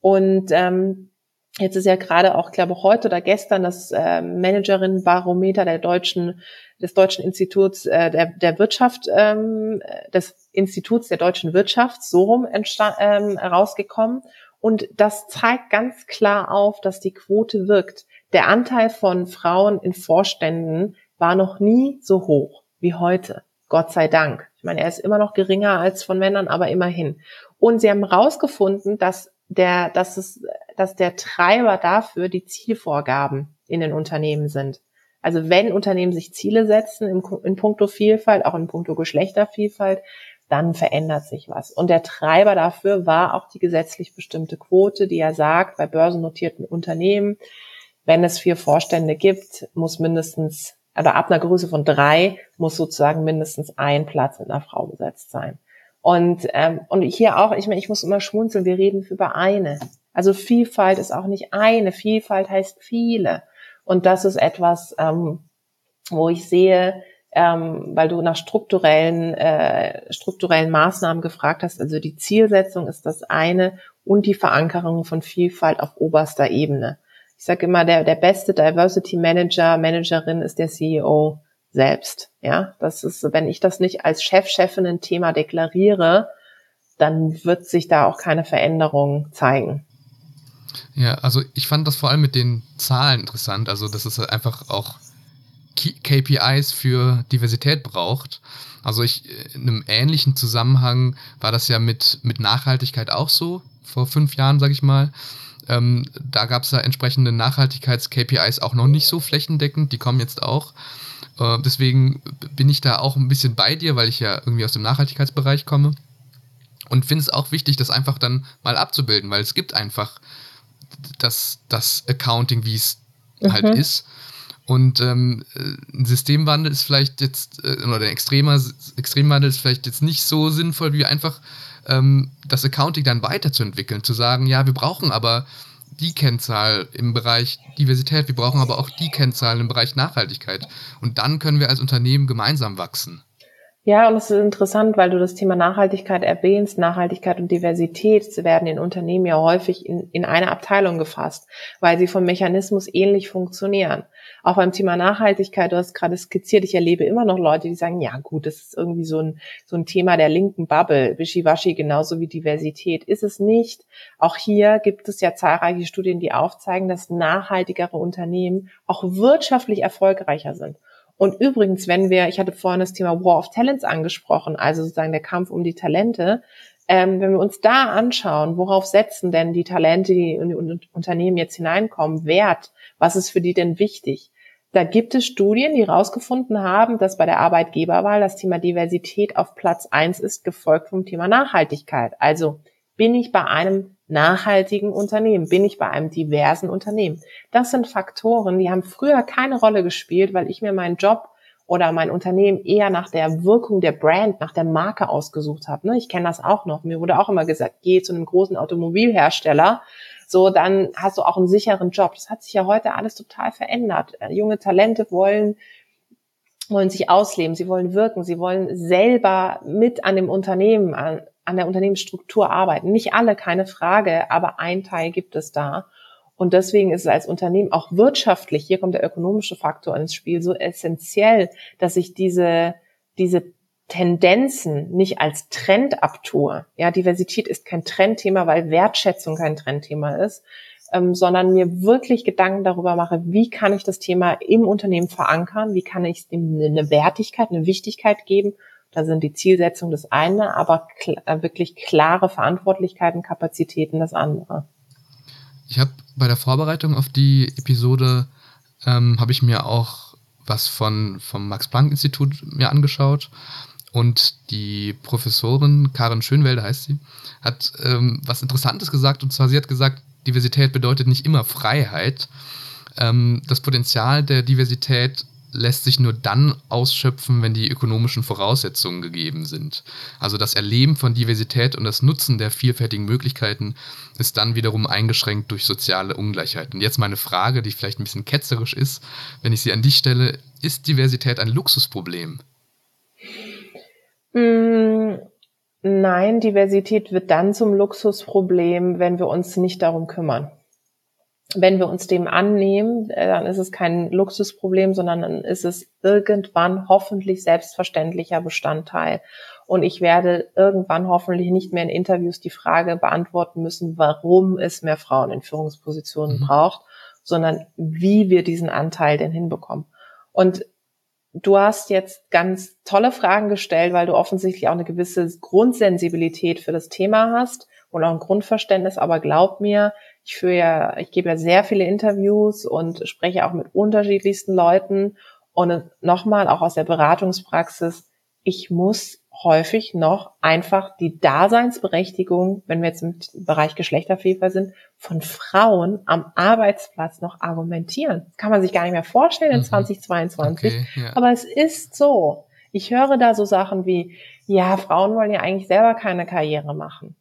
Und 0.00 0.50
ähm, 0.50 1.10
jetzt 1.58 1.76
ist 1.76 1.84
ja 1.84 1.96
gerade 1.96 2.34
auch, 2.36 2.48
ich 2.48 2.52
glaube 2.52 2.82
heute 2.82 3.08
oder 3.08 3.20
gestern 3.20 3.62
das 3.62 3.90
äh, 3.90 4.22
Managerin-Barometer 4.22 5.64
der 5.64 5.78
deutschen 5.78 6.42
des 6.80 6.94
deutschen 6.94 7.24
Instituts 7.24 7.86
äh, 7.86 8.10
der, 8.10 8.26
der 8.26 8.58
Wirtschaft 8.58 9.06
ähm, 9.14 9.82
des 10.12 10.48
Instituts 10.52 11.08
der 11.08 11.18
deutschen 11.18 11.52
Wirtschaft, 11.52 12.02
so 12.02 12.24
rum 12.24 12.46
ähm, 12.46 13.38
herausgekommen. 13.38 14.22
Und 14.60 14.88
das 14.94 15.28
zeigt 15.28 15.70
ganz 15.70 16.06
klar 16.06 16.50
auf, 16.50 16.80
dass 16.80 17.00
die 17.00 17.12
Quote 17.12 17.68
wirkt. 17.68 18.06
Der 18.32 18.48
Anteil 18.48 18.90
von 18.90 19.26
Frauen 19.26 19.80
in 19.80 19.92
Vorständen 19.92 20.96
war 21.16 21.34
noch 21.34 21.60
nie 21.60 21.98
so 22.02 22.26
hoch 22.26 22.64
wie 22.80 22.94
heute. 22.94 23.42
Gott 23.68 23.92
sei 23.92 24.08
Dank. 24.08 24.48
Ich 24.56 24.64
meine, 24.64 24.80
er 24.80 24.88
ist 24.88 24.98
immer 24.98 25.18
noch 25.18 25.34
geringer 25.34 25.78
als 25.78 26.02
von 26.02 26.18
Männern, 26.18 26.48
aber 26.48 26.68
immerhin. 26.68 27.20
Und 27.58 27.80
sie 27.80 27.90
haben 27.90 28.08
herausgefunden, 28.08 28.98
dass 28.98 29.32
der, 29.48 29.90
dass 29.90 30.16
es, 30.16 30.42
dass 30.76 30.94
der 30.94 31.16
Treiber 31.16 31.76
dafür 31.76 32.28
die 32.28 32.44
Zielvorgaben 32.44 33.56
in 33.66 33.80
den 33.80 33.92
Unternehmen 33.92 34.48
sind. 34.48 34.80
Also 35.20 35.48
wenn 35.48 35.72
Unternehmen 35.72 36.12
sich 36.12 36.32
Ziele 36.32 36.66
setzen 36.66 37.08
in, 37.08 37.22
in 37.44 37.56
puncto 37.56 37.86
Vielfalt, 37.86 38.44
auch 38.44 38.54
in 38.54 38.68
puncto 38.68 38.94
Geschlechtervielfalt, 38.94 40.00
dann 40.48 40.74
verändert 40.74 41.24
sich 41.24 41.48
was. 41.48 41.70
Und 41.70 41.90
der 41.90 42.02
Treiber 42.02 42.54
dafür 42.54 43.04
war 43.04 43.34
auch 43.34 43.48
die 43.48 43.58
gesetzlich 43.58 44.14
bestimmte 44.14 44.56
Quote, 44.56 45.06
die 45.06 45.16
ja 45.16 45.34
sagt, 45.34 45.76
bei 45.76 45.86
börsennotierten 45.86 46.64
Unternehmen, 46.64 47.36
wenn 48.04 48.24
es 48.24 48.38
vier 48.38 48.56
Vorstände 48.56 49.16
gibt, 49.16 49.68
muss 49.74 49.98
mindestens, 49.98 50.76
oder 50.98 51.14
ab 51.14 51.30
einer 51.30 51.40
Größe 51.40 51.68
von 51.68 51.84
drei, 51.84 52.38
muss 52.56 52.76
sozusagen 52.76 53.24
mindestens 53.24 53.76
ein 53.76 54.06
Platz 54.06 54.38
mit 54.38 54.50
einer 54.50 54.62
Frau 54.62 54.86
besetzt 54.86 55.30
sein. 55.30 55.58
Und, 56.00 56.46
ähm, 56.52 56.80
und 56.88 57.02
hier 57.02 57.38
auch, 57.38 57.52
ich 57.52 57.66
meine, 57.66 57.78
ich 57.78 57.88
muss 57.88 58.02
immer 58.02 58.20
schmunzeln, 58.20 58.64
wir 58.64 58.78
reden 58.78 59.02
über 59.02 59.34
eine. 59.36 59.78
Also 60.12 60.32
Vielfalt 60.32 60.98
ist 60.98 61.12
auch 61.12 61.26
nicht 61.26 61.52
eine, 61.52 61.92
Vielfalt 61.92 62.48
heißt 62.48 62.78
viele. 62.80 63.42
Und 63.84 64.06
das 64.06 64.24
ist 64.24 64.36
etwas, 64.36 64.94
ähm, 64.98 65.48
wo 66.10 66.28
ich 66.28 66.48
sehe, 66.48 67.02
ähm, 67.32 67.92
weil 67.94 68.08
du 68.08 68.22
nach 68.22 68.36
strukturellen, 68.36 69.34
äh, 69.34 70.12
strukturellen 70.12 70.70
Maßnahmen 70.70 71.22
gefragt 71.22 71.62
hast. 71.62 71.80
Also 71.80 72.00
die 72.00 72.16
Zielsetzung 72.16 72.88
ist 72.88 73.06
das 73.06 73.22
eine 73.22 73.78
und 74.04 74.26
die 74.26 74.34
Verankerung 74.34 75.04
von 75.04 75.22
Vielfalt 75.22 75.80
auf 75.80 75.96
oberster 75.96 76.50
Ebene. 76.50 76.98
Ich 77.36 77.44
sage 77.44 77.66
immer, 77.66 77.84
der, 77.84 78.04
der 78.04 78.16
beste 78.16 78.54
Diversity 78.54 79.16
Manager, 79.16 79.78
Managerin 79.78 80.42
ist 80.42 80.58
der 80.58 80.68
CEO 80.68 81.38
selbst. 81.72 82.30
Ja, 82.40 82.74
das 82.80 83.04
ist, 83.04 83.24
wenn 83.32 83.48
ich 83.48 83.60
das 83.60 83.80
nicht 83.80 84.04
als 84.04 84.22
Chef, 84.22 84.48
Chefin 84.48 84.86
ein 84.86 85.00
Thema 85.00 85.32
deklariere, 85.32 86.28
dann 86.98 87.44
wird 87.44 87.66
sich 87.66 87.88
da 87.88 88.06
auch 88.06 88.18
keine 88.18 88.44
Veränderung 88.44 89.28
zeigen. 89.32 89.86
Ja, 90.94 91.14
also 91.14 91.42
ich 91.54 91.68
fand 91.68 91.86
das 91.86 91.96
vor 91.96 92.10
allem 92.10 92.20
mit 92.20 92.34
den 92.34 92.62
Zahlen 92.76 93.20
interessant. 93.20 93.68
Also, 93.68 93.88
dass 93.88 94.04
es 94.04 94.18
einfach 94.18 94.68
auch 94.68 94.96
KPIs 95.76 96.72
für 96.72 97.24
Diversität 97.30 97.82
braucht. 97.82 98.40
Also 98.82 99.02
ich, 99.02 99.24
in 99.54 99.62
einem 99.62 99.84
ähnlichen 99.86 100.34
Zusammenhang 100.34 101.16
war 101.40 101.52
das 101.52 101.68
ja 101.68 101.78
mit, 101.78 102.18
mit 102.22 102.40
Nachhaltigkeit 102.40 103.10
auch 103.10 103.28
so, 103.28 103.62
vor 103.82 104.06
fünf 104.06 104.34
Jahren, 104.34 104.58
sage 104.58 104.72
ich 104.72 104.82
mal. 104.82 105.12
Ähm, 105.68 106.04
da 106.20 106.46
gab 106.46 106.62
es 106.62 106.70
ja 106.70 106.78
entsprechende 106.78 107.30
Nachhaltigkeits-KPIs 107.32 108.60
auch 108.60 108.74
noch 108.74 108.86
nicht 108.86 109.06
so 109.06 109.20
flächendeckend, 109.20 109.92
die 109.92 109.98
kommen 109.98 110.20
jetzt 110.20 110.42
auch. 110.42 110.72
Äh, 111.38 111.58
deswegen 111.62 112.22
bin 112.54 112.68
ich 112.68 112.80
da 112.80 112.98
auch 112.98 113.16
ein 113.16 113.28
bisschen 113.28 113.54
bei 113.54 113.76
dir, 113.76 113.96
weil 113.96 114.08
ich 114.08 114.20
ja 114.20 114.36
irgendwie 114.36 114.64
aus 114.64 114.72
dem 114.72 114.82
Nachhaltigkeitsbereich 114.82 115.64
komme. 115.64 115.92
Und 116.88 117.04
finde 117.04 117.22
es 117.22 117.28
auch 117.28 117.52
wichtig, 117.52 117.76
das 117.76 117.90
einfach 117.90 118.18
dann 118.18 118.46
mal 118.62 118.76
abzubilden, 118.76 119.30
weil 119.30 119.42
es 119.42 119.54
gibt 119.54 119.74
einfach 119.74 120.20
das, 121.18 121.58
das 121.68 122.04
Accounting, 122.08 122.64
wie 122.64 122.74
es 122.74 122.98
halt 123.42 123.64
mhm. 123.64 123.68
halt 123.68 123.78
ist. 123.78 124.04
Und 124.64 125.00
ähm, 125.00 125.44
ein 125.94 126.04
Systemwandel 126.04 126.72
ist 126.72 126.82
vielleicht 126.82 127.20
jetzt, 127.20 127.64
äh, 127.64 127.82
oder 127.84 127.96
ein 127.96 128.02
extremer 128.12 128.60
Extremwandel 128.96 129.48
ist 129.48 129.58
vielleicht 129.58 129.86
jetzt 129.86 130.02
nicht 130.02 130.22
so 130.22 130.50
sinnvoll, 130.50 130.92
wie 130.92 131.06
einfach 131.06 131.40
ähm, 131.86 132.30
das 132.46 132.64
Accounting 132.64 133.04
dann 133.04 133.22
weiterzuentwickeln, 133.22 134.02
zu 134.02 134.12
sagen, 134.12 134.46
ja, 134.46 134.66
wir 134.66 134.74
brauchen 134.74 135.10
aber 135.10 135.46
die 136.00 136.14
Kennzahl 136.14 136.88
im 136.92 137.14
Bereich 137.14 137.58
Diversität, 137.78 138.28
wir 138.28 138.34
brauchen 138.34 138.60
aber 138.60 138.78
auch 138.78 138.90
die 138.90 139.10
Kennzahlen 139.10 139.60
im 139.60 139.68
Bereich 139.68 139.96
Nachhaltigkeit. 139.96 140.66
Und 141.00 141.18
dann 141.18 141.38
können 141.38 141.60
wir 141.60 141.68
als 141.68 141.80
Unternehmen 141.80 142.26
gemeinsam 142.26 142.78
wachsen. 142.78 143.22
Ja, 143.88 144.06
und 144.06 144.16
es 144.16 144.30
ist 144.30 144.38
interessant, 144.38 144.98
weil 144.98 145.08
du 145.08 145.18
das 145.18 145.34
Thema 145.34 145.56
Nachhaltigkeit 145.56 146.22
erwähnst. 146.22 146.76
Nachhaltigkeit 146.76 147.40
und 147.40 147.50
Diversität 147.50 148.44
werden 148.44 148.68
in 148.68 148.78
Unternehmen 148.78 149.24
ja 149.24 149.40
häufig 149.40 149.86
in, 149.86 150.10
in 150.12 150.26
eine 150.26 150.50
Abteilung 150.50 150.98
gefasst, 150.98 151.48
weil 151.80 151.96
sie 151.96 152.06
vom 152.06 152.24
Mechanismus 152.24 152.86
ähnlich 152.92 153.30
funktionieren. 153.30 154.04
Auch 154.42 154.56
beim 154.56 154.72
Thema 154.72 154.98
Nachhaltigkeit, 154.98 155.72
du 155.72 155.78
hast 155.78 155.94
gerade 155.94 156.18
skizziert, 156.18 156.64
ich 156.64 156.74
erlebe 156.74 157.04
immer 157.04 157.24
noch 157.24 157.38
Leute, 157.38 157.68
die 157.68 157.74
sagen, 157.76 158.02
ja 158.02 158.18
gut, 158.22 158.44
das 158.44 158.56
ist 158.56 158.76
irgendwie 158.76 159.04
so 159.04 159.20
ein, 159.20 159.40
so 159.64 159.76
ein 159.76 159.86
Thema 159.86 160.18
der 160.18 160.28
linken 160.28 160.66
Bubble, 160.66 161.18
wischiwaschi, 161.18 161.72
genauso 161.72 162.20
wie 162.20 162.26
Diversität. 162.26 163.04
Ist 163.04 163.22
es 163.22 163.40
nicht. 163.40 163.86
Auch 164.18 164.36
hier 164.36 164.80
gibt 164.80 165.08
es 165.08 165.22
ja 165.22 165.34
zahlreiche 165.34 165.86
Studien, 165.86 166.20
die 166.20 166.32
aufzeigen, 166.32 166.88
dass 166.88 167.08
nachhaltigere 167.08 167.96
Unternehmen 167.96 168.68
auch 168.86 169.02
wirtschaftlich 169.02 169.82
erfolgreicher 169.82 170.54
sind. 170.54 170.76
Und 171.18 171.40
übrigens, 171.40 171.88
wenn 171.88 172.08
wir, 172.08 172.28
ich 172.28 172.38
hatte 172.38 172.52
vorhin 172.52 172.80
das 172.80 172.94
Thema 172.94 173.22
War 173.22 173.38
of 173.38 173.50
Talents 173.50 173.84
angesprochen, 173.84 174.56
also 174.56 174.82
sozusagen 174.82 175.12
der 175.12 175.20
Kampf 175.20 175.50
um 175.50 175.64
die 175.64 175.74
Talente, 175.74 176.42
ähm, 176.86 177.20
wenn 177.20 177.32
wir 177.32 177.40
uns 177.40 177.60
da 177.60 177.90
anschauen, 177.90 178.56
worauf 178.56 178.86
setzen 178.86 179.30
denn 179.30 179.52
die 179.52 179.64
Talente, 179.64 180.14
die 180.14 180.32
in 180.32 180.48
die 180.48 180.88
Unternehmen 180.92 181.36
jetzt 181.36 181.56
hineinkommen, 181.56 182.24
Wert? 182.24 182.72
Was 182.98 183.16
ist 183.16 183.30
für 183.30 183.42
die 183.42 183.52
denn 183.52 183.78
wichtig? 183.78 184.30
Da 184.72 184.84
gibt 184.84 185.14
es 185.14 185.26
Studien, 185.26 185.74
die 185.74 185.86
herausgefunden 185.86 186.62
haben, 186.62 186.98
dass 186.98 187.16
bei 187.16 187.26
der 187.26 187.40
Arbeitgeberwahl 187.40 188.20
das 188.20 188.36
Thema 188.36 188.58
Diversität 188.58 189.36
auf 189.36 189.54
Platz 189.54 189.86
eins 189.90 190.20
ist, 190.20 190.44
gefolgt 190.44 190.90
vom 190.90 191.04
Thema 191.04 191.26
Nachhaltigkeit. 191.26 192.12
Also 192.20 192.60
bin 192.98 193.14
ich 193.14 193.32
bei 193.32 193.44
einem 193.44 193.96
nachhaltigen 194.08 194.92
Unternehmen? 194.92 195.48
Bin 195.48 195.64
ich 195.64 195.78
bei 195.78 195.88
einem 195.88 196.10
diversen 196.10 196.68
Unternehmen? 196.68 197.22
Das 197.50 197.70
sind 197.70 197.86
Faktoren, 197.86 198.58
die 198.58 198.70
haben 198.70 198.82
früher 198.82 199.22
keine 199.22 199.58
Rolle 199.58 199.82
gespielt, 199.82 200.34
weil 200.34 200.50
ich 200.50 200.60
mir 200.60 200.74
meinen 200.74 200.96
Job 200.96 201.28
oder 201.66 201.92
mein 201.92 202.10
Unternehmen 202.10 202.64
eher 202.64 202.90
nach 202.90 203.10
der 203.10 203.44
Wirkung 203.44 203.80
der 203.80 203.92
Brand, 203.92 204.40
nach 204.40 204.52
der 204.52 204.64
Marke 204.64 205.08
ausgesucht 205.08 205.68
habe. 205.68 205.86
Ne? 205.86 205.96
Ich 205.96 206.08
kenne 206.08 206.26
das 206.26 206.42
auch 206.42 206.66
noch. 206.66 206.82
Mir 206.82 206.98
wurde 207.00 207.18
auch 207.18 207.28
immer 207.28 207.44
gesagt, 207.44 207.76
geh 207.82 208.02
zu 208.02 208.14
einem 208.14 208.24
großen 208.24 208.56
Automobilhersteller, 208.56 209.82
so 210.26 210.50
dann 210.50 210.88
hast 210.96 211.18
du 211.18 211.22
auch 211.22 211.36
einen 211.36 211.46
sicheren 211.46 211.90
Job. 211.90 212.14
Das 212.14 212.28
hat 212.30 212.42
sich 212.42 212.52
ja 212.52 212.66
heute 212.66 212.94
alles 212.94 213.14
total 213.14 213.52
verändert. 213.52 214.12
Junge 214.30 214.58
Talente 214.58 215.06
wollen 215.10 215.56
wollen 216.70 216.90
sich 216.90 217.08
ausleben, 217.08 217.54
sie 217.54 217.68
wollen 217.68 217.94
wirken, 217.94 218.24
sie 218.24 218.38
wollen 218.38 218.76
selber 218.76 219.60
mit 219.64 220.04
an 220.04 220.16
dem 220.16 220.28
Unternehmen, 220.28 220.94
an, 220.94 221.22
an 221.44 221.56
der 221.56 221.66
Unternehmensstruktur 221.66 222.50
arbeiten. 222.50 222.92
Nicht 222.92 223.14
alle, 223.14 223.36
keine 223.36 223.66
Frage, 223.66 224.30
aber 224.30 224.60
ein 224.60 224.84
Teil 224.84 225.10
gibt 225.10 225.36
es 225.36 225.52
da. 225.52 225.86
Und 226.36 226.52
deswegen 226.52 226.92
ist 226.92 227.02
es 227.02 227.08
als 227.08 227.26
Unternehmen 227.26 227.72
auch 227.72 227.90
wirtschaftlich, 227.90 228.64
hier 228.64 228.78
kommt 228.78 228.94
der 228.94 229.04
ökonomische 229.04 229.56
Faktor 229.56 229.96
ins 229.96 230.14
Spiel, 230.14 230.40
so 230.40 230.54
essentiell, 230.54 231.50
dass 231.78 231.96
ich 231.96 232.14
diese, 232.14 232.74
diese 233.18 233.42
Tendenzen 233.88 234.90
nicht 234.90 235.20
als 235.20 235.48
Trend 235.48 236.02
abtue. 236.02 236.66
Ja, 236.76 236.90
Diversität 236.90 237.48
ist 237.48 237.64
kein 237.64 237.84
Trendthema, 237.84 238.46
weil 238.46 238.70
Wertschätzung 238.70 239.36
kein 239.36 239.56
Trendthema 239.56 240.16
ist, 240.16 240.44
ähm, 240.92 241.14
sondern 241.14 241.52
mir 241.52 241.82
wirklich 241.82 242.24
Gedanken 242.24 242.64
darüber 242.64 242.96
mache, 242.96 243.22
wie 243.24 243.50
kann 243.50 243.72
ich 243.72 243.84
das 243.84 243.98
Thema 243.98 244.32
im 244.46 244.62
Unternehmen 244.62 245.08
verankern, 245.08 245.74
wie 245.74 245.82
kann 245.82 246.04
ich 246.04 246.28
dem 246.28 246.58
eine 246.60 246.90
Wertigkeit, 246.90 247.50
eine 247.50 247.66
Wichtigkeit 247.66 248.24
geben. 248.26 248.54
Da 248.90 249.04
sind 249.04 249.22
die 249.22 249.34
Zielsetzung 249.34 249.90
das 249.90 250.10
eine, 250.10 250.56
aber 250.56 250.88
kl 250.98 251.16
äh, 251.26 251.42
wirklich 251.42 251.76
klare 251.76 252.28
Verantwortlichkeiten, 252.28 253.22
Kapazitäten 253.22 254.00
das 254.00 254.14
andere. 254.14 254.66
Ich 255.68 255.78
habe 255.78 255.90
bei 256.16 256.26
der 256.26 256.36
Vorbereitung 256.36 256.94
auf 256.94 257.10
die 257.10 257.52
Episode 257.58 258.26
ähm, 258.86 259.20
habe 259.20 259.32
ich 259.32 259.42
mir 259.42 259.66
auch 259.66 260.14
was 260.46 260.66
von 260.66 261.20
vom 261.20 261.48
Max 261.48 261.68
Planck 261.68 261.90
Institut 261.90 262.42
mir 262.46 262.70
angeschaut. 262.70 263.30
Und 263.92 264.50
die 264.50 264.94
Professorin 265.02 265.92
Karin 265.92 266.22
Schönwelder 266.22 266.62
heißt 266.62 266.84
sie 266.84 266.98
hat 267.42 267.72
ähm, 267.82 268.22
was 268.24 268.42
Interessantes 268.42 268.90
gesagt. 268.90 269.22
Und 269.22 269.32
zwar 269.32 269.48
sie 269.48 269.56
hat 269.56 269.68
gesagt 269.68 270.02
Diversität 270.28 270.72
bedeutet 270.72 271.06
nicht 271.06 271.26
immer 271.26 271.44
Freiheit. 271.44 272.28
Ähm, 272.96 273.42
das 273.46 273.60
Potenzial 273.60 274.22
der 274.22 274.42
Diversität 274.42 275.24
lässt 275.52 275.84
sich 275.84 275.98
nur 275.98 276.12
dann 276.12 276.54
ausschöpfen, 276.68 277.42
wenn 277.42 277.54
die 277.54 277.70
ökonomischen 277.70 278.22
Voraussetzungen 278.22 279.00
gegeben 279.00 279.46
sind. 279.46 279.82
Also 280.20 280.36
das 280.36 280.54
Erleben 280.54 280.94
von 280.96 281.14
Diversität 281.14 281.74
und 281.74 281.84
das 281.84 282.02
Nutzen 282.02 282.36
der 282.38 282.50
vielfältigen 282.50 283.06
Möglichkeiten 283.06 283.74
ist 284.18 284.36
dann 284.36 284.54
wiederum 284.54 284.86
eingeschränkt 284.86 285.50
durch 285.50 285.64
soziale 285.64 286.16
Ungleichheit. 286.16 286.74
Und 286.74 286.82
jetzt 286.82 286.98
meine 286.98 287.16
Frage, 287.16 287.62
die 287.62 287.72
vielleicht 287.72 287.98
ein 287.98 288.04
bisschen 288.04 288.26
ketzerisch 288.26 288.74
ist, 288.74 289.02
wenn 289.42 289.52
ich 289.52 289.62
sie 289.62 289.72
an 289.72 289.82
dich 289.82 289.96
stelle, 289.96 290.38
ist 290.60 290.86
Diversität 290.86 291.40
ein 291.40 291.48
Luxusproblem? 291.48 292.40
Mm, 294.34 295.14
nein, 295.88 296.40
Diversität 296.40 297.12
wird 297.12 297.30
dann 297.30 297.54
zum 297.54 297.74
Luxusproblem, 297.74 298.98
wenn 298.98 299.18
wir 299.18 299.26
uns 299.26 299.56
nicht 299.56 299.82
darum 299.82 300.06
kümmern 300.06 300.50
wenn 301.54 301.78
wir 301.78 301.88
uns 301.88 302.06
dem 302.06 302.26
annehmen, 302.26 303.08
äh, 303.10 303.26
dann 303.26 303.46
ist 303.46 303.58
es 303.58 303.72
kein 303.72 304.10
Luxusproblem, 304.10 304.92
sondern 304.92 305.22
dann 305.22 305.44
ist 305.44 305.64
es 305.64 305.90
irgendwann 306.02 306.88
hoffentlich 306.88 307.42
selbstverständlicher 307.42 308.42
Bestandteil. 308.42 309.22
Und 309.66 309.82
ich 309.82 310.00
werde 310.00 310.48
irgendwann 310.56 311.08
hoffentlich 311.08 311.50
nicht 311.50 311.72
mehr 311.72 311.84
in 311.84 311.88
Interviews 311.88 312.40
die 312.40 312.50
Frage 312.50 312.96
beantworten 312.96 313.62
müssen, 313.62 313.96
warum 313.96 314.58
es 314.58 314.82
mehr 314.82 314.98
Frauen 314.98 315.30
in 315.30 315.40
Führungspositionen 315.40 316.40
mhm. 316.40 316.46
braucht, 316.46 316.82
sondern 317.22 317.66
wie 317.76 318.28
wir 318.28 318.42
diesen 318.42 318.68
Anteil 318.68 319.16
denn 319.16 319.32
hinbekommen. 319.32 319.86
Und 320.32 320.66
du 321.42 321.58
hast 321.58 321.90
jetzt 321.90 322.30
ganz 322.30 322.82
tolle 322.84 323.12
Fragen 323.12 323.48
gestellt, 323.48 323.92
weil 323.92 324.06
du 324.06 324.14
offensichtlich 324.14 324.68
auch 324.68 324.72
eine 324.72 324.84
gewisse 324.84 325.28
Grundsensibilität 325.40 326.60
für 326.60 326.72
das 326.72 326.88
Thema 326.88 327.32
hast 327.32 327.68
und 327.90 328.04
auch 328.04 328.10
ein 328.10 328.18
Grundverständnis. 328.18 328.98
Aber 328.98 329.20
glaub 329.20 329.60
mir, 329.60 329.92
ich 330.24 330.36
führe 330.36 330.56
ja, 330.56 330.96
ich 330.98 331.10
gebe 331.10 331.28
ja 331.28 331.36
sehr 331.36 331.64
viele 331.64 331.84
Interviews 331.84 332.64
und 332.66 333.08
spreche 333.08 333.46
auch 333.46 333.52
mit 333.52 333.74
unterschiedlichsten 333.74 334.54
Leuten. 334.54 335.16
Und 335.52 335.90
nochmal, 336.00 336.48
auch 336.48 336.60
aus 336.60 336.74
der 336.74 336.84
Beratungspraxis, 336.84 338.08
ich 338.42 338.70
muss 338.70 339.22
häufig 339.42 339.94
noch 339.94 340.32
einfach 340.40 340.96
die 340.96 341.20
Daseinsberechtigung, 341.20 342.62
wenn 342.66 342.82
wir 342.82 342.88
jetzt 342.88 343.02
im 343.02 343.18
Bereich 343.44 343.74
Geschlechtervielfalt 343.74 344.52
sind, 344.52 344.72
von 344.96 345.20
Frauen 345.20 346.00
am 346.06 346.32
Arbeitsplatz 346.34 347.20
noch 347.20 347.40
argumentieren. 347.40 348.24
Das 348.26 348.36
kann 348.36 348.50
man 348.50 348.62
sich 348.62 348.72
gar 348.72 348.82
nicht 348.84 348.92
mehr 348.92 349.04
vorstellen 349.04 349.52
in 349.52 349.58
mhm. 349.58 349.64
2022. 349.64 350.72
Okay, 350.72 350.86
ja. 350.96 351.16
Aber 351.16 351.32
es 351.32 351.44
ist 351.44 351.96
so. 351.96 352.44
Ich 352.72 352.90
höre 352.90 353.16
da 353.16 353.34
so 353.34 353.44
Sachen 353.44 353.86
wie, 353.86 354.16
ja, 354.46 354.76
Frauen 354.76 355.14
wollen 355.14 355.32
ja 355.32 355.40
eigentlich 355.40 355.68
selber 355.68 355.94
keine 355.94 356.26
Karriere 356.26 356.74
machen. 356.74 357.14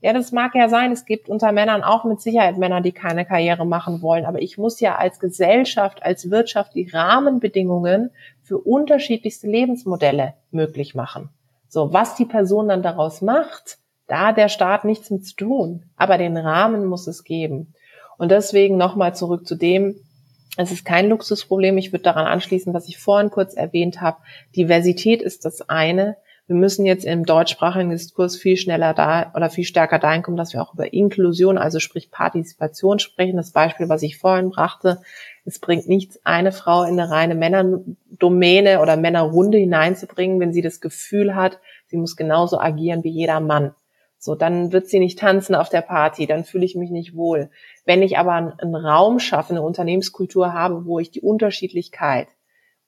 Ja, 0.00 0.12
das 0.12 0.32
mag 0.32 0.54
ja 0.54 0.68
sein. 0.68 0.92
Es 0.92 1.06
gibt 1.06 1.30
unter 1.30 1.50
Männern 1.52 1.82
auch 1.82 2.04
mit 2.04 2.20
Sicherheit 2.20 2.58
Männer, 2.58 2.82
die 2.82 2.92
keine 2.92 3.24
Karriere 3.24 3.66
machen 3.66 4.02
wollen. 4.02 4.26
Aber 4.26 4.42
ich 4.42 4.58
muss 4.58 4.78
ja 4.80 4.96
als 4.96 5.18
Gesellschaft, 5.18 6.02
als 6.02 6.30
Wirtschaft 6.30 6.74
die 6.74 6.90
Rahmenbedingungen 6.90 8.10
für 8.42 8.58
unterschiedlichste 8.58 9.46
Lebensmodelle 9.46 10.34
möglich 10.50 10.94
machen. 10.94 11.30
So, 11.74 11.92
was 11.92 12.14
die 12.14 12.24
Person 12.24 12.68
dann 12.68 12.84
daraus 12.84 13.20
macht, 13.20 13.78
da 14.06 14.28
hat 14.28 14.36
der 14.36 14.48
Staat 14.48 14.84
nichts 14.84 15.10
mit 15.10 15.26
zu 15.26 15.34
tun. 15.34 15.82
Aber 15.96 16.18
den 16.18 16.36
Rahmen 16.36 16.84
muss 16.84 17.08
es 17.08 17.24
geben. 17.24 17.74
Und 18.16 18.30
deswegen 18.30 18.76
nochmal 18.76 19.16
zurück 19.16 19.44
zu 19.44 19.56
dem, 19.56 19.96
es 20.56 20.70
ist 20.70 20.84
kein 20.84 21.08
Luxusproblem. 21.08 21.76
Ich 21.76 21.92
würde 21.92 22.04
daran 22.04 22.26
anschließen, 22.26 22.72
was 22.72 22.86
ich 22.86 22.98
vorhin 22.98 23.30
kurz 23.30 23.54
erwähnt 23.54 24.00
habe. 24.00 24.18
Diversität 24.54 25.20
ist 25.20 25.44
das 25.44 25.68
eine 25.68 26.16
wir 26.46 26.56
müssen 26.56 26.84
jetzt 26.84 27.06
im 27.06 27.24
deutschsprachigen 27.24 27.88
Diskurs 27.88 28.36
viel 28.36 28.58
schneller 28.58 28.92
da 28.92 29.32
oder 29.34 29.48
viel 29.48 29.64
stärker 29.64 29.98
dahin 29.98 30.22
kommen, 30.22 30.36
dass 30.36 30.52
wir 30.52 30.60
auch 30.60 30.74
über 30.74 30.92
Inklusion, 30.92 31.56
also 31.56 31.80
sprich 31.80 32.10
Partizipation 32.10 32.98
sprechen. 32.98 33.38
Das 33.38 33.52
Beispiel, 33.52 33.88
was 33.88 34.02
ich 34.02 34.18
vorhin 34.18 34.50
brachte, 34.50 35.00
es 35.44 35.58
bringt 35.58 35.88
nichts, 35.88 36.18
eine 36.24 36.52
Frau 36.52 36.84
in 36.84 36.98
eine 36.98 37.10
reine 37.10 37.34
Männerdomäne 37.34 38.80
oder 38.80 38.96
Männerrunde 38.96 39.58
hineinzubringen, 39.58 40.40
wenn 40.40 40.52
sie 40.52 40.62
das 40.62 40.80
Gefühl 40.80 41.34
hat, 41.34 41.58
sie 41.86 41.96
muss 41.96 42.16
genauso 42.16 42.58
agieren 42.58 43.04
wie 43.04 43.10
jeder 43.10 43.40
Mann. 43.40 43.74
So, 44.18 44.34
dann 44.34 44.72
wird 44.72 44.88
sie 44.88 45.00
nicht 45.00 45.18
tanzen 45.18 45.54
auf 45.54 45.68
der 45.68 45.82
Party, 45.82 46.26
dann 46.26 46.44
fühle 46.44 46.64
ich 46.64 46.76
mich 46.76 46.90
nicht 46.90 47.14
wohl. 47.14 47.50
Wenn 47.84 48.02
ich 48.02 48.16
aber 48.16 48.32
einen 48.32 48.74
Raum 48.74 49.18
schaffe, 49.18 49.50
eine 49.50 49.62
Unternehmenskultur 49.62 50.54
habe, 50.54 50.86
wo 50.86 50.98
ich 50.98 51.10
die 51.10 51.20
Unterschiedlichkeit 51.20 52.28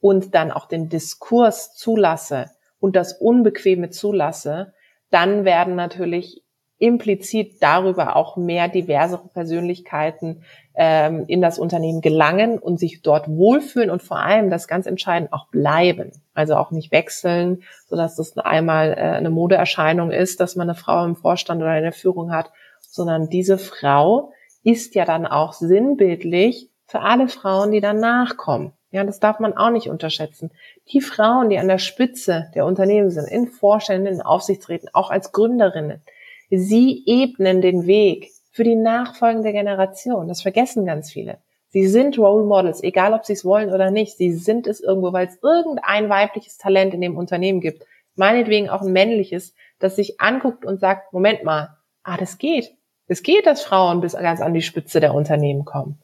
und 0.01 0.35
dann 0.35 0.51
auch 0.51 0.67
den 0.67 0.89
Diskurs 0.89 1.75
zulasse, 1.75 2.51
und 2.79 2.97
das 2.97 3.13
Unbequeme 3.15 3.91
zulasse, 3.91 4.73
dann 5.11 5.45
werden 5.45 5.75
natürlich 5.75 6.43
implizit 6.79 7.63
darüber 7.63 8.17
auch 8.17 8.37
mehr 8.37 8.69
diversere 8.69 9.29
Persönlichkeiten 9.29 10.43
ähm, 10.77 11.25
in 11.27 11.41
das 11.41 11.59
Unternehmen 11.59 12.03
gelangen 12.03 12.59
und 12.59 12.79
sich 12.79 13.01
dort 13.03 13.29
wohlfühlen 13.29 13.91
und 13.91 14.03
vor 14.03 14.19
allem, 14.19 14.51
das 14.51 14.69
ganz 14.69 14.87
entscheidend, 14.87 15.33
auch 15.33 15.49
bleiben. 15.49 16.13
Also 16.35 16.55
auch 16.57 16.71
nicht 16.71 16.93
wechseln, 16.93 17.63
sodass 17.89 18.17
das 18.17 18.37
einmal 18.37 18.93
äh, 18.93 19.01
eine 19.01 19.31
Modeerscheinung 19.31 20.11
ist, 20.11 20.39
dass 20.39 20.55
man 20.55 20.69
eine 20.69 20.79
Frau 20.79 21.05
im 21.05 21.17
Vorstand 21.17 21.63
oder 21.63 21.77
in 21.77 21.83
der 21.83 21.93
Führung 21.93 22.31
hat, 22.31 22.53
sondern 22.81 23.31
diese 23.31 23.57
Frau 23.57 24.33
ist 24.63 24.95
ja 24.95 25.05
dann 25.05 25.27
auch 25.27 25.55
sinnbildlich 25.55 26.71
für 26.87 27.01
alle 27.01 27.29
Frauen, 27.29 27.73
die 27.73 27.81
danach 27.81 28.37
kommen. 28.37 28.73
Ja, 28.91 29.03
das 29.05 29.19
darf 29.19 29.41
man 29.41 29.57
auch 29.57 29.71
nicht 29.71 29.89
unterschätzen. 29.89 30.51
Die 30.93 31.01
Frauen, 31.01 31.49
die 31.49 31.59
an 31.59 31.69
der 31.69 31.79
Spitze 31.79 32.51
der 32.55 32.67
Unternehmen 32.67 33.11
sind, 33.11 33.29
in 33.29 33.49
Vorständen, 33.49 34.07
in 34.07 34.23
Aufsichtsräten, 34.23 34.89
auch 34.93 35.11
als 35.11 35.33
Gründerinnen, 35.33 36.03
sie 36.51 37.03
ebnen 37.07 37.61
den 37.61 37.87
Weg 37.87 38.31
für 38.57 38.65
die 38.65 38.75
nachfolgende 38.75 39.53
Generation. 39.53 40.29
Das 40.29 40.41
vergessen 40.41 40.87
ganz 40.87 41.13
viele. 41.13 41.41
Sie 41.69 41.87
sind 41.87 42.19
Role 42.19 42.47
Models, 42.47 42.83
egal 42.83 43.13
ob 43.13 43.27
sie 43.27 43.35
es 43.35 43.45
wollen 43.45 43.71
oder 43.71 43.91
nicht. 43.91 44.17
Sie 44.17 44.33
sind 44.33 44.67
es 44.67 44.81
irgendwo, 44.81 45.13
weil 45.13 45.27
es 45.27 45.39
irgendein 45.43 46.09
weibliches 46.09 46.57
Talent 46.57 46.95
in 46.95 47.03
dem 47.03 47.19
Unternehmen 47.19 47.61
gibt. 47.61 47.85
Meinetwegen 48.15 48.71
auch 48.71 48.81
ein 48.81 48.95
männliches, 48.95 49.53
das 49.79 49.97
sich 49.97 50.23
anguckt 50.23 50.65
und 50.65 50.81
sagt, 50.81 51.13
Moment 51.13 51.45
mal, 51.45 51.77
ah, 52.03 52.17
das 52.17 52.39
geht. 52.39 52.73
Es 53.09 53.23
geht, 53.23 53.45
dass 53.45 53.61
Frauen 53.61 54.01
bis 54.01 54.15
ganz 54.15 54.41
an 54.41 54.55
die 54.55 54.63
Spitze 54.63 55.01
der 55.01 55.13
Unternehmen 55.13 55.67
kommen. 55.67 56.01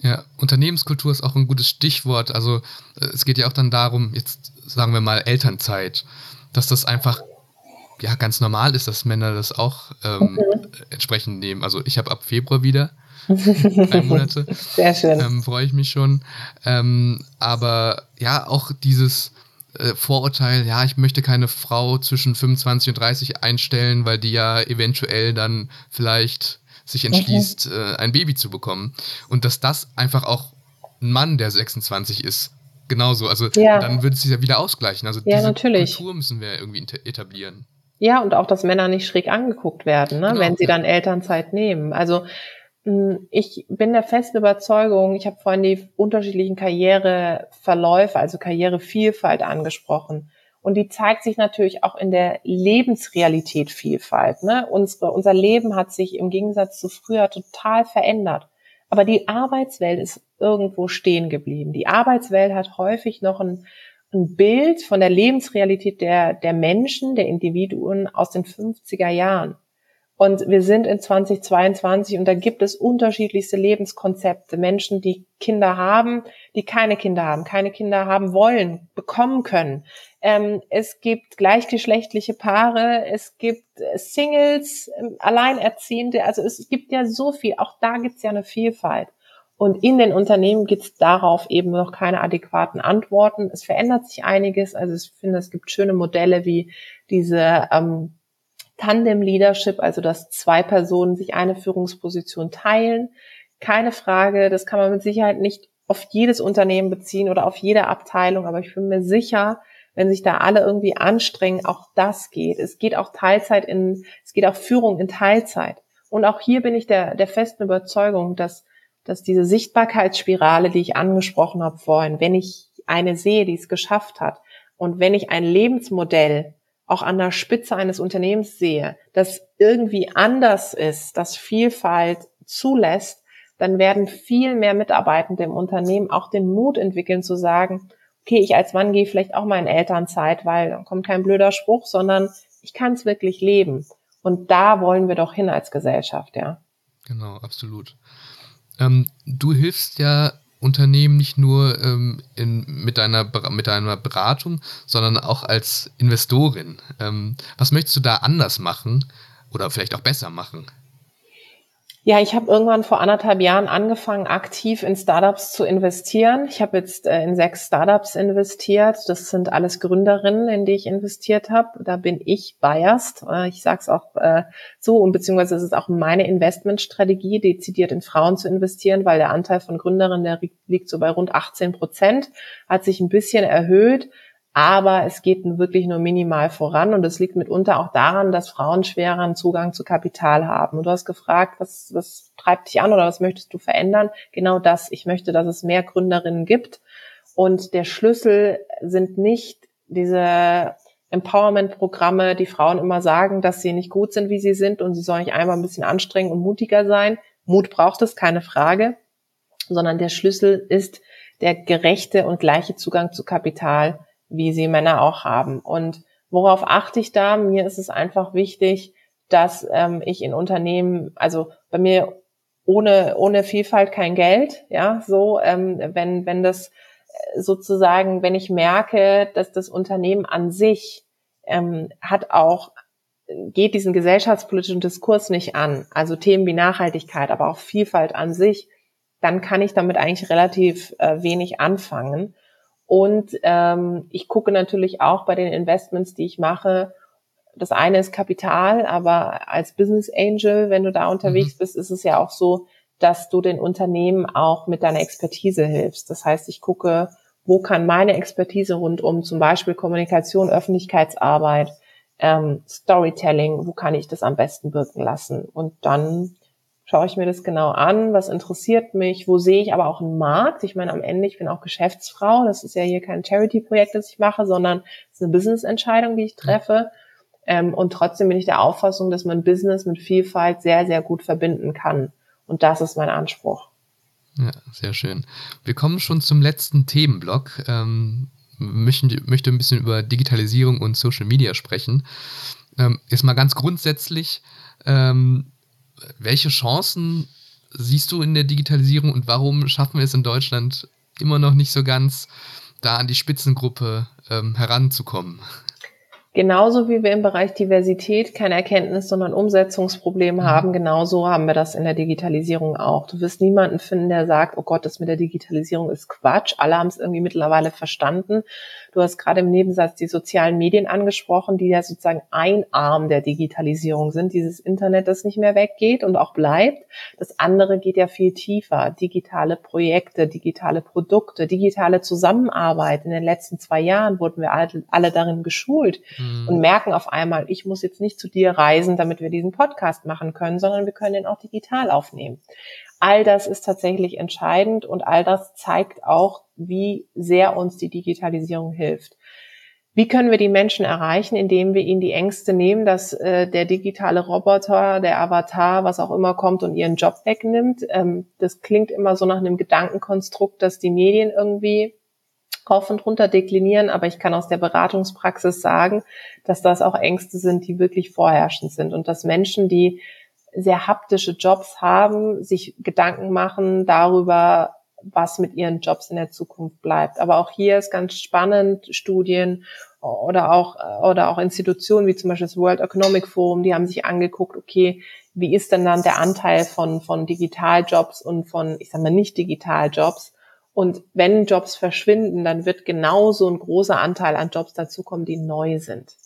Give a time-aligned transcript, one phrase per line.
[0.00, 2.34] Ja, Unternehmenskultur ist auch ein gutes Stichwort.
[2.34, 2.62] Also
[2.98, 6.06] äh, es geht ja auch dann darum, jetzt sagen wir mal Elternzeit,
[6.54, 7.20] dass das einfach
[8.00, 10.66] ja ganz normal ist, dass Männer das auch ähm, mhm.
[10.90, 11.64] entsprechend nehmen.
[11.64, 12.90] Also ich habe ab Februar wieder
[13.28, 14.46] drei Monate.
[14.52, 15.20] Sehr schön.
[15.20, 16.22] Ähm, Freue ich mich schon.
[16.64, 19.32] Ähm, aber ja, auch dieses
[19.78, 24.60] äh, Vorurteil, ja, ich möchte keine Frau zwischen 25 und 30 einstellen, weil die ja
[24.62, 27.72] eventuell dann vielleicht sich entschließt, mhm.
[27.72, 28.94] äh, ein Baby zu bekommen.
[29.28, 30.52] Und dass das einfach auch
[31.02, 32.52] ein Mann, der 26 ist,
[32.88, 33.28] genauso.
[33.28, 33.78] Also ja.
[33.78, 35.06] dann würde es sich ja wieder ausgleichen.
[35.06, 35.96] Also ja, diese natürlich.
[35.96, 37.66] Kultur müssen wir irgendwie etablieren.
[37.98, 41.52] Ja, und auch, dass Männer nicht schräg angeguckt werden, ne, genau, wenn sie dann Elternzeit
[41.52, 41.92] nehmen.
[41.92, 42.22] Also
[42.84, 50.30] hm, ich bin der festen Überzeugung, ich habe vorhin die unterschiedlichen Karriereverläufe, also Karrierevielfalt angesprochen.
[50.60, 54.42] Und die zeigt sich natürlich auch in der Lebensrealität Vielfalt.
[54.42, 54.66] Ne?
[54.70, 58.48] Unsere, unser Leben hat sich im Gegensatz zu früher total verändert.
[58.90, 61.72] Aber die Arbeitswelt ist irgendwo stehen geblieben.
[61.72, 63.66] Die Arbeitswelt hat häufig noch ein,
[64.12, 69.56] ein Bild von der Lebensrealität der, der Menschen, der Individuen aus den 50er Jahren.
[70.18, 74.56] Und wir sind in 2022 und da gibt es unterschiedlichste Lebenskonzepte.
[74.56, 76.24] Menschen, die Kinder haben,
[76.56, 79.84] die keine Kinder haben, keine Kinder haben wollen, bekommen können.
[80.20, 83.62] Ähm, es gibt gleichgeschlechtliche Paare, es gibt
[83.94, 86.24] Singles, ähm, Alleinerziehende.
[86.24, 87.54] Also es gibt ja so viel.
[87.56, 89.10] Auch da gibt es ja eine Vielfalt.
[89.58, 93.50] Und in den Unternehmen gibt es darauf eben noch keine adäquaten Antworten.
[93.52, 94.76] Es verändert sich einiges.
[94.76, 96.72] Also ich finde, es gibt schöne Modelle wie
[97.10, 98.14] diese ähm,
[98.76, 103.10] Tandem Leadership, also dass zwei Personen sich eine Führungsposition teilen.
[103.58, 107.88] Keine Frage, das kann man mit Sicherheit nicht auf jedes Unternehmen beziehen oder auf jede
[107.88, 109.60] Abteilung, aber ich bin mir sicher,
[109.96, 112.60] wenn sich da alle irgendwie anstrengen, auch das geht.
[112.60, 115.82] Es geht auch Teilzeit in, es geht auch Führung in Teilzeit.
[116.08, 118.64] Und auch hier bin ich der, der festen Überzeugung, dass,
[119.08, 124.20] dass diese Sichtbarkeitsspirale, die ich angesprochen habe vorhin, wenn ich eine sehe, die es geschafft
[124.20, 124.40] hat,
[124.76, 126.54] und wenn ich ein Lebensmodell
[126.86, 133.24] auch an der Spitze eines Unternehmens sehe, das irgendwie anders ist, das Vielfalt zulässt,
[133.56, 137.90] dann werden viel mehr Mitarbeitende im Unternehmen auch den Mut entwickeln zu sagen,
[138.22, 141.50] okay, ich als Mann gehe vielleicht auch mal in Elternzeit, weil dann kommt kein blöder
[141.50, 142.28] Spruch, sondern
[142.62, 143.86] ich kann es wirklich leben.
[144.22, 146.60] Und da wollen wir doch hin als Gesellschaft, ja.
[147.06, 147.96] Genau, absolut.
[148.78, 155.16] Ähm, du hilfst ja Unternehmen nicht nur ähm, in, mit, deiner, mit deiner Beratung, sondern
[155.16, 156.78] auch als Investorin.
[156.98, 159.04] Ähm, was möchtest du da anders machen
[159.50, 160.66] oder vielleicht auch besser machen?
[162.04, 166.46] Ja, ich habe irgendwann vor anderthalb Jahren angefangen, aktiv in Startups zu investieren.
[166.48, 168.96] Ich habe jetzt äh, in sechs Startups investiert.
[169.08, 171.82] Das sind alles Gründerinnen, in die ich investiert habe.
[171.82, 173.24] Da bin ich biased.
[173.28, 174.44] Äh, ich sage es auch äh,
[174.78, 179.30] so, und beziehungsweise es ist auch meine Investmentstrategie, dezidiert in Frauen zu investieren, weil der
[179.30, 182.30] Anteil von Gründerinnen, der liegt so bei rund 18 Prozent,
[182.68, 184.08] hat sich ein bisschen erhöht
[184.52, 188.82] aber es geht wirklich nur minimal voran und es liegt mitunter auch daran, dass Frauen
[188.82, 190.78] schwereren Zugang zu Kapital haben.
[190.78, 194.10] Und du hast gefragt, was, was treibt dich an oder was möchtest du verändern?
[194.32, 194.90] Genau das.
[194.90, 196.80] Ich möchte, dass es mehr Gründerinnen gibt.
[197.36, 200.74] Und der Schlüssel sind nicht diese
[201.10, 205.02] Empowerment-Programme, die Frauen immer sagen, dass sie nicht gut sind, wie sie sind und sie
[205.02, 207.18] sollen nicht einmal ein bisschen anstrengen und mutiger sein.
[207.44, 208.96] Mut braucht es, keine Frage,
[209.68, 211.00] sondern der Schlüssel ist
[211.40, 215.60] der gerechte und gleiche Zugang zu Kapital wie sie Männer auch haben.
[215.60, 217.36] Und worauf achte ich da?
[217.36, 218.94] Mir ist es einfach wichtig,
[219.28, 222.20] dass ähm, ich in Unternehmen, also bei mir
[222.64, 228.50] ohne ohne Vielfalt kein Geld, ja, so ähm, wenn wenn das äh, sozusagen, wenn ich
[228.50, 231.04] merke, dass das Unternehmen an sich
[231.46, 232.72] ähm, hat auch
[233.28, 238.68] geht diesen gesellschaftspolitischen Diskurs nicht an, also Themen wie Nachhaltigkeit, aber auch Vielfalt an sich,
[239.20, 242.34] dann kann ich damit eigentlich relativ äh, wenig anfangen.
[242.88, 246.94] Und ähm, ich gucke natürlich auch bei den Investments, die ich mache,
[247.54, 251.58] das eine ist Kapital, aber als Business Angel, wenn du da unterwegs mhm.
[251.58, 252.66] bist, ist es ja auch so,
[252.98, 256.08] dass du den Unternehmen auch mit deiner Expertise hilfst.
[256.08, 257.10] Das heißt, ich gucke,
[257.44, 261.70] wo kann meine Expertise rund um zum Beispiel Kommunikation, Öffentlichkeitsarbeit,
[262.18, 265.44] ähm, Storytelling, wo kann ich das am besten wirken lassen?
[265.44, 266.36] Und dann
[266.90, 270.16] schaue ich mir das genau an, was interessiert mich, wo sehe ich aber auch einen
[270.16, 270.64] Markt.
[270.64, 274.10] Ich meine, am Ende, ich bin auch Geschäftsfrau, das ist ja hier kein Charity-Projekt, das
[274.10, 274.78] ich mache, sondern
[275.12, 276.90] es ist eine Business-Entscheidung, die ich treffe.
[277.46, 281.22] Ähm, und trotzdem bin ich der Auffassung, dass man Business mit Vielfalt sehr, sehr gut
[281.22, 282.12] verbinden kann.
[282.46, 283.68] Und das ist mein Anspruch.
[284.38, 285.26] Ja, sehr schön.
[285.64, 287.64] Wir kommen schon zum letzten Themenblock.
[287.68, 292.04] Ähm, möchten, möchte ein bisschen über Digitalisierung und Social Media sprechen.
[292.78, 294.40] Ähm, jetzt mal ganz grundsätzlich,
[294.86, 295.52] ähm,
[296.18, 297.28] welche Chancen
[297.70, 300.88] siehst du in der Digitalisierung und warum schaffen wir es in Deutschland
[301.20, 302.28] immer noch nicht so ganz,
[302.80, 305.40] da an die Spitzengruppe ähm, heranzukommen?
[306.34, 310.44] Genauso wie wir im Bereich Diversität kein Erkenntnis, sondern Umsetzungsproblem mhm.
[310.44, 313.08] haben, genauso haben wir das in der Digitalisierung auch.
[313.08, 316.54] Du wirst niemanden finden, der sagt, oh Gott, das mit der Digitalisierung ist Quatsch.
[316.58, 318.44] Alle haben es irgendwie mittlerweile verstanden.
[318.92, 323.20] Du hast gerade im Nebensatz die sozialen Medien angesprochen, die ja sozusagen ein Arm der
[323.20, 324.32] Digitalisierung sind.
[324.32, 326.84] Dieses Internet, das nicht mehr weggeht und auch bleibt.
[327.18, 328.94] Das andere geht ja viel tiefer.
[328.98, 333.04] Digitale Projekte, digitale Produkte, digitale Zusammenarbeit.
[333.04, 336.48] In den letzten zwei Jahren wurden wir alle, darin geschult mhm.
[336.48, 340.04] und merken auf einmal, ich muss jetzt nicht zu dir reisen, damit wir diesen Podcast
[340.04, 342.40] machen können, sondern wir können den auch digital aufnehmen.
[343.00, 348.72] All das ist tatsächlich entscheidend und all das zeigt auch, wie sehr uns die Digitalisierung
[348.72, 349.16] hilft.
[349.94, 353.64] Wie können wir die Menschen erreichen, indem wir ihnen die Ängste nehmen, dass äh, der
[353.64, 357.84] digitale Roboter, der Avatar, was auch immer kommt und ihren Job wegnimmt?
[357.90, 361.94] Ähm, das klingt immer so nach einem Gedankenkonstrukt, dass die Medien irgendwie
[362.70, 366.04] rauf und runter deklinieren, aber ich kann aus der Beratungspraxis sagen,
[366.44, 370.00] dass das auch Ängste sind, die wirklich vorherrschend sind und dass Menschen, die
[370.62, 376.82] sehr haptische Jobs haben, sich Gedanken machen darüber, was mit ihren Jobs in der Zukunft
[376.82, 377.20] bleibt.
[377.20, 379.64] Aber auch hier ist ganz spannend, Studien
[380.00, 384.04] oder auch, oder auch Institutionen wie zum Beispiel das World Economic Forum, die haben sich
[384.04, 385.02] angeguckt, okay,
[385.34, 389.36] wie ist denn dann der Anteil von, von Digitaljobs und von, ich sag mal, nicht
[389.36, 390.34] Digitaljobs?
[390.74, 395.78] Und wenn Jobs verschwinden, dann wird genauso ein großer Anteil an Jobs dazukommen, die neu
[395.78, 396.16] sind.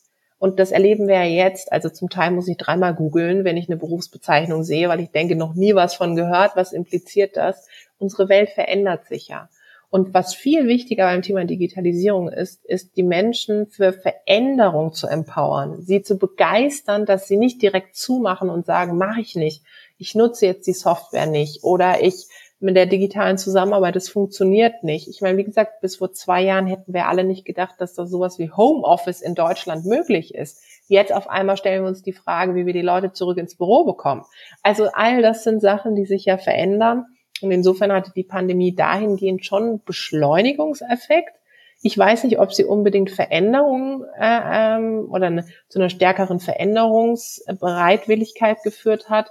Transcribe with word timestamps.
Und 0.43 0.59
das 0.59 0.72
erleben 0.72 1.07
wir 1.07 1.24
ja 1.24 1.45
jetzt. 1.45 1.70
Also 1.70 1.88
zum 1.88 2.11
Teil 2.11 2.32
muss 2.32 2.49
ich 2.49 2.57
dreimal 2.57 2.97
googeln, 2.97 3.45
wenn 3.45 3.57
ich 3.57 3.68
eine 3.68 3.76
Berufsbezeichnung 3.76 4.64
sehe, 4.64 4.88
weil 4.88 4.99
ich 4.99 5.12
denke, 5.12 5.36
noch 5.36 5.55
nie 5.55 5.76
was 5.76 5.95
von 5.95 6.16
gehört. 6.16 6.57
Was 6.57 6.72
impliziert 6.72 7.36
das? 7.36 7.68
Unsere 7.99 8.28
Welt 8.28 8.51
verändert 8.51 9.07
sich 9.07 9.28
ja. 9.28 9.49
Und 9.88 10.14
was 10.14 10.34
viel 10.34 10.66
wichtiger 10.66 11.05
beim 11.05 11.22
Thema 11.22 11.45
Digitalisierung 11.45 12.28
ist, 12.28 12.64
ist 12.64 12.97
die 12.97 13.05
Menschen 13.05 13.68
für 13.68 13.93
Veränderung 13.93 14.93
zu 14.93 15.07
empowern, 15.07 15.80
sie 15.80 16.03
zu 16.03 16.18
begeistern, 16.18 17.07
dass 17.07 17.28
sie 17.28 17.36
nicht 17.36 17.62
direkt 17.62 17.95
zumachen 17.95 18.51
und 18.51 18.66
sagen, 18.66 18.99
mache 18.99 19.20
ich 19.20 19.36
nicht, 19.36 19.62
ich 19.97 20.16
nutze 20.16 20.47
jetzt 20.47 20.66
die 20.66 20.72
Software 20.72 21.26
nicht 21.26 21.62
oder 21.62 22.03
ich 22.03 22.26
mit 22.62 22.76
der 22.76 22.86
digitalen 22.86 23.38
Zusammenarbeit, 23.38 23.96
das 23.96 24.08
funktioniert 24.08 24.84
nicht. 24.84 25.08
Ich 25.08 25.20
meine, 25.20 25.36
wie 25.36 25.44
gesagt, 25.44 25.80
bis 25.80 25.96
vor 25.96 26.12
zwei 26.12 26.42
Jahren 26.42 26.66
hätten 26.66 26.94
wir 26.94 27.08
alle 27.08 27.24
nicht 27.24 27.44
gedacht, 27.44 27.74
dass 27.78 27.94
da 27.94 28.06
sowas 28.06 28.38
wie 28.38 28.50
Homeoffice 28.50 29.20
in 29.20 29.34
Deutschland 29.34 29.84
möglich 29.84 30.34
ist. 30.34 30.62
Jetzt 30.86 31.12
auf 31.12 31.28
einmal 31.28 31.56
stellen 31.56 31.82
wir 31.82 31.88
uns 31.88 32.02
die 32.02 32.12
Frage, 32.12 32.54
wie 32.54 32.66
wir 32.66 32.72
die 32.72 32.82
Leute 32.82 33.12
zurück 33.12 33.38
ins 33.38 33.56
Büro 33.56 33.84
bekommen. 33.84 34.22
Also 34.62 34.88
all 34.92 35.22
das 35.22 35.42
sind 35.42 35.60
Sachen, 35.60 35.96
die 35.96 36.06
sich 36.06 36.24
ja 36.24 36.38
verändern. 36.38 37.06
Und 37.40 37.50
insofern 37.50 37.92
hatte 37.92 38.12
die 38.14 38.22
Pandemie 38.22 38.72
dahingehend 38.74 39.44
schon 39.44 39.82
Beschleunigungseffekt. 39.84 41.34
Ich 41.82 41.98
weiß 41.98 42.24
nicht, 42.24 42.38
ob 42.38 42.54
sie 42.54 42.64
unbedingt 42.64 43.10
Veränderungen 43.10 44.04
äh, 44.16 44.76
ähm, 44.76 45.08
oder 45.10 45.26
eine, 45.26 45.44
zu 45.68 45.80
einer 45.80 45.90
stärkeren 45.90 46.38
Veränderungsbereitwilligkeit 46.38 48.62
geführt 48.62 49.10
hat. 49.10 49.30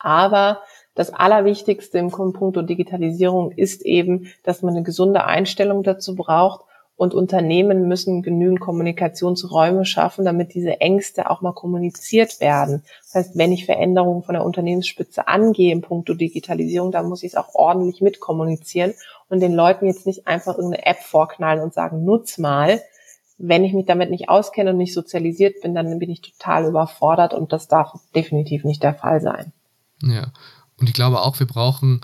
Aber 0.00 0.62
das 0.94 1.12
Allerwichtigste 1.12 1.98
im 1.98 2.10
Punkt 2.10 2.56
Digitalisierung 2.68 3.52
ist 3.52 3.82
eben, 3.82 4.28
dass 4.42 4.62
man 4.62 4.74
eine 4.74 4.82
gesunde 4.82 5.24
Einstellung 5.24 5.82
dazu 5.82 6.14
braucht 6.14 6.64
und 6.96 7.14
Unternehmen 7.14 7.88
müssen 7.88 8.22
genügend 8.22 8.60
Kommunikationsräume 8.60 9.84
schaffen, 9.84 10.24
damit 10.24 10.54
diese 10.54 10.80
Ängste 10.80 11.30
auch 11.30 11.40
mal 11.40 11.52
kommuniziert 11.52 12.40
werden. 12.40 12.84
Das 13.02 13.14
heißt, 13.14 13.38
wenn 13.38 13.52
ich 13.52 13.64
Veränderungen 13.64 14.22
von 14.22 14.34
der 14.34 14.44
Unternehmensspitze 14.44 15.26
angehe 15.26 15.72
im 15.72 15.80
Punkt 15.80 16.08
Digitalisierung, 16.08 16.92
dann 16.92 17.08
muss 17.08 17.22
ich 17.22 17.32
es 17.32 17.36
auch 17.36 17.54
ordentlich 17.54 18.02
mitkommunizieren 18.02 18.94
und 19.28 19.40
den 19.40 19.54
Leuten 19.54 19.86
jetzt 19.86 20.06
nicht 20.06 20.26
einfach 20.26 20.56
irgendeine 20.58 20.86
App 20.86 20.98
vorknallen 20.98 21.62
und 21.62 21.74
sagen, 21.74 22.04
nutz 22.04 22.38
mal. 22.38 22.80
Wenn 23.38 23.64
ich 23.64 23.72
mich 23.72 23.86
damit 23.86 24.10
nicht 24.10 24.28
auskenne 24.28 24.70
und 24.70 24.76
nicht 24.76 24.94
sozialisiert 24.94 25.62
bin, 25.62 25.74
dann 25.74 25.98
bin 25.98 26.10
ich 26.10 26.20
total 26.20 26.66
überfordert 26.66 27.34
und 27.34 27.52
das 27.52 27.66
darf 27.66 27.94
definitiv 28.14 28.62
nicht 28.62 28.82
der 28.82 28.94
Fall 28.94 29.20
sein. 29.20 29.52
Ja, 30.02 30.28
und 30.78 30.88
ich 30.88 30.94
glaube 30.94 31.20
auch, 31.20 31.38
wir 31.38 31.46
brauchen 31.46 32.00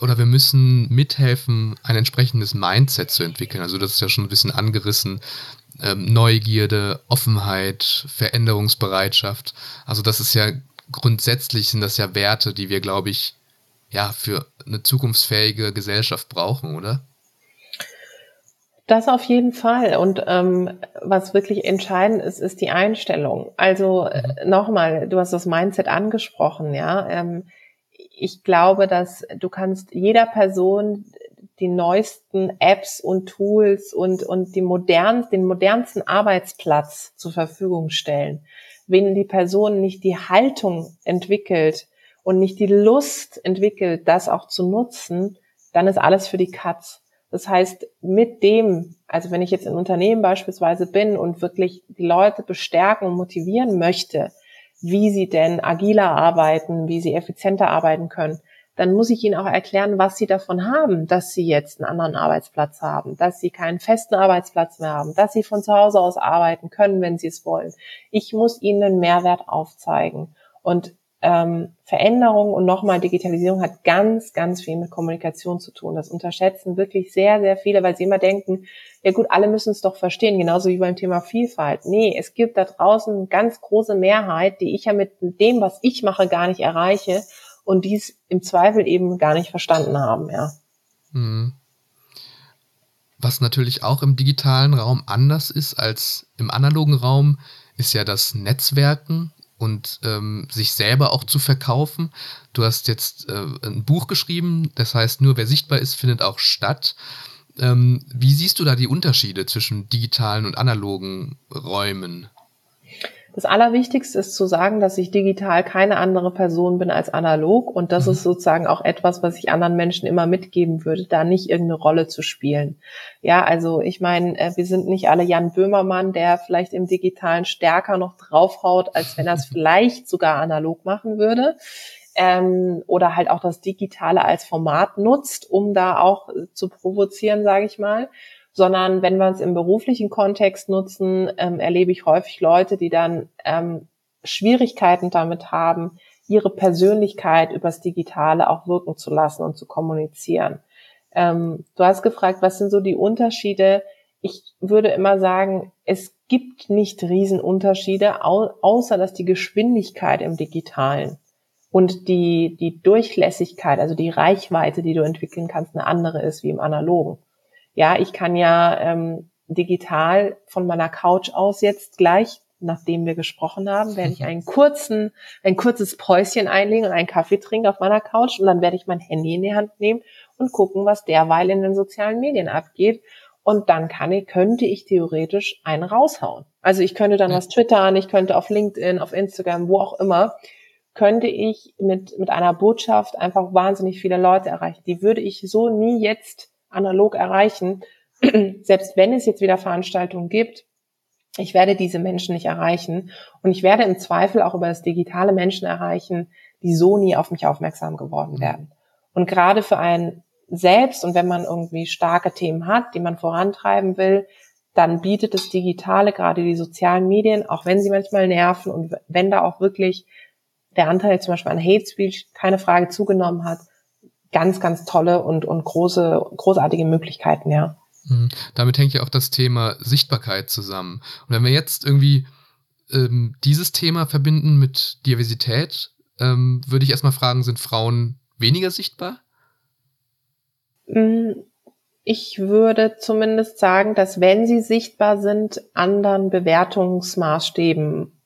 oder 0.00 0.18
wir 0.18 0.26
müssen 0.26 0.88
mithelfen, 0.88 1.76
ein 1.82 1.96
entsprechendes 1.96 2.54
Mindset 2.54 3.10
zu 3.10 3.22
entwickeln. 3.22 3.62
Also 3.62 3.78
das 3.78 3.92
ist 3.92 4.00
ja 4.00 4.08
schon 4.08 4.24
ein 4.24 4.30
bisschen 4.30 4.50
angerissen. 4.50 5.20
Ähm, 5.80 6.12
Neugierde, 6.12 7.00
Offenheit, 7.08 8.04
Veränderungsbereitschaft. 8.08 9.54
Also 9.86 10.02
das 10.02 10.20
ist 10.20 10.34
ja 10.34 10.52
grundsätzlich 10.90 11.68
sind 11.68 11.80
das 11.80 11.96
ja 11.96 12.14
Werte, 12.14 12.52
die 12.52 12.68
wir, 12.68 12.80
glaube 12.80 13.10
ich, 13.10 13.34
ja, 13.90 14.12
für 14.12 14.46
eine 14.66 14.82
zukunftsfähige 14.82 15.72
Gesellschaft 15.72 16.28
brauchen, 16.28 16.76
oder? 16.76 17.00
Das 18.86 19.08
auf 19.08 19.24
jeden 19.24 19.52
Fall. 19.52 19.96
Und 19.96 20.22
ähm, 20.26 20.78
was 21.00 21.32
wirklich 21.32 21.64
entscheidend 21.64 22.22
ist, 22.22 22.38
ist 22.38 22.60
die 22.60 22.70
Einstellung. 22.70 23.52
Also 23.56 24.06
äh, 24.06 24.44
nochmal, 24.44 25.08
du 25.08 25.18
hast 25.18 25.32
das 25.32 25.46
Mindset 25.46 25.88
angesprochen, 25.88 26.74
ja. 26.74 27.08
Ähm, 27.08 27.44
ich 28.16 28.44
glaube, 28.44 28.86
dass 28.86 29.26
du 29.36 29.48
kannst 29.48 29.94
jeder 29.94 30.26
Person 30.26 31.04
die 31.60 31.68
neuesten 31.68 32.52
Apps 32.58 33.00
und 33.00 33.28
Tools 33.28 33.92
und, 33.92 34.22
und 34.22 34.54
die 34.56 34.62
modern, 34.62 35.28
den 35.30 35.44
modernsten 35.44 36.02
Arbeitsplatz 36.02 37.14
zur 37.16 37.32
Verfügung 37.32 37.90
stellen. 37.90 38.44
Wenn 38.86 39.14
die 39.14 39.24
Person 39.24 39.80
nicht 39.80 40.02
die 40.04 40.16
Haltung 40.16 40.96
entwickelt 41.04 41.86
und 42.22 42.38
nicht 42.38 42.58
die 42.58 42.66
Lust 42.66 43.40
entwickelt, 43.44 44.08
das 44.08 44.28
auch 44.28 44.48
zu 44.48 44.68
nutzen, 44.68 45.38
dann 45.72 45.86
ist 45.86 45.98
alles 45.98 46.26
für 46.26 46.38
die 46.38 46.50
Katz. 46.50 47.02
Das 47.30 47.48
heißt, 47.48 47.86
mit 48.00 48.42
dem, 48.42 48.96
also 49.06 49.30
wenn 49.30 49.42
ich 49.42 49.50
jetzt 49.50 49.66
in 49.66 49.74
Unternehmen 49.74 50.22
beispielsweise 50.22 50.90
bin 50.90 51.16
und 51.16 51.42
wirklich 51.42 51.82
die 51.88 52.06
Leute 52.06 52.42
bestärken 52.42 53.08
und 53.08 53.14
motivieren 53.14 53.78
möchte, 53.78 54.30
wie 54.84 55.10
sie 55.10 55.30
denn 55.30 55.64
agiler 55.64 56.10
arbeiten, 56.10 56.88
wie 56.88 57.00
sie 57.00 57.14
effizienter 57.14 57.68
arbeiten 57.70 58.10
können, 58.10 58.40
dann 58.76 58.92
muss 58.92 59.08
ich 59.08 59.24
ihnen 59.24 59.34
auch 59.34 59.46
erklären, 59.46 59.98
was 59.98 60.16
sie 60.16 60.26
davon 60.26 60.66
haben, 60.66 61.06
dass 61.06 61.32
sie 61.32 61.46
jetzt 61.46 61.80
einen 61.80 61.88
anderen 61.88 62.16
Arbeitsplatz 62.16 62.82
haben, 62.82 63.16
dass 63.16 63.40
sie 63.40 63.50
keinen 63.50 63.78
festen 63.78 64.14
Arbeitsplatz 64.14 64.80
mehr 64.80 64.92
haben, 64.92 65.14
dass 65.14 65.32
sie 65.32 65.42
von 65.42 65.62
zu 65.62 65.72
Hause 65.72 66.00
aus 66.00 66.18
arbeiten 66.18 66.68
können, 66.68 67.00
wenn 67.00 67.16
sie 67.16 67.28
es 67.28 67.46
wollen. 67.46 67.72
Ich 68.10 68.34
muss 68.34 68.60
ihnen 68.60 68.82
einen 68.82 68.98
Mehrwert 68.98 69.48
aufzeigen. 69.48 70.34
Und 70.62 70.94
ähm, 71.24 71.72
Veränderung 71.84 72.52
und 72.52 72.66
nochmal 72.66 73.00
Digitalisierung 73.00 73.62
hat 73.62 73.82
ganz, 73.82 74.34
ganz 74.34 74.62
viel 74.62 74.76
mit 74.76 74.90
Kommunikation 74.90 75.58
zu 75.58 75.72
tun. 75.72 75.94
Das 75.94 76.10
unterschätzen 76.10 76.76
wirklich 76.76 77.14
sehr, 77.14 77.40
sehr 77.40 77.56
viele, 77.56 77.82
weil 77.82 77.96
sie 77.96 78.04
immer 78.04 78.18
denken, 78.18 78.66
ja 79.02 79.10
gut, 79.12 79.26
alle 79.30 79.48
müssen 79.48 79.70
es 79.70 79.80
doch 79.80 79.96
verstehen, 79.96 80.38
genauso 80.38 80.68
wie 80.68 80.76
beim 80.76 80.96
Thema 80.96 81.22
Vielfalt. 81.22 81.86
Nee, 81.86 82.14
es 82.18 82.34
gibt 82.34 82.58
da 82.58 82.64
draußen 82.66 83.16
eine 83.16 83.26
ganz 83.26 83.62
große 83.62 83.94
Mehrheit, 83.94 84.60
die 84.60 84.74
ich 84.74 84.84
ja 84.84 84.92
mit 84.92 85.12
dem, 85.20 85.62
was 85.62 85.78
ich 85.80 86.02
mache, 86.02 86.28
gar 86.28 86.46
nicht 86.46 86.60
erreiche 86.60 87.22
und 87.64 87.86
dies 87.86 88.18
im 88.28 88.42
Zweifel 88.42 88.86
eben 88.86 89.16
gar 89.16 89.32
nicht 89.32 89.50
verstanden 89.50 89.96
haben, 89.96 90.28
ja. 90.28 90.52
Mhm. 91.12 91.54
Was 93.16 93.40
natürlich 93.40 93.82
auch 93.82 94.02
im 94.02 94.16
digitalen 94.16 94.74
Raum 94.74 95.04
anders 95.06 95.50
ist 95.50 95.72
als 95.74 96.26
im 96.36 96.50
analogen 96.50 96.92
Raum, 96.94 97.38
ist 97.78 97.94
ja 97.94 98.04
das 98.04 98.34
Netzwerken 98.34 99.32
und 99.64 99.98
ähm, 100.04 100.46
sich 100.52 100.72
selber 100.72 101.12
auch 101.12 101.24
zu 101.24 101.38
verkaufen. 101.38 102.10
Du 102.52 102.64
hast 102.64 102.86
jetzt 102.86 103.28
äh, 103.28 103.46
ein 103.62 103.84
Buch 103.84 104.06
geschrieben, 104.06 104.70
das 104.74 104.94
heißt, 104.94 105.22
nur 105.22 105.36
wer 105.36 105.46
sichtbar 105.46 105.78
ist, 105.78 105.94
findet 105.94 106.22
auch 106.22 106.38
statt. 106.38 106.94
Ähm, 107.58 108.04
wie 108.12 108.34
siehst 108.34 108.58
du 108.60 108.64
da 108.64 108.76
die 108.76 108.86
Unterschiede 108.88 109.46
zwischen 109.46 109.88
digitalen 109.88 110.44
und 110.44 110.58
analogen 110.58 111.38
Räumen? 111.52 112.28
Das 113.34 113.46
Allerwichtigste 113.46 114.20
ist 114.20 114.36
zu 114.36 114.46
sagen, 114.46 114.78
dass 114.78 114.96
ich 114.96 115.10
digital 115.10 115.64
keine 115.64 115.96
andere 115.96 116.32
Person 116.32 116.78
bin 116.78 116.92
als 116.92 117.12
analog 117.12 117.74
und 117.74 117.90
das 117.90 118.06
mhm. 118.06 118.12
ist 118.12 118.22
sozusagen 118.22 118.68
auch 118.68 118.84
etwas, 118.84 119.24
was 119.24 119.36
ich 119.36 119.50
anderen 119.50 119.74
Menschen 119.74 120.06
immer 120.06 120.26
mitgeben 120.26 120.84
würde, 120.84 121.06
da 121.08 121.24
nicht 121.24 121.50
irgendeine 121.50 121.80
Rolle 121.80 122.06
zu 122.06 122.22
spielen. 122.22 122.76
Ja, 123.22 123.42
also 123.42 123.80
ich 123.80 124.00
meine, 124.00 124.38
äh, 124.38 124.52
wir 124.54 124.64
sind 124.64 124.86
nicht 124.86 125.08
alle 125.08 125.24
Jan 125.24 125.52
Böhmermann, 125.52 126.12
der 126.12 126.38
vielleicht 126.38 126.72
im 126.72 126.86
digitalen 126.86 127.44
stärker 127.44 127.98
noch 127.98 128.16
draufhaut, 128.16 128.94
als 128.94 129.18
wenn 129.18 129.26
er 129.26 129.34
es 129.34 129.46
vielleicht 129.52 130.08
sogar 130.08 130.36
analog 130.36 130.84
machen 130.84 131.18
würde. 131.18 131.56
Ähm, 132.16 132.84
oder 132.86 133.16
halt 133.16 133.28
auch 133.28 133.40
das 133.40 133.60
Digitale 133.60 134.24
als 134.24 134.44
Format 134.44 134.98
nutzt, 134.98 135.50
um 135.50 135.74
da 135.74 135.98
auch 135.98 136.28
zu 136.52 136.68
provozieren, 136.68 137.42
sage 137.42 137.66
ich 137.66 137.80
mal 137.80 138.08
sondern 138.54 139.02
wenn 139.02 139.18
wir 139.18 139.28
es 139.28 139.40
im 139.40 139.52
beruflichen 139.52 140.08
Kontext 140.08 140.68
nutzen, 140.68 141.30
ähm, 141.36 141.60
erlebe 141.60 141.92
ich 141.92 142.06
häufig 142.06 142.40
Leute, 142.40 142.76
die 142.76 142.88
dann 142.88 143.28
ähm, 143.44 143.88
Schwierigkeiten 144.22 145.10
damit 145.10 145.52
haben, 145.52 145.98
ihre 146.28 146.50
Persönlichkeit 146.50 147.52
übers 147.52 147.80
Digitale 147.80 148.48
auch 148.48 148.66
wirken 148.66 148.96
zu 148.96 149.12
lassen 149.12 149.42
und 149.42 149.58
zu 149.58 149.66
kommunizieren. 149.66 150.60
Ähm, 151.12 151.64
du 151.76 151.84
hast 151.84 152.02
gefragt, 152.02 152.42
was 152.42 152.58
sind 152.58 152.70
so 152.70 152.80
die 152.80 152.96
Unterschiede? 152.96 153.82
Ich 154.20 154.42
würde 154.60 154.88
immer 154.88 155.18
sagen, 155.18 155.72
es 155.84 156.14
gibt 156.28 156.70
nicht 156.70 157.02
Riesenunterschiede, 157.02 158.24
au 158.24 158.50
außer 158.62 158.96
dass 158.96 159.12
die 159.12 159.26
Geschwindigkeit 159.26 160.22
im 160.22 160.36
Digitalen 160.36 161.18
und 161.70 162.06
die, 162.06 162.56
die 162.58 162.80
Durchlässigkeit, 162.80 163.80
also 163.80 163.96
die 163.96 164.10
Reichweite, 164.10 164.80
die 164.80 164.94
du 164.94 165.02
entwickeln 165.02 165.48
kannst, 165.48 165.74
eine 165.74 165.86
andere 165.86 166.22
ist 166.22 166.44
wie 166.44 166.50
im 166.50 166.60
Analogen. 166.60 167.18
Ja, 167.74 167.98
ich 167.98 168.12
kann 168.12 168.36
ja 168.36 168.78
ähm, 168.80 169.30
digital 169.48 170.36
von 170.46 170.66
meiner 170.66 170.88
Couch 170.88 171.30
aus 171.32 171.60
jetzt 171.60 171.98
gleich, 171.98 172.40
nachdem 172.60 173.04
wir 173.04 173.14
gesprochen 173.14 173.68
haben, 173.68 173.96
werde 173.96 174.12
ich 174.12 174.24
einen 174.24 174.44
kurzen, 174.44 175.12
ein 175.42 175.56
kurzes 175.56 175.96
Päuschen 175.96 176.48
einlegen 176.48 176.86
und 176.86 176.92
einen 176.92 177.06
Kaffee 177.06 177.38
trinken 177.38 177.66
auf 177.66 177.80
meiner 177.80 178.00
Couch 178.00 178.38
und 178.40 178.46
dann 178.46 178.60
werde 178.60 178.76
ich 178.76 178.86
mein 178.86 179.00
Handy 179.00 179.34
in 179.34 179.42
die 179.42 179.54
Hand 179.54 179.78
nehmen 179.78 180.02
und 180.38 180.52
gucken, 180.52 180.84
was 180.86 181.04
derweil 181.04 181.50
in 181.50 181.62
den 181.62 181.74
sozialen 181.74 182.20
Medien 182.20 182.48
abgeht. 182.48 183.02
Und 183.42 183.68
dann 183.68 183.88
kann 183.88 184.10
ich, 184.10 184.26
könnte 184.26 184.64
ich 184.64 184.86
theoretisch 184.86 185.60
einen 185.64 185.82
raushauen. 185.82 186.46
Also 186.62 186.80
ich 186.80 186.94
könnte 186.94 187.18
dann 187.18 187.30
was 187.30 187.48
twittern, 187.48 187.94
ich 187.94 188.08
könnte 188.08 188.38
auf 188.38 188.48
LinkedIn, 188.48 188.98
auf 188.98 189.12
Instagram, 189.12 189.68
wo 189.68 189.80
auch 189.80 190.00
immer, 190.00 190.34
könnte 190.94 191.26
ich 191.26 191.74
mit, 191.78 192.18
mit 192.18 192.30
einer 192.30 192.54
Botschaft 192.54 193.18
einfach 193.18 193.52
wahnsinnig 193.52 194.00
viele 194.00 194.16
Leute 194.16 194.48
erreichen. 194.48 194.82
Die 194.86 195.02
würde 195.02 195.20
ich 195.20 195.42
so 195.44 195.68
nie 195.68 196.00
jetzt 196.00 196.53
analog 196.74 197.14
erreichen. 197.14 197.82
Selbst 198.62 198.96
wenn 198.96 199.12
es 199.12 199.26
jetzt 199.26 199.40
wieder 199.40 199.58
Veranstaltungen 199.58 200.28
gibt, 200.28 200.64
ich 201.36 201.52
werde 201.52 201.74
diese 201.74 201.98
Menschen 201.98 202.34
nicht 202.34 202.46
erreichen 202.46 203.10
und 203.42 203.50
ich 203.50 203.62
werde 203.62 203.82
im 203.82 203.98
Zweifel 203.98 204.40
auch 204.42 204.54
über 204.54 204.68
das 204.68 204.82
digitale 204.82 205.32
Menschen 205.32 205.66
erreichen, 205.66 206.28
die 206.62 206.74
so 206.74 206.96
nie 206.96 207.16
auf 207.16 207.30
mich 207.30 207.46
aufmerksam 207.46 207.96
geworden 207.96 208.40
werden. 208.40 208.70
Und 209.14 209.26
gerade 209.26 209.62
für 209.62 209.78
einen 209.78 210.22
selbst 210.48 211.04
und 211.04 211.14
wenn 211.14 211.26
man 211.26 211.44
irgendwie 211.44 211.86
starke 211.86 212.32
Themen 212.32 212.66
hat, 212.66 212.94
die 212.94 213.00
man 213.00 213.18
vorantreiben 213.18 213.96
will, 213.96 214.26
dann 214.74 215.00
bietet 215.00 215.34
das 215.34 215.50
Digitale, 215.50 216.12
gerade 216.12 216.42
die 216.42 216.56
sozialen 216.56 217.08
Medien, 217.08 217.48
auch 217.48 217.64
wenn 217.64 217.80
sie 217.80 217.90
manchmal 217.90 218.28
nerven 218.28 218.72
und 218.72 218.94
wenn 219.08 219.30
da 219.30 219.42
auch 219.42 219.60
wirklich 219.60 220.06
der 220.76 220.88
Anteil 220.88 221.20
zum 221.20 221.32
Beispiel 221.32 221.52
an 221.52 221.64
Hate 221.64 221.86
Speech 221.86 222.28
keine 222.34 222.58
Frage 222.58 222.88
zugenommen 222.88 223.44
hat, 223.44 223.60
ganz, 224.34 224.60
ganz 224.60 224.84
tolle 224.84 225.22
und, 225.22 225.46
und 225.46 225.64
große, 225.64 226.20
großartige 226.36 226.84
Möglichkeiten, 226.84 227.50
ja. 227.50 227.78
Mhm. 228.04 228.28
Damit 228.54 228.76
hängt 228.76 228.92
ja 228.92 229.02
auch 229.02 229.08
das 229.08 229.30
Thema 229.30 229.76
Sichtbarkeit 229.78 230.50
zusammen. 230.50 231.00
Und 231.26 231.34
wenn 231.34 231.44
wir 231.44 231.52
jetzt 231.52 231.86
irgendwie 231.86 232.26
ähm, 232.90 233.36
dieses 233.44 233.72
Thema 233.72 234.06
verbinden 234.06 234.58
mit 234.58 234.98
Diversität, 235.06 235.92
ähm, 236.20 236.60
würde 236.66 236.84
ich 236.84 236.90
erstmal 236.90 237.12
fragen, 237.12 237.42
sind 237.44 237.58
Frauen 237.58 238.18
weniger 238.36 238.70
sichtbar? 238.70 239.20
Mm, 240.86 241.32
ich 242.02 242.38
würde 242.38 242.96
zumindest 242.98 243.58
sagen, 243.58 243.94
dass 243.94 244.20
wenn 244.20 244.46
sie 244.46 244.60
sichtbar 244.60 245.22
sind, 245.22 245.62
anderen 245.72 246.28
Bewertungsmaßstäben 246.28 248.20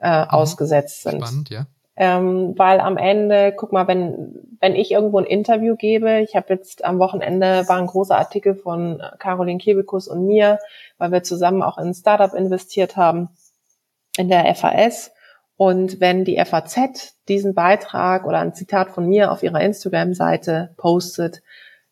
äh, 0.00 0.24
mhm. 0.24 0.30
ausgesetzt 0.30 1.02
sind. 1.02 1.22
Spannend, 1.22 1.50
ja. 1.50 1.66
Ähm, 2.02 2.54
weil 2.56 2.80
am 2.80 2.96
Ende, 2.96 3.52
guck 3.54 3.72
mal, 3.72 3.86
wenn, 3.86 4.34
wenn 4.58 4.74
ich 4.74 4.90
irgendwo 4.90 5.18
ein 5.18 5.26
Interview 5.26 5.76
gebe, 5.76 6.20
ich 6.20 6.34
habe 6.34 6.54
jetzt 6.54 6.82
am 6.82 6.98
Wochenende 6.98 7.68
war 7.68 7.76
ein 7.76 7.88
großer 7.88 8.16
Artikel 8.16 8.54
von 8.54 9.02
Caroline 9.18 9.58
Kebekus 9.58 10.08
und 10.08 10.26
mir, 10.26 10.58
weil 10.96 11.12
wir 11.12 11.22
zusammen 11.22 11.62
auch 11.62 11.76
in 11.76 11.88
ein 11.88 11.94
Startup 11.94 12.32
investiert 12.32 12.96
haben 12.96 13.28
in 14.16 14.30
der 14.30 14.54
FAS. 14.54 15.12
Und 15.58 16.00
wenn 16.00 16.24
die 16.24 16.42
FAZ 16.42 17.18
diesen 17.28 17.52
Beitrag 17.52 18.24
oder 18.24 18.38
ein 18.38 18.54
Zitat 18.54 18.92
von 18.92 19.06
mir 19.06 19.30
auf 19.30 19.42
ihrer 19.42 19.60
Instagram-Seite 19.60 20.72
postet, 20.78 21.42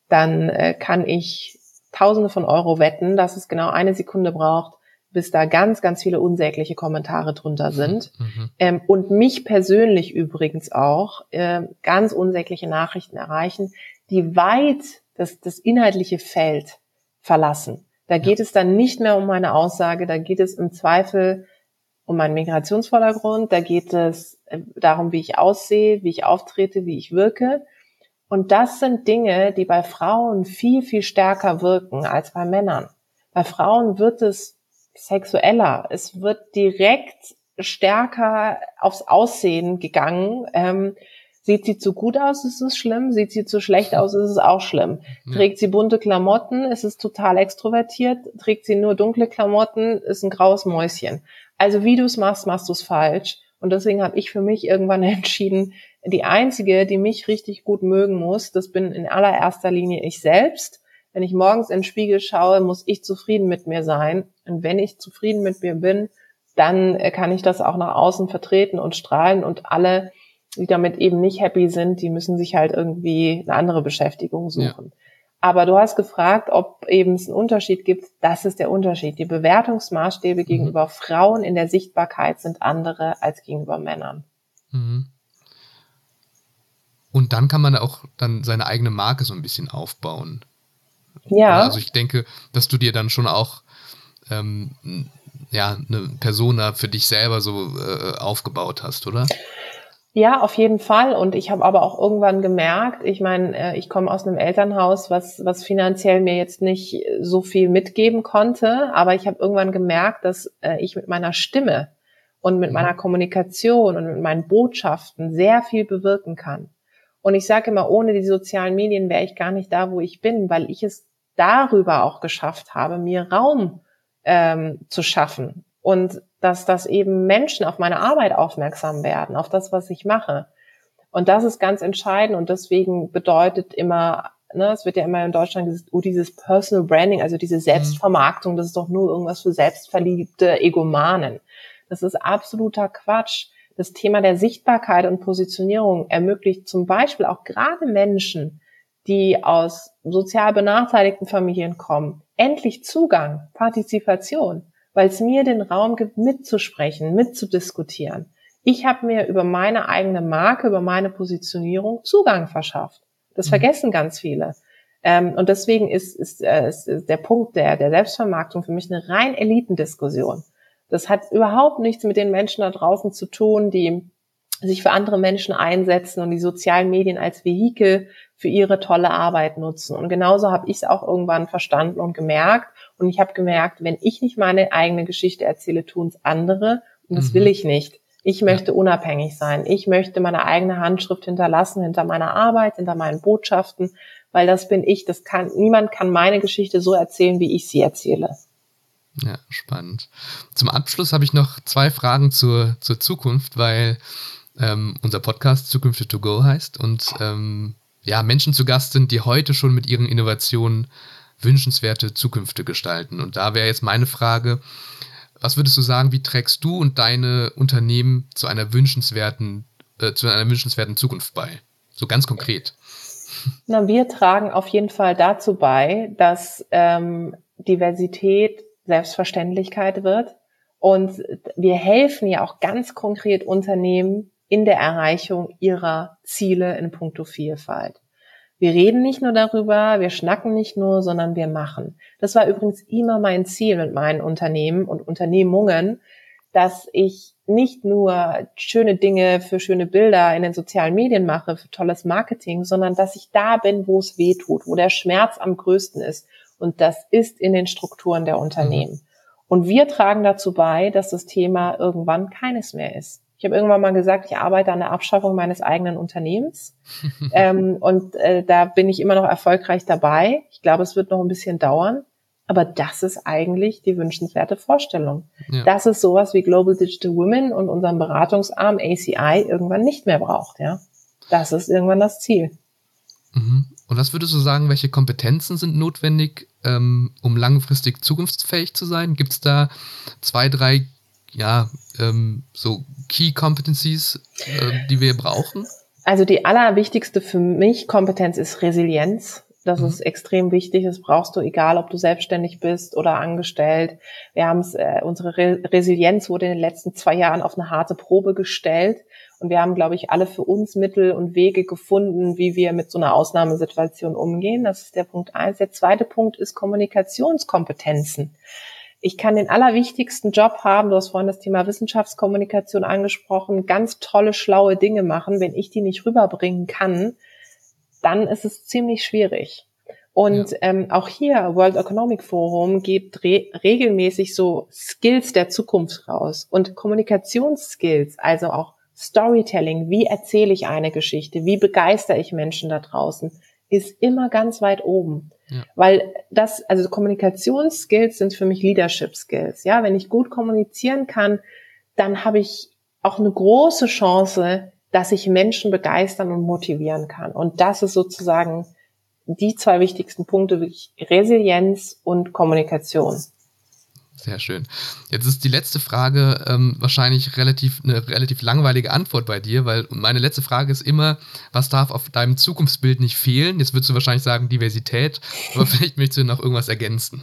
dann 0.09 0.49
äh, 0.49 0.73
kann 0.73 1.07
ich 1.07 1.59
Tausende 1.93 2.31
von 2.31 2.47
Euro 2.47 2.79
wetten, 2.79 3.19
dass 3.19 3.37
es 3.37 3.47
genau 3.47 3.69
eine 3.69 3.93
Sekunde 3.93 4.33
braucht, 4.33 4.78
bis 5.19 5.33
da 5.33 5.47
ganz, 5.47 5.83
ganz 5.83 6.05
viele 6.05 6.21
unsägliche 6.21 6.77
Kommentare 6.77 7.35
drunter 7.35 7.73
sind. 7.73 8.13
Mhm. 8.21 8.51
Ähm, 8.61 8.81
und 8.87 9.11
mich 9.11 9.45
persönlich 9.45 10.15
übrigens 10.15 10.71
auch 10.71 11.23
äh, 11.33 11.63
ganz 11.83 12.13
unsägliche 12.13 12.69
Nachrichten 12.69 13.17
erreichen, 13.17 13.73
die 14.11 14.37
weit 14.37 14.85
das, 15.15 15.41
das 15.41 15.59
inhaltliche 15.59 16.21
Feld 16.21 16.79
verlassen. 17.21 17.85
Da 18.07 18.19
geht 18.19 18.39
es 18.39 18.53
dann 18.53 18.77
nicht 18.77 19.01
mehr 19.01 19.17
um 19.17 19.27
meine 19.27 19.55
Aussage, 19.55 20.07
da 20.07 20.19
geht 20.19 20.39
es 20.39 20.55
im 20.55 20.71
Zweifel 20.71 21.47
um 22.05 22.17
meinen 22.17 22.35
Migrationsvordergrund, 22.35 23.51
da 23.51 23.59
geht 23.59 23.93
es 23.93 24.39
äh, 24.47 24.61
darum, 24.77 25.11
wie 25.11 25.19
ich 25.19 25.37
aussehe, 25.37 26.05
wie 26.05 26.11
ich 26.11 26.23
auftrete, 26.23 26.87
wie 26.87 26.97
ich 26.97 27.11
wirke. 27.11 27.67
Und 28.29 28.53
das 28.53 28.79
sind 28.79 29.09
Dinge, 29.09 29.53
die 29.53 29.65
bei 29.65 29.83
Frauen 29.83 30.45
viel, 30.45 30.83
viel 30.83 31.03
stärker 31.03 31.61
wirken 31.61 32.07
als 32.07 32.33
bei 32.35 32.45
Männern. 32.45 32.89
Bei 33.33 33.43
Frauen 33.43 33.99
wird 33.99 34.23
es 34.23 34.58
sexueller. 34.99 35.87
Es 35.91 36.21
wird 36.21 36.55
direkt 36.55 37.35
stärker 37.59 38.59
aufs 38.79 39.03
Aussehen 39.03 39.79
gegangen. 39.79 40.47
Ähm, 40.53 40.97
sieht 41.43 41.65
sie 41.65 41.79
zu 41.79 41.95
gut 41.95 42.19
aus, 42.19 42.45
ist 42.45 42.61
es 42.61 42.77
schlimm. 42.77 43.13
Sieht 43.13 43.33
sie 43.33 43.45
zu 43.45 43.61
schlecht 43.61 43.95
aus, 43.95 44.15
ist 44.15 44.31
es 44.31 44.39
auch 44.39 44.61
schlimm. 44.61 45.01
Ja. 45.27 45.37
Trägt 45.37 45.59
sie 45.59 45.69
bunte 45.69 45.99
Klamotten, 45.99 46.65
ist 46.65 46.85
es 46.85 46.97
total 46.97 47.39
extrovertiert. 47.39 48.19
Trägt 48.39 48.67
sie 48.67 48.77
nur 48.77 48.95
dunkle 48.95 49.27
Klamotten, 49.27 49.99
ist 49.99 50.23
ein 50.23 50.31
graues 50.31 50.67
Mäuschen. 50.67 51.23
Also 51.57 51.85
wie 51.85 51.97
du 51.97 52.05
es 52.05 52.17
machst, 52.17 52.47
machst 52.47 52.69
du 52.69 52.73
es 52.73 52.83
falsch. 52.83 53.39
Und 53.61 53.71
deswegen 53.71 54.03
habe 54.03 54.19
ich 54.19 54.31
für 54.31 54.41
mich 54.41 54.65
irgendwann 54.65 55.03
entschieden, 55.05 55.73
die 56.05 56.25
einzige, 56.25 56.87
die 56.87 56.99
mich 56.99 57.29
richtig 57.29 57.65
gut 57.65 57.83
mögen 57.83 58.15
muss, 58.15 58.53
das 58.53 58.71
bin 58.71 58.93
in 58.93 59.09
allererster 59.09 59.71
Linie 59.71 60.05
ich 60.05 60.21
selbst. 60.21 60.81
Wenn 61.19 61.25
ich 61.25 61.35
morgens 61.35 61.69
in 61.69 61.79
den 61.79 61.83
Spiegel 61.83 62.21
schaue, 62.21 62.61
muss 62.61 62.85
ich 62.87 63.03
zufrieden 63.03 63.49
mit 63.49 63.67
mir 63.67 63.83
sein. 63.83 64.29
Und 64.47 64.63
wenn 64.63 64.79
ich 64.79 65.01
zufrieden 65.01 65.43
mit 65.43 65.61
mir 65.65 65.75
bin, 65.75 66.11
dann 66.55 66.95
äh, 66.95 67.11
kann 67.11 67.33
ich 67.33 67.43
das 67.43 67.61
auch 67.61 67.77
nach 67.77 67.97
außen 67.97 68.29
vertreten 68.29 68.79
und 68.79 68.95
strahlen 68.95 69.43
und 69.43 69.67
alle, 69.67 70.13
die 70.57 70.69
damit 70.69 70.97
eben 70.99 71.21
nicht 71.21 71.41
happy 71.41 71.71
sind, 71.71 72.03
die 72.03 72.09
müssen 72.09 72.39
sich 72.39 72.55
halt 72.55 72.71
irgendwie 72.71 73.45
eine 73.45 73.57
andere 73.57 73.83
Beschäftigung 73.83 74.49
suchen. 74.49 74.93
Ja. 74.93 74.97
Aber 75.41 75.67
du 75.67 75.77
hast 75.77 75.97
gefragt, 75.97 76.51
ob 76.53 76.87
eben 76.87 77.15
es 77.15 77.27
einen 77.27 77.35
Unterschied 77.35 77.85
gibt. 77.85 78.05
Das 78.21 78.45
ist 78.45 78.61
der 78.61 78.71
Unterschied. 78.71 79.19
Die 79.19 79.25
Bewertungsmaßstäbe 79.25 80.43
mhm. 80.43 80.47
gegenüber 80.47 80.87
Frauen 80.87 81.43
in 81.43 81.57
der 81.57 81.67
Sichtbarkeit 81.67 82.41
sind 82.41 82.63
andere 82.63 83.21
als 83.25 83.43
gegenüber 83.43 83.81
Männern. 83.81 84.23
Mhm. 84.71 85.09
Und 87.11 87.33
dann 87.33 87.49
kann 87.49 87.61
man 87.61 87.75
auch 87.75 88.05
dann 88.17 88.45
seine 88.45 88.67
eigene 88.67 88.91
Marke 88.91 89.25
so 89.25 89.35
ein 89.35 89.43
bisschen 89.43 89.69
aufbauen. 89.69 90.45
Ja. 91.27 91.61
Also 91.61 91.79
ich 91.79 91.93
denke, 91.93 92.25
dass 92.53 92.69
du 92.69 92.79
dir 92.79 92.93
dann 92.93 93.11
schon 93.11 93.27
auch 93.27 93.63
ähm, 94.31 94.71
ja, 95.51 95.77
eine 95.89 96.09
Persona 96.21 96.73
für 96.73 96.89
dich 96.89 97.07
selber 97.07 97.41
so 97.41 97.73
äh, 97.79 98.19
aufgebaut 98.19 98.83
hast, 98.83 99.07
oder? 99.07 99.27
Ja, 100.13 100.41
auf 100.41 100.55
jeden 100.55 100.79
Fall. 100.79 101.15
Und 101.15 101.35
ich 101.35 101.51
habe 101.51 101.65
aber 101.65 101.83
auch 101.83 101.99
irgendwann 101.99 102.43
gemerkt, 102.43 103.05
ich 103.05 103.21
meine, 103.21 103.57
äh, 103.57 103.79
ich 103.79 103.89
komme 103.89 104.11
aus 104.11 104.27
einem 104.27 104.39
Elternhaus, 104.39 105.11
was, 105.11 105.45
was 105.45 105.65
finanziell 105.65 106.21
mir 106.21 106.37
jetzt 106.37 106.61
nicht 106.61 107.05
so 107.21 107.43
viel 107.43 107.69
mitgeben 107.69 108.23
konnte, 108.23 108.93
aber 108.95 109.15
ich 109.15 109.27
habe 109.27 109.39
irgendwann 109.39 109.73
gemerkt, 109.73 110.25
dass 110.25 110.53
äh, 110.61 110.83
ich 110.83 110.97
mit 110.97 111.09
meiner 111.09 111.33
Stimme 111.33 111.93
und 112.41 112.59
mit 112.59 112.71
mhm. 112.71 112.75
meiner 112.75 112.95
Kommunikation 112.95 113.97
und 113.97 114.07
mit 114.07 114.21
meinen 114.21 114.49
Botschaften 114.49 115.33
sehr 115.33 115.63
viel 115.63 115.85
bewirken 115.85 116.37
kann. 116.37 116.71
Und 117.21 117.35
ich 117.35 117.47
sage 117.47 117.71
immer, 117.71 117.91
ohne 117.91 118.13
die 118.13 118.25
sozialen 118.25 118.75
Medien 118.75 119.09
wäre 119.09 119.25
ich 119.25 119.37
gar 119.37 119.51
nicht 119.51 119.73
da, 119.73 119.91
wo 119.91 120.01
ich 120.01 120.21
bin, 120.21 120.49
weil 120.49 120.71
ich 120.71 120.83
es 120.83 121.07
darüber 121.39 122.05
auch 122.05 122.21
geschafft 122.21 122.75
habe, 122.75 122.99
mir 122.99 123.33
Raum 123.33 123.81
ähm, 124.25 124.81
zu 124.89 125.03
schaffen 125.03 125.65
und 125.81 126.21
dass 126.41 126.67
das 126.67 126.87
eben 126.87 127.27
Menschen 127.27 127.65
auf 127.65 127.79
meine 127.79 128.01
Arbeit 128.01 128.33
aufmerksam 128.33 129.03
werden, 129.03 129.37
auf 129.37 129.49
das, 129.49 129.73
was 129.73 129.91
ich 129.91 130.05
mache. 130.05 130.47
Und 131.11 131.29
das 131.29 131.45
ist 131.45 131.59
ganz 131.59 131.83
entscheidend 131.83 132.37
und 132.37 132.49
deswegen 132.49 133.11
bedeutet 133.11 133.73
immer, 133.75 134.31
ne, 134.53 134.73
es 134.73 134.85
wird 134.85 134.97
ja 134.97 135.05
immer 135.05 135.25
in 135.25 135.33
Deutschland 135.33 135.67
dieses, 135.67 135.87
oh, 135.91 136.01
dieses 136.01 136.37
Personal 136.37 136.85
Branding, 136.85 137.23
also 137.23 137.39
diese 137.39 137.61
Selbstvermarktung, 137.61 138.57
das 138.57 138.67
ist 138.67 138.77
doch 138.77 138.89
nur 138.89 139.11
irgendwas 139.11 139.41
für 139.41 139.53
selbstverliebte 139.53 140.61
Egomanen. 140.61 141.41
Das 141.89 142.03
ist 142.03 142.17
absoluter 142.17 142.89
Quatsch. 142.89 143.47
Das 143.77 143.93
Thema 143.93 144.21
der 144.21 144.37
Sichtbarkeit 144.37 145.07
und 145.07 145.21
Positionierung 145.21 146.11
ermöglicht 146.11 146.69
zum 146.69 146.87
Beispiel 146.87 147.27
auch 147.27 147.45
gerade 147.45 147.87
Menschen, 147.87 148.61
die 149.09 149.43
aus 149.43 149.91
sozial 150.05 150.53
benachteiligten 150.53 151.27
Familien 151.27 151.79
kommen, 151.79 152.23
endlich 152.37 152.85
Zugang, 152.85 153.49
Partizipation, 153.55 154.71
weil 154.93 155.09
es 155.09 155.21
mir 155.21 155.45
den 155.45 155.63
Raum 155.63 155.97
gibt, 155.97 156.19
mitzusprechen, 156.19 157.15
mitzudiskutieren. 157.15 158.33
Ich 158.63 158.85
habe 158.85 159.07
mir 159.07 159.27
über 159.27 159.45
meine 159.45 159.89
eigene 159.89 160.21
Marke, 160.21 160.69
über 160.69 160.83
meine 160.83 161.09
Positionierung 161.09 162.05
Zugang 162.05 162.49
verschafft. 162.49 163.03
Das 163.35 163.47
mhm. 163.47 163.51
vergessen 163.51 163.91
ganz 163.91 164.21
viele. 164.21 164.55
Ähm, 165.03 165.33
und 165.35 165.49
deswegen 165.49 165.89
ist, 165.89 166.17
ist, 166.17 166.43
äh, 166.43 166.69
ist 166.69 166.87
der 166.87 167.17
Punkt 167.17 167.57
der, 167.57 167.77
der 167.77 167.91
Selbstvermarktung 167.91 168.63
für 168.63 168.73
mich 168.73 168.91
eine 168.91 169.09
rein 169.09 169.35
Elitendiskussion. 169.35 170.43
Das 170.89 171.09
hat 171.09 171.31
überhaupt 171.31 171.79
nichts 171.79 172.05
mit 172.05 172.17
den 172.17 172.31
Menschen 172.31 172.63
da 172.63 172.71
draußen 172.71 173.13
zu 173.13 173.27
tun, 173.27 173.71
die 173.71 174.11
sich 174.61 174.83
für 174.83 174.91
andere 174.91 175.19
Menschen 175.19 175.55
einsetzen 175.55 176.23
und 176.23 176.31
die 176.31 176.41
sozialen 176.41 176.91
Medien 176.91 177.19
als 177.19 177.45
Vehikel 177.45 178.09
für 178.37 178.49
ihre 178.49 178.81
tolle 178.81 179.11
Arbeit 179.11 179.59
nutzen. 179.59 179.97
Und 179.97 180.09
genauso 180.09 180.51
habe 180.51 180.69
ich 180.69 180.79
es 180.79 180.85
auch 180.85 181.07
irgendwann 181.07 181.49
verstanden 181.49 182.01
und 182.01 182.13
gemerkt. 182.13 182.69
Und 182.99 183.09
ich 183.09 183.21
habe 183.21 183.35
gemerkt, 183.35 183.83
wenn 183.83 183.99
ich 184.01 184.23
nicht 184.23 184.39
meine 184.39 184.73
eigene 184.73 185.05
Geschichte 185.05 185.45
erzähle, 185.45 185.85
tun 185.87 186.09
es 186.09 186.25
andere. 186.25 186.83
Und 187.09 187.17
das 187.17 187.31
mhm. 187.31 187.35
will 187.35 187.47
ich 187.47 187.65
nicht. 187.65 188.01
Ich 188.23 188.43
möchte 188.43 188.75
unabhängig 188.75 189.39
sein. 189.39 189.65
Ich 189.65 189.87
möchte 189.87 190.21
meine 190.21 190.45
eigene 190.45 190.79
Handschrift 190.79 191.25
hinterlassen 191.25 191.83
hinter 191.83 192.05
meiner 192.05 192.35
Arbeit, 192.35 192.77
hinter 192.77 192.95
meinen 192.95 193.21
Botschaften, 193.21 193.93
weil 194.33 194.47
das 194.47 194.69
bin 194.69 194.85
ich. 194.85 195.05
Das 195.05 195.25
kann, 195.25 195.51
niemand 195.57 195.93
kann 195.93 196.11
meine 196.11 196.41
Geschichte 196.41 196.81
so 196.81 196.95
erzählen, 196.95 197.41
wie 197.41 197.55
ich 197.55 197.69
sie 197.69 197.81
erzähle. 197.81 198.37
Ja, 199.23 199.39
spannend. 199.49 200.09
Zum 200.55 200.69
Abschluss 200.69 201.13
habe 201.13 201.25
ich 201.25 201.33
noch 201.33 201.61
zwei 201.65 201.91
Fragen 201.91 202.31
zur, 202.31 202.77
zur 202.81 203.01
Zukunft, 203.01 203.57
weil 203.57 203.99
ähm, 204.59 204.97
unser 205.03 205.21
Podcast 205.21 205.71
Zukunft 205.71 206.09
to 206.09 206.19
Go 206.21 206.43
heißt 206.43 206.79
und 206.79 207.07
ähm, 207.21 207.75
ja, 208.03 208.23
Menschen 208.23 208.53
zu 208.53 208.65
Gast 208.65 208.93
sind, 208.93 209.13
die 209.13 209.21
heute 209.21 209.55
schon 209.55 209.75
mit 209.75 209.87
ihren 209.89 210.07
Innovationen 210.07 210.87
wünschenswerte 211.41 212.15
Zukünfte 212.15 212.65
gestalten. 212.65 213.21
Und 213.21 213.37
da 213.37 213.55
wäre 213.55 213.67
jetzt 213.67 213.83
meine 213.83 214.07
Frage, 214.07 214.61
was 215.41 215.57
würdest 215.57 215.77
du 215.77 215.83
sagen, 215.83 216.11
wie 216.11 216.23
trägst 216.23 216.65
du 216.65 216.77
und 216.77 216.99
deine 216.99 217.53
Unternehmen 217.55 218.29
zu 218.35 218.47
einer 218.47 218.73
wünschenswerten, 218.73 219.65
äh, 220.01 220.15
zu 220.15 220.29
einer 220.29 220.49
wünschenswerten 220.49 220.97
Zukunft 220.97 221.35
bei? 221.35 221.49
So 221.91 222.07
ganz 222.07 222.27
konkret. 222.27 222.75
Na, 223.67 223.87
wir 223.87 224.09
tragen 224.09 224.51
auf 224.51 224.67
jeden 224.69 224.89
Fall 224.89 225.15
dazu 225.15 225.55
bei, 225.55 226.11
dass 226.17 226.67
ähm, 226.71 227.37
Diversität 227.59 228.65
Selbstverständlichkeit 228.85 230.03
wird. 230.03 230.35
Und 230.81 231.23
wir 231.57 231.75
helfen 231.75 232.29
ja 232.29 232.43
auch 232.43 232.61
ganz 232.61 232.95
konkret 232.95 233.45
Unternehmen 233.45 234.31
in 234.49 234.65
der 234.65 234.77
Erreichung 234.77 235.55
ihrer 235.61 236.19
Ziele 236.25 236.77
in 236.79 236.91
puncto 236.91 237.25
Vielfalt. 237.25 238.01
Wir 238.59 238.73
reden 238.73 239.03
nicht 239.03 239.23
nur 239.23 239.33
darüber, 239.33 240.01
wir 240.01 240.11
schnacken 240.11 240.53
nicht 240.53 240.77
nur, 240.77 241.03
sondern 241.03 241.37
wir 241.37 241.47
machen. 241.47 241.99
Das 242.19 242.35
war 242.35 242.49
übrigens 242.49 242.83
immer 242.83 243.21
mein 243.21 243.45
Ziel 243.45 243.77
mit 243.77 243.95
meinen 243.95 244.21
Unternehmen 244.21 244.85
und 244.85 245.07
Unternehmungen, 245.07 246.01
dass 246.53 246.89
ich 246.93 247.35
nicht 247.47 247.85
nur 247.85 248.49
schöne 248.57 248.97
Dinge 248.97 249.41
für 249.41 249.61
schöne 249.61 249.87
Bilder 249.87 250.35
in 250.35 250.43
den 250.43 250.55
sozialen 250.55 250.95
Medien 250.95 251.25
mache, 251.25 251.57
für 251.57 251.71
tolles 251.71 252.05
Marketing, 252.05 252.65
sondern 252.65 252.95
dass 252.95 253.15
ich 253.15 253.31
da 253.33 253.59
bin, 253.59 253.87
wo 253.87 254.01
es 254.01 254.19
weh 254.19 254.35
tut, 254.35 254.67
wo 254.67 254.75
der 254.75 254.91
Schmerz 254.91 255.39
am 255.39 255.57
größten 255.57 256.03
ist. 256.03 256.27
Und 256.59 256.81
das 256.81 257.07
ist 257.11 257.41
in 257.41 257.53
den 257.53 257.69
Strukturen 257.69 258.25
der 258.25 258.39
Unternehmen. 258.39 259.03
Und 259.49 259.67
wir 259.67 259.89
tragen 259.89 260.23
dazu 260.23 260.53
bei, 260.53 260.91
dass 260.91 261.11
das 261.11 261.27
Thema 261.27 261.79
irgendwann 261.79 262.31
keines 262.31 262.75
mehr 262.75 262.95
ist. 262.95 263.23
Ich 263.39 263.45
habe 263.45 263.55
irgendwann 263.55 263.81
mal 263.81 263.93
gesagt, 263.93 264.27
ich 264.27 264.37
arbeite 264.37 264.73
an 264.73 264.81
der 264.81 264.91
Abschaffung 264.91 265.35
meines 265.35 265.63
eigenen 265.63 265.97
Unternehmens. 265.97 266.77
ähm, 267.33 267.77
und 267.81 268.15
äh, 268.17 268.43
da 268.43 268.65
bin 268.67 268.89
ich 268.89 269.01
immer 269.01 269.15
noch 269.15 269.25
erfolgreich 269.25 269.85
dabei. 269.85 270.43
Ich 270.51 270.61
glaube, 270.61 270.83
es 270.83 270.97
wird 270.97 271.11
noch 271.11 271.21
ein 271.21 271.29
bisschen 271.29 271.59
dauern. 271.59 272.05
Aber 272.49 272.65
das 272.65 273.03
ist 273.03 273.27
eigentlich 273.27 273.83
die 273.83 273.99
wünschenswerte 273.99 274.57
Vorstellung. 274.57 275.29
Ja. 275.51 275.65
Dass 275.65 275.85
es 275.85 276.01
sowas 276.01 276.33
wie 276.33 276.43
Global 276.43 276.75
Digital 276.75 277.15
Women 277.15 277.53
und 277.53 277.69
unseren 277.69 277.99
Beratungsarm 277.99 278.79
ACI 278.79 279.45
irgendwann 279.47 279.83
nicht 279.83 280.07
mehr 280.07 280.19
braucht. 280.19 280.59
Ja, 280.59 280.81
Das 281.31 281.53
ist 281.53 281.69
irgendwann 281.69 282.01
das 282.01 282.21
Ziel. 282.21 282.51
Mhm. 283.35 283.67
Und 283.89 283.97
was 283.97 284.13
würdest 284.13 284.35
du 284.35 284.39
sagen, 284.39 284.69
welche 284.69 284.91
Kompetenzen 284.91 285.57
sind 285.57 285.77
notwendig, 285.77 286.49
ähm, 286.63 287.13
um 287.23 287.37
langfristig 287.37 288.05
zukunftsfähig 288.05 288.75
zu 288.75 288.85
sein? 288.85 289.15
Gibt 289.15 289.33
es 289.33 289.41
da 289.41 289.71
zwei, 290.21 290.51
drei, 290.51 290.87
ja, 291.33 291.71
ähm, 291.99 292.45
so 292.53 292.85
Key 293.09 293.33
Competencies, 293.33 294.21
äh, 294.45 294.87
die 294.91 295.01
wir 295.01 295.17
brauchen? 295.17 295.67
Also 296.05 296.25
die 296.25 296.45
allerwichtigste 296.45 297.21
für 297.21 297.39
mich 297.39 297.89
Kompetenz 297.89 298.37
ist 298.37 298.63
Resilienz. 298.63 299.45
Das 299.65 299.81
mhm. 299.81 299.87
ist 299.87 300.01
extrem 300.01 300.51
wichtig. 300.51 300.85
Das 300.85 301.01
brauchst 301.01 301.37
du, 301.37 301.41
egal 301.41 301.79
ob 301.79 301.91
du 301.91 301.97
selbstständig 301.97 302.61
bist 302.61 302.97
oder 302.97 303.15
angestellt. 303.15 303.99
Wir 304.35 304.47
haben 304.47 304.61
es, 304.61 304.75
äh, 304.75 305.01
unsere 305.03 305.37
Re 305.37 305.63
Resilienz 305.65 306.31
wurde 306.31 306.47
in 306.47 306.53
den 306.53 306.61
letzten 306.61 306.95
zwei 306.95 307.15
Jahren 307.15 307.43
auf 307.43 307.59
eine 307.59 307.71
harte 307.71 307.95
Probe 307.95 308.35
gestellt. 308.35 308.99
Und 309.41 309.51
wir 309.51 309.61
haben, 309.61 309.75
glaube 309.75 309.95
ich, 309.95 310.11
alle 310.11 310.27
für 310.27 310.43
uns 310.43 310.75
Mittel 310.75 311.13
und 311.13 311.35
Wege 311.35 311.65
gefunden, 311.65 312.37
wie 312.39 312.57
wir 312.57 312.73
mit 312.73 312.91
so 312.91 312.99
einer 312.99 313.15
Ausnahmesituation 313.15 314.17
umgehen. 314.17 314.65
Das 314.65 314.83
ist 314.83 314.97
der 314.97 315.05
Punkt 315.05 315.35
eins. 315.35 315.59
Der 315.59 315.71
zweite 315.71 316.05
Punkt 316.05 316.39
ist 316.39 316.55
Kommunikationskompetenzen. 316.55 318.35
Ich 319.01 319.17
kann 319.17 319.37
den 319.37 319.49
allerwichtigsten 319.49 320.33
Job 320.33 320.65
haben. 320.65 320.91
Du 320.91 320.97
hast 320.97 321.11
vorhin 321.11 321.29
das 321.29 321.39
Thema 321.39 321.67
Wissenschaftskommunikation 321.69 322.83
angesprochen. 322.83 323.67
Ganz 323.67 324.01
tolle, 324.01 324.33
schlaue 324.33 324.77
Dinge 324.77 325.05
machen. 325.05 325.39
Wenn 325.39 325.55
ich 325.55 325.71
die 325.71 325.83
nicht 325.83 326.05
rüberbringen 326.05 326.67
kann, 326.67 327.15
dann 328.03 328.27
ist 328.27 328.45
es 328.45 328.65
ziemlich 328.65 329.05
schwierig. 329.05 329.69
Und 330.13 330.51
ja. 330.51 330.59
ähm, 330.63 330.91
auch 330.91 331.07
hier, 331.07 331.55
World 331.55 331.77
Economic 331.77 332.25
Forum 332.25 332.83
gibt 332.83 333.23
re 333.23 333.47
regelmäßig 333.63 334.35
so 334.35 334.67
Skills 334.73 335.33
der 335.33 335.49
Zukunft 335.49 336.09
raus 336.09 336.49
und 336.51 336.75
Kommunikationsskills, 336.75 338.19
also 338.19 338.49
auch 338.49 338.75
Storytelling, 338.99 339.89
wie 339.91 340.07
erzähle 340.07 340.53
ich 340.53 340.67
eine 340.67 340.91
Geschichte, 340.91 341.45
wie 341.45 341.57
begeistere 341.57 342.19
ich 342.19 342.33
Menschen 342.33 342.69
da 342.69 342.81
draußen, 342.81 343.31
ist 343.69 344.03
immer 344.03 344.29
ganz 344.29 344.61
weit 344.61 344.85
oben. 344.85 345.31
Ja. 345.49 345.63
Weil 345.77 346.13
das, 346.31 346.63
also 346.65 346.89
Kommunikationsskills 346.89 348.19
sind 348.19 348.35
für 348.35 348.45
mich 348.45 348.63
Leadership 348.63 349.15
Skills. 349.15 349.63
Ja, 349.65 349.83
wenn 349.83 349.95
ich 349.95 350.09
gut 350.09 350.31
kommunizieren 350.31 351.07
kann, 351.07 351.39
dann 351.95 352.25
habe 352.25 352.41
ich 352.41 352.71
auch 353.01 353.21
eine 353.21 353.31
große 353.31 353.87
Chance, 353.87 354.73
dass 354.91 355.13
ich 355.13 355.29
Menschen 355.29 355.71
begeistern 355.71 356.33
und 356.33 356.43
motivieren 356.43 357.07
kann. 357.07 357.33
Und 357.33 357.61
das 357.61 357.83
ist 357.83 357.93
sozusagen 357.93 358.67
die 359.27 359.55
zwei 359.55 359.79
wichtigsten 359.79 360.25
Punkte, 360.25 360.61
wirklich 360.61 360.93
Resilienz 360.99 362.01
und 362.03 362.33
Kommunikation. 362.33 363.17
Sehr 364.21 364.41
schön. 364.41 364.65
Jetzt 365.11 365.27
ist 365.27 365.45
die 365.45 365.49
letzte 365.49 365.79
Frage 365.79 366.45
ähm, 366.49 366.75
wahrscheinlich 366.81 367.37
relativ 367.37 367.81
eine 367.85 368.09
relativ 368.09 368.43
langweilige 368.43 368.91
Antwort 368.91 369.27
bei 369.27 369.39
dir, 369.39 369.65
weil 369.65 369.87
meine 369.91 370.19
letzte 370.19 370.43
Frage 370.43 370.73
ist 370.73 370.83
immer, 370.83 371.19
was 371.53 371.69
darf 371.69 371.93
auf 371.93 372.11
deinem 372.11 372.37
Zukunftsbild 372.37 372.99
nicht 372.99 373.17
fehlen? 373.17 373.61
Jetzt 373.61 373.75
würdest 373.75 373.91
du 373.91 373.95
wahrscheinlich 373.95 374.25
sagen 374.25 374.49
Diversität, 374.49 375.21
aber 375.55 375.67
vielleicht 375.67 375.99
möchtest 375.99 376.19
du 376.19 376.25
noch 376.25 376.41
irgendwas 376.41 376.69
ergänzen. 376.69 377.23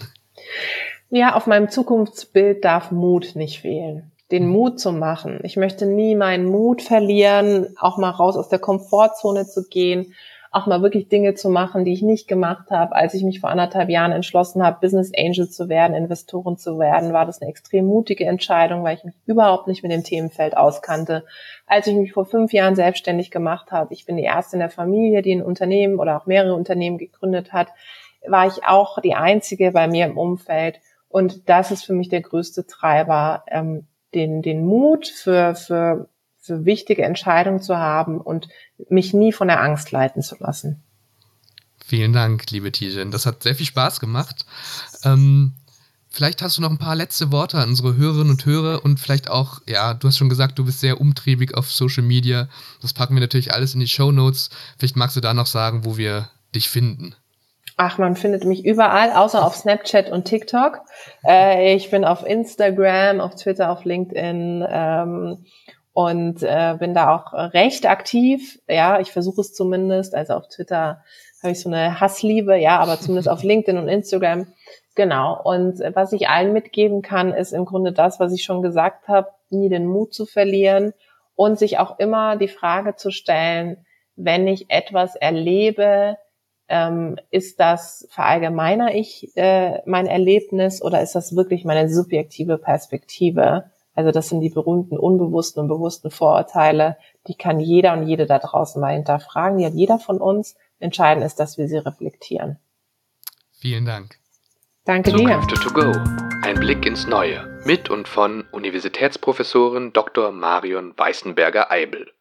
Ja, 1.09 1.35
auf 1.35 1.47
meinem 1.47 1.69
Zukunftsbild 1.69 2.63
darf 2.63 2.91
Mut 2.91 3.35
nicht 3.35 3.59
fehlen. 3.59 4.11
den 4.31 4.47
Mut 4.47 4.79
zu 4.79 4.91
machen. 4.91 5.39
Ich 5.43 5.55
möchte 5.57 5.85
nie 5.85 6.15
meinen 6.15 6.45
Mut 6.45 6.81
verlieren, 6.81 7.75
auch 7.77 7.97
mal 7.97 8.09
raus 8.09 8.37
aus 8.37 8.49
der 8.49 8.59
Komfortzone 8.59 9.45
zu 9.45 9.67
gehen, 9.69 10.13
auch 10.55 10.67
mal 10.67 10.81
wirklich 10.81 11.09
Dinge 11.09 11.33
zu 11.33 11.49
machen, 11.49 11.83
die 11.83 11.91
ich 11.91 12.01
nicht 12.01 12.29
gemacht 12.29 12.71
habe. 12.71 12.95
Als 12.95 13.13
ich 13.13 13.23
mich 13.23 13.41
vor 13.41 13.49
anderthalb 13.49 13.89
Jahren 13.89 14.13
entschlossen 14.13 14.63
habe, 14.63 14.79
Business 14.79 15.11
Angel 15.15 15.49
zu 15.49 15.67
werden, 15.67 15.93
Investoren 15.95 16.57
zu 16.57 16.79
werden, 16.79 17.11
war 17.11 17.25
das 17.25 17.41
eine 17.41 17.51
extrem 17.51 17.85
mutige 17.85 18.25
Entscheidung, 18.25 18.81
weil 18.83 18.95
ich 18.95 19.03
mich 19.03 19.15
überhaupt 19.25 19.67
nicht 19.67 19.83
mit 19.83 19.91
dem 19.91 20.05
Themenfeld 20.05 20.55
auskannte. 20.55 21.25
Als 21.67 21.87
ich 21.87 21.95
mich 21.95 22.13
vor 22.13 22.25
fünf 22.25 22.53
Jahren 22.53 22.75
selbstständig 22.75 23.31
gemacht 23.31 23.73
habe, 23.73 23.93
ich 23.93 24.05
bin 24.05 24.15
die 24.15 24.23
erste 24.23 24.55
in 24.55 24.61
der 24.61 24.69
Familie, 24.69 25.21
die 25.21 25.35
ein 25.35 25.43
Unternehmen 25.43 25.99
oder 25.99 26.15
auch 26.15 26.25
mehrere 26.25 26.55
Unternehmen 26.55 26.97
gegründet 26.97 27.51
hat, 27.51 27.67
war 28.25 28.47
ich 28.47 28.63
auch 28.65 29.01
die 29.01 29.15
einzige 29.15 29.71
bei 29.71 29.89
mir 29.89 30.05
im 30.05 30.17
Umfeld. 30.17 30.79
Und 31.09 31.49
das 31.49 31.71
ist 31.71 31.83
für 31.83 31.93
mich 31.93 32.07
der 32.07 32.21
größte 32.21 32.65
Treiber, 32.65 33.43
ähm, 33.49 33.87
den, 34.13 34.41
den 34.41 34.65
Mut 34.65 35.07
für, 35.07 35.53
für, 35.53 36.07
für 36.45 36.65
wichtige 36.65 37.03
Entscheidungen 37.03 37.61
zu 37.61 37.77
haben 37.77 38.21
und 38.21 38.47
mich 38.89 39.13
nie 39.13 39.31
von 39.31 39.47
der 39.47 39.61
Angst 39.61 39.91
leiten 39.91 40.21
zu 40.21 40.35
lassen. 40.39 40.83
Vielen 41.83 42.13
Dank, 42.13 42.49
liebe 42.51 42.71
Tijen. 42.71 43.11
Das 43.11 43.25
hat 43.25 43.43
sehr 43.43 43.55
viel 43.55 43.65
Spaß 43.65 43.99
gemacht. 43.99 44.45
Ähm, 45.03 45.53
vielleicht 46.09 46.41
hast 46.41 46.57
du 46.57 46.61
noch 46.61 46.71
ein 46.71 46.79
paar 46.79 46.95
letzte 46.95 47.31
Worte 47.31 47.57
an 47.59 47.69
unsere 47.69 47.95
Hörerinnen 47.95 48.31
und 48.31 48.45
Hörer 48.45 48.83
und 48.83 48.99
vielleicht 48.99 49.29
auch, 49.29 49.61
ja, 49.67 49.93
du 49.93 50.07
hast 50.07 50.17
schon 50.17 50.29
gesagt, 50.29 50.57
du 50.57 50.65
bist 50.65 50.79
sehr 50.79 50.99
umtriebig 50.99 51.55
auf 51.55 51.71
Social 51.71 52.03
Media. 52.03 52.47
Das 52.81 52.93
packen 52.93 53.15
wir 53.15 53.21
natürlich 53.21 53.53
alles 53.53 53.73
in 53.73 53.79
die 53.79 53.87
Show 53.87 54.11
Notes. 54.11 54.49
Vielleicht 54.77 54.95
magst 54.95 55.15
du 55.15 55.21
da 55.21 55.33
noch 55.33 55.45
sagen, 55.47 55.85
wo 55.85 55.97
wir 55.97 56.29
dich 56.55 56.69
finden. 56.69 57.15
Ach, 57.77 57.97
man 57.97 58.15
findet 58.15 58.45
mich 58.45 58.65
überall, 58.65 59.11
außer 59.11 59.45
auf 59.45 59.55
Snapchat 59.55 60.09
und 60.09 60.25
TikTok. 60.25 60.79
Äh, 61.27 61.75
ich 61.75 61.91
bin 61.91 62.05
auf 62.05 62.25
Instagram, 62.25 63.19
auf 63.19 63.35
Twitter, 63.35 63.69
auf 63.69 63.83
LinkedIn 63.83 64.65
ähm, 64.67 65.45
und 65.95 66.43
äh, 66.43 66.75
bin 66.77 66.93
da 66.93 67.15
auch 67.15 67.31
recht 67.53 67.87
aktiv. 67.87 68.59
Ja, 68.67 68.99
ich 68.99 69.13
versuche 69.13 69.39
es 69.39 69.53
zumindest. 69.53 70.13
Also 70.13 70.33
auf 70.33 70.49
Twitter 70.49 71.01
habe 71.41 71.53
ich 71.53 71.61
so 71.61 71.69
eine 71.69 72.01
Hassliebe, 72.01 72.57
ja, 72.57 72.79
aber 72.79 72.99
zumindest 72.99 73.29
auf 73.29 73.43
LinkedIn 73.43 73.81
und 73.81 73.87
Instagram. 73.87 74.45
Genau. 74.95 75.41
Und 75.41 75.79
was 75.93 76.11
ich 76.11 76.27
allen 76.27 76.51
mitgeben 76.51 77.01
kann, 77.01 77.33
ist 77.33 77.53
im 77.53 77.63
Grunde 77.63 77.93
das, 77.93 78.19
was 78.19 78.33
ich 78.33 78.43
schon 78.43 78.61
gesagt 78.61 79.07
habe, 79.07 79.29
nie 79.49 79.69
den 79.69 79.87
Mut 79.87 80.13
zu 80.13 80.25
verlieren 80.25 80.93
und 81.33 81.57
sich 81.57 81.79
auch 81.79 81.97
immer 81.97 82.35
die 82.35 82.49
Frage 82.49 82.97
zu 82.97 83.09
stellen, 83.09 83.85
wenn 84.17 84.49
ich 84.49 84.69
etwas 84.69 85.15
erlebe, 85.15 86.17
ähm, 86.67 87.15
ist 87.31 87.61
das 87.61 88.05
verallgemeiner 88.09 88.93
ich 88.93 89.31
äh, 89.37 89.79
mein 89.85 90.07
Erlebnis 90.07 90.81
oder 90.81 91.01
ist 91.01 91.15
das 91.15 91.37
wirklich 91.37 91.63
meine 91.63 91.87
subjektive 91.87 92.57
Perspektive? 92.57 93.71
Also 93.95 94.11
das 94.11 94.29
sind 94.29 94.41
die 94.41 94.49
berühmten 94.49 94.97
unbewussten 94.97 95.61
und 95.61 95.67
bewussten 95.69 96.11
Vorurteile, 96.11 96.97
die 97.27 97.35
kann 97.35 97.59
jeder 97.59 97.93
und 97.93 98.07
jede 98.07 98.25
da 98.25 98.39
draußen 98.39 98.79
mal 98.79 98.93
hinterfragen, 98.93 99.57
die 99.57 99.65
hat 99.65 99.73
jeder 99.73 99.99
von 99.99 100.19
uns. 100.19 100.55
Entscheidend 100.79 101.25
ist, 101.25 101.39
dass 101.39 101.57
wir 101.57 101.67
sie 101.67 101.77
reflektieren. 101.77 102.59
Vielen 103.53 103.85
Dank. 103.85 104.19
Danke 104.83 105.11
Zukünfte 105.11 105.55
dir. 105.55 105.61
to 105.61 105.73
go. 105.73 105.91
Ein 106.43 106.59
Blick 106.59 106.85
ins 106.85 107.07
Neue. 107.07 107.59
Mit 107.65 107.89
und 107.89 108.07
von 108.07 108.43
Universitätsprofessorin 108.51 109.93
Dr. 109.93 110.31
Marion 110.31 110.93
Weißenberger-Eibel. 110.95 112.11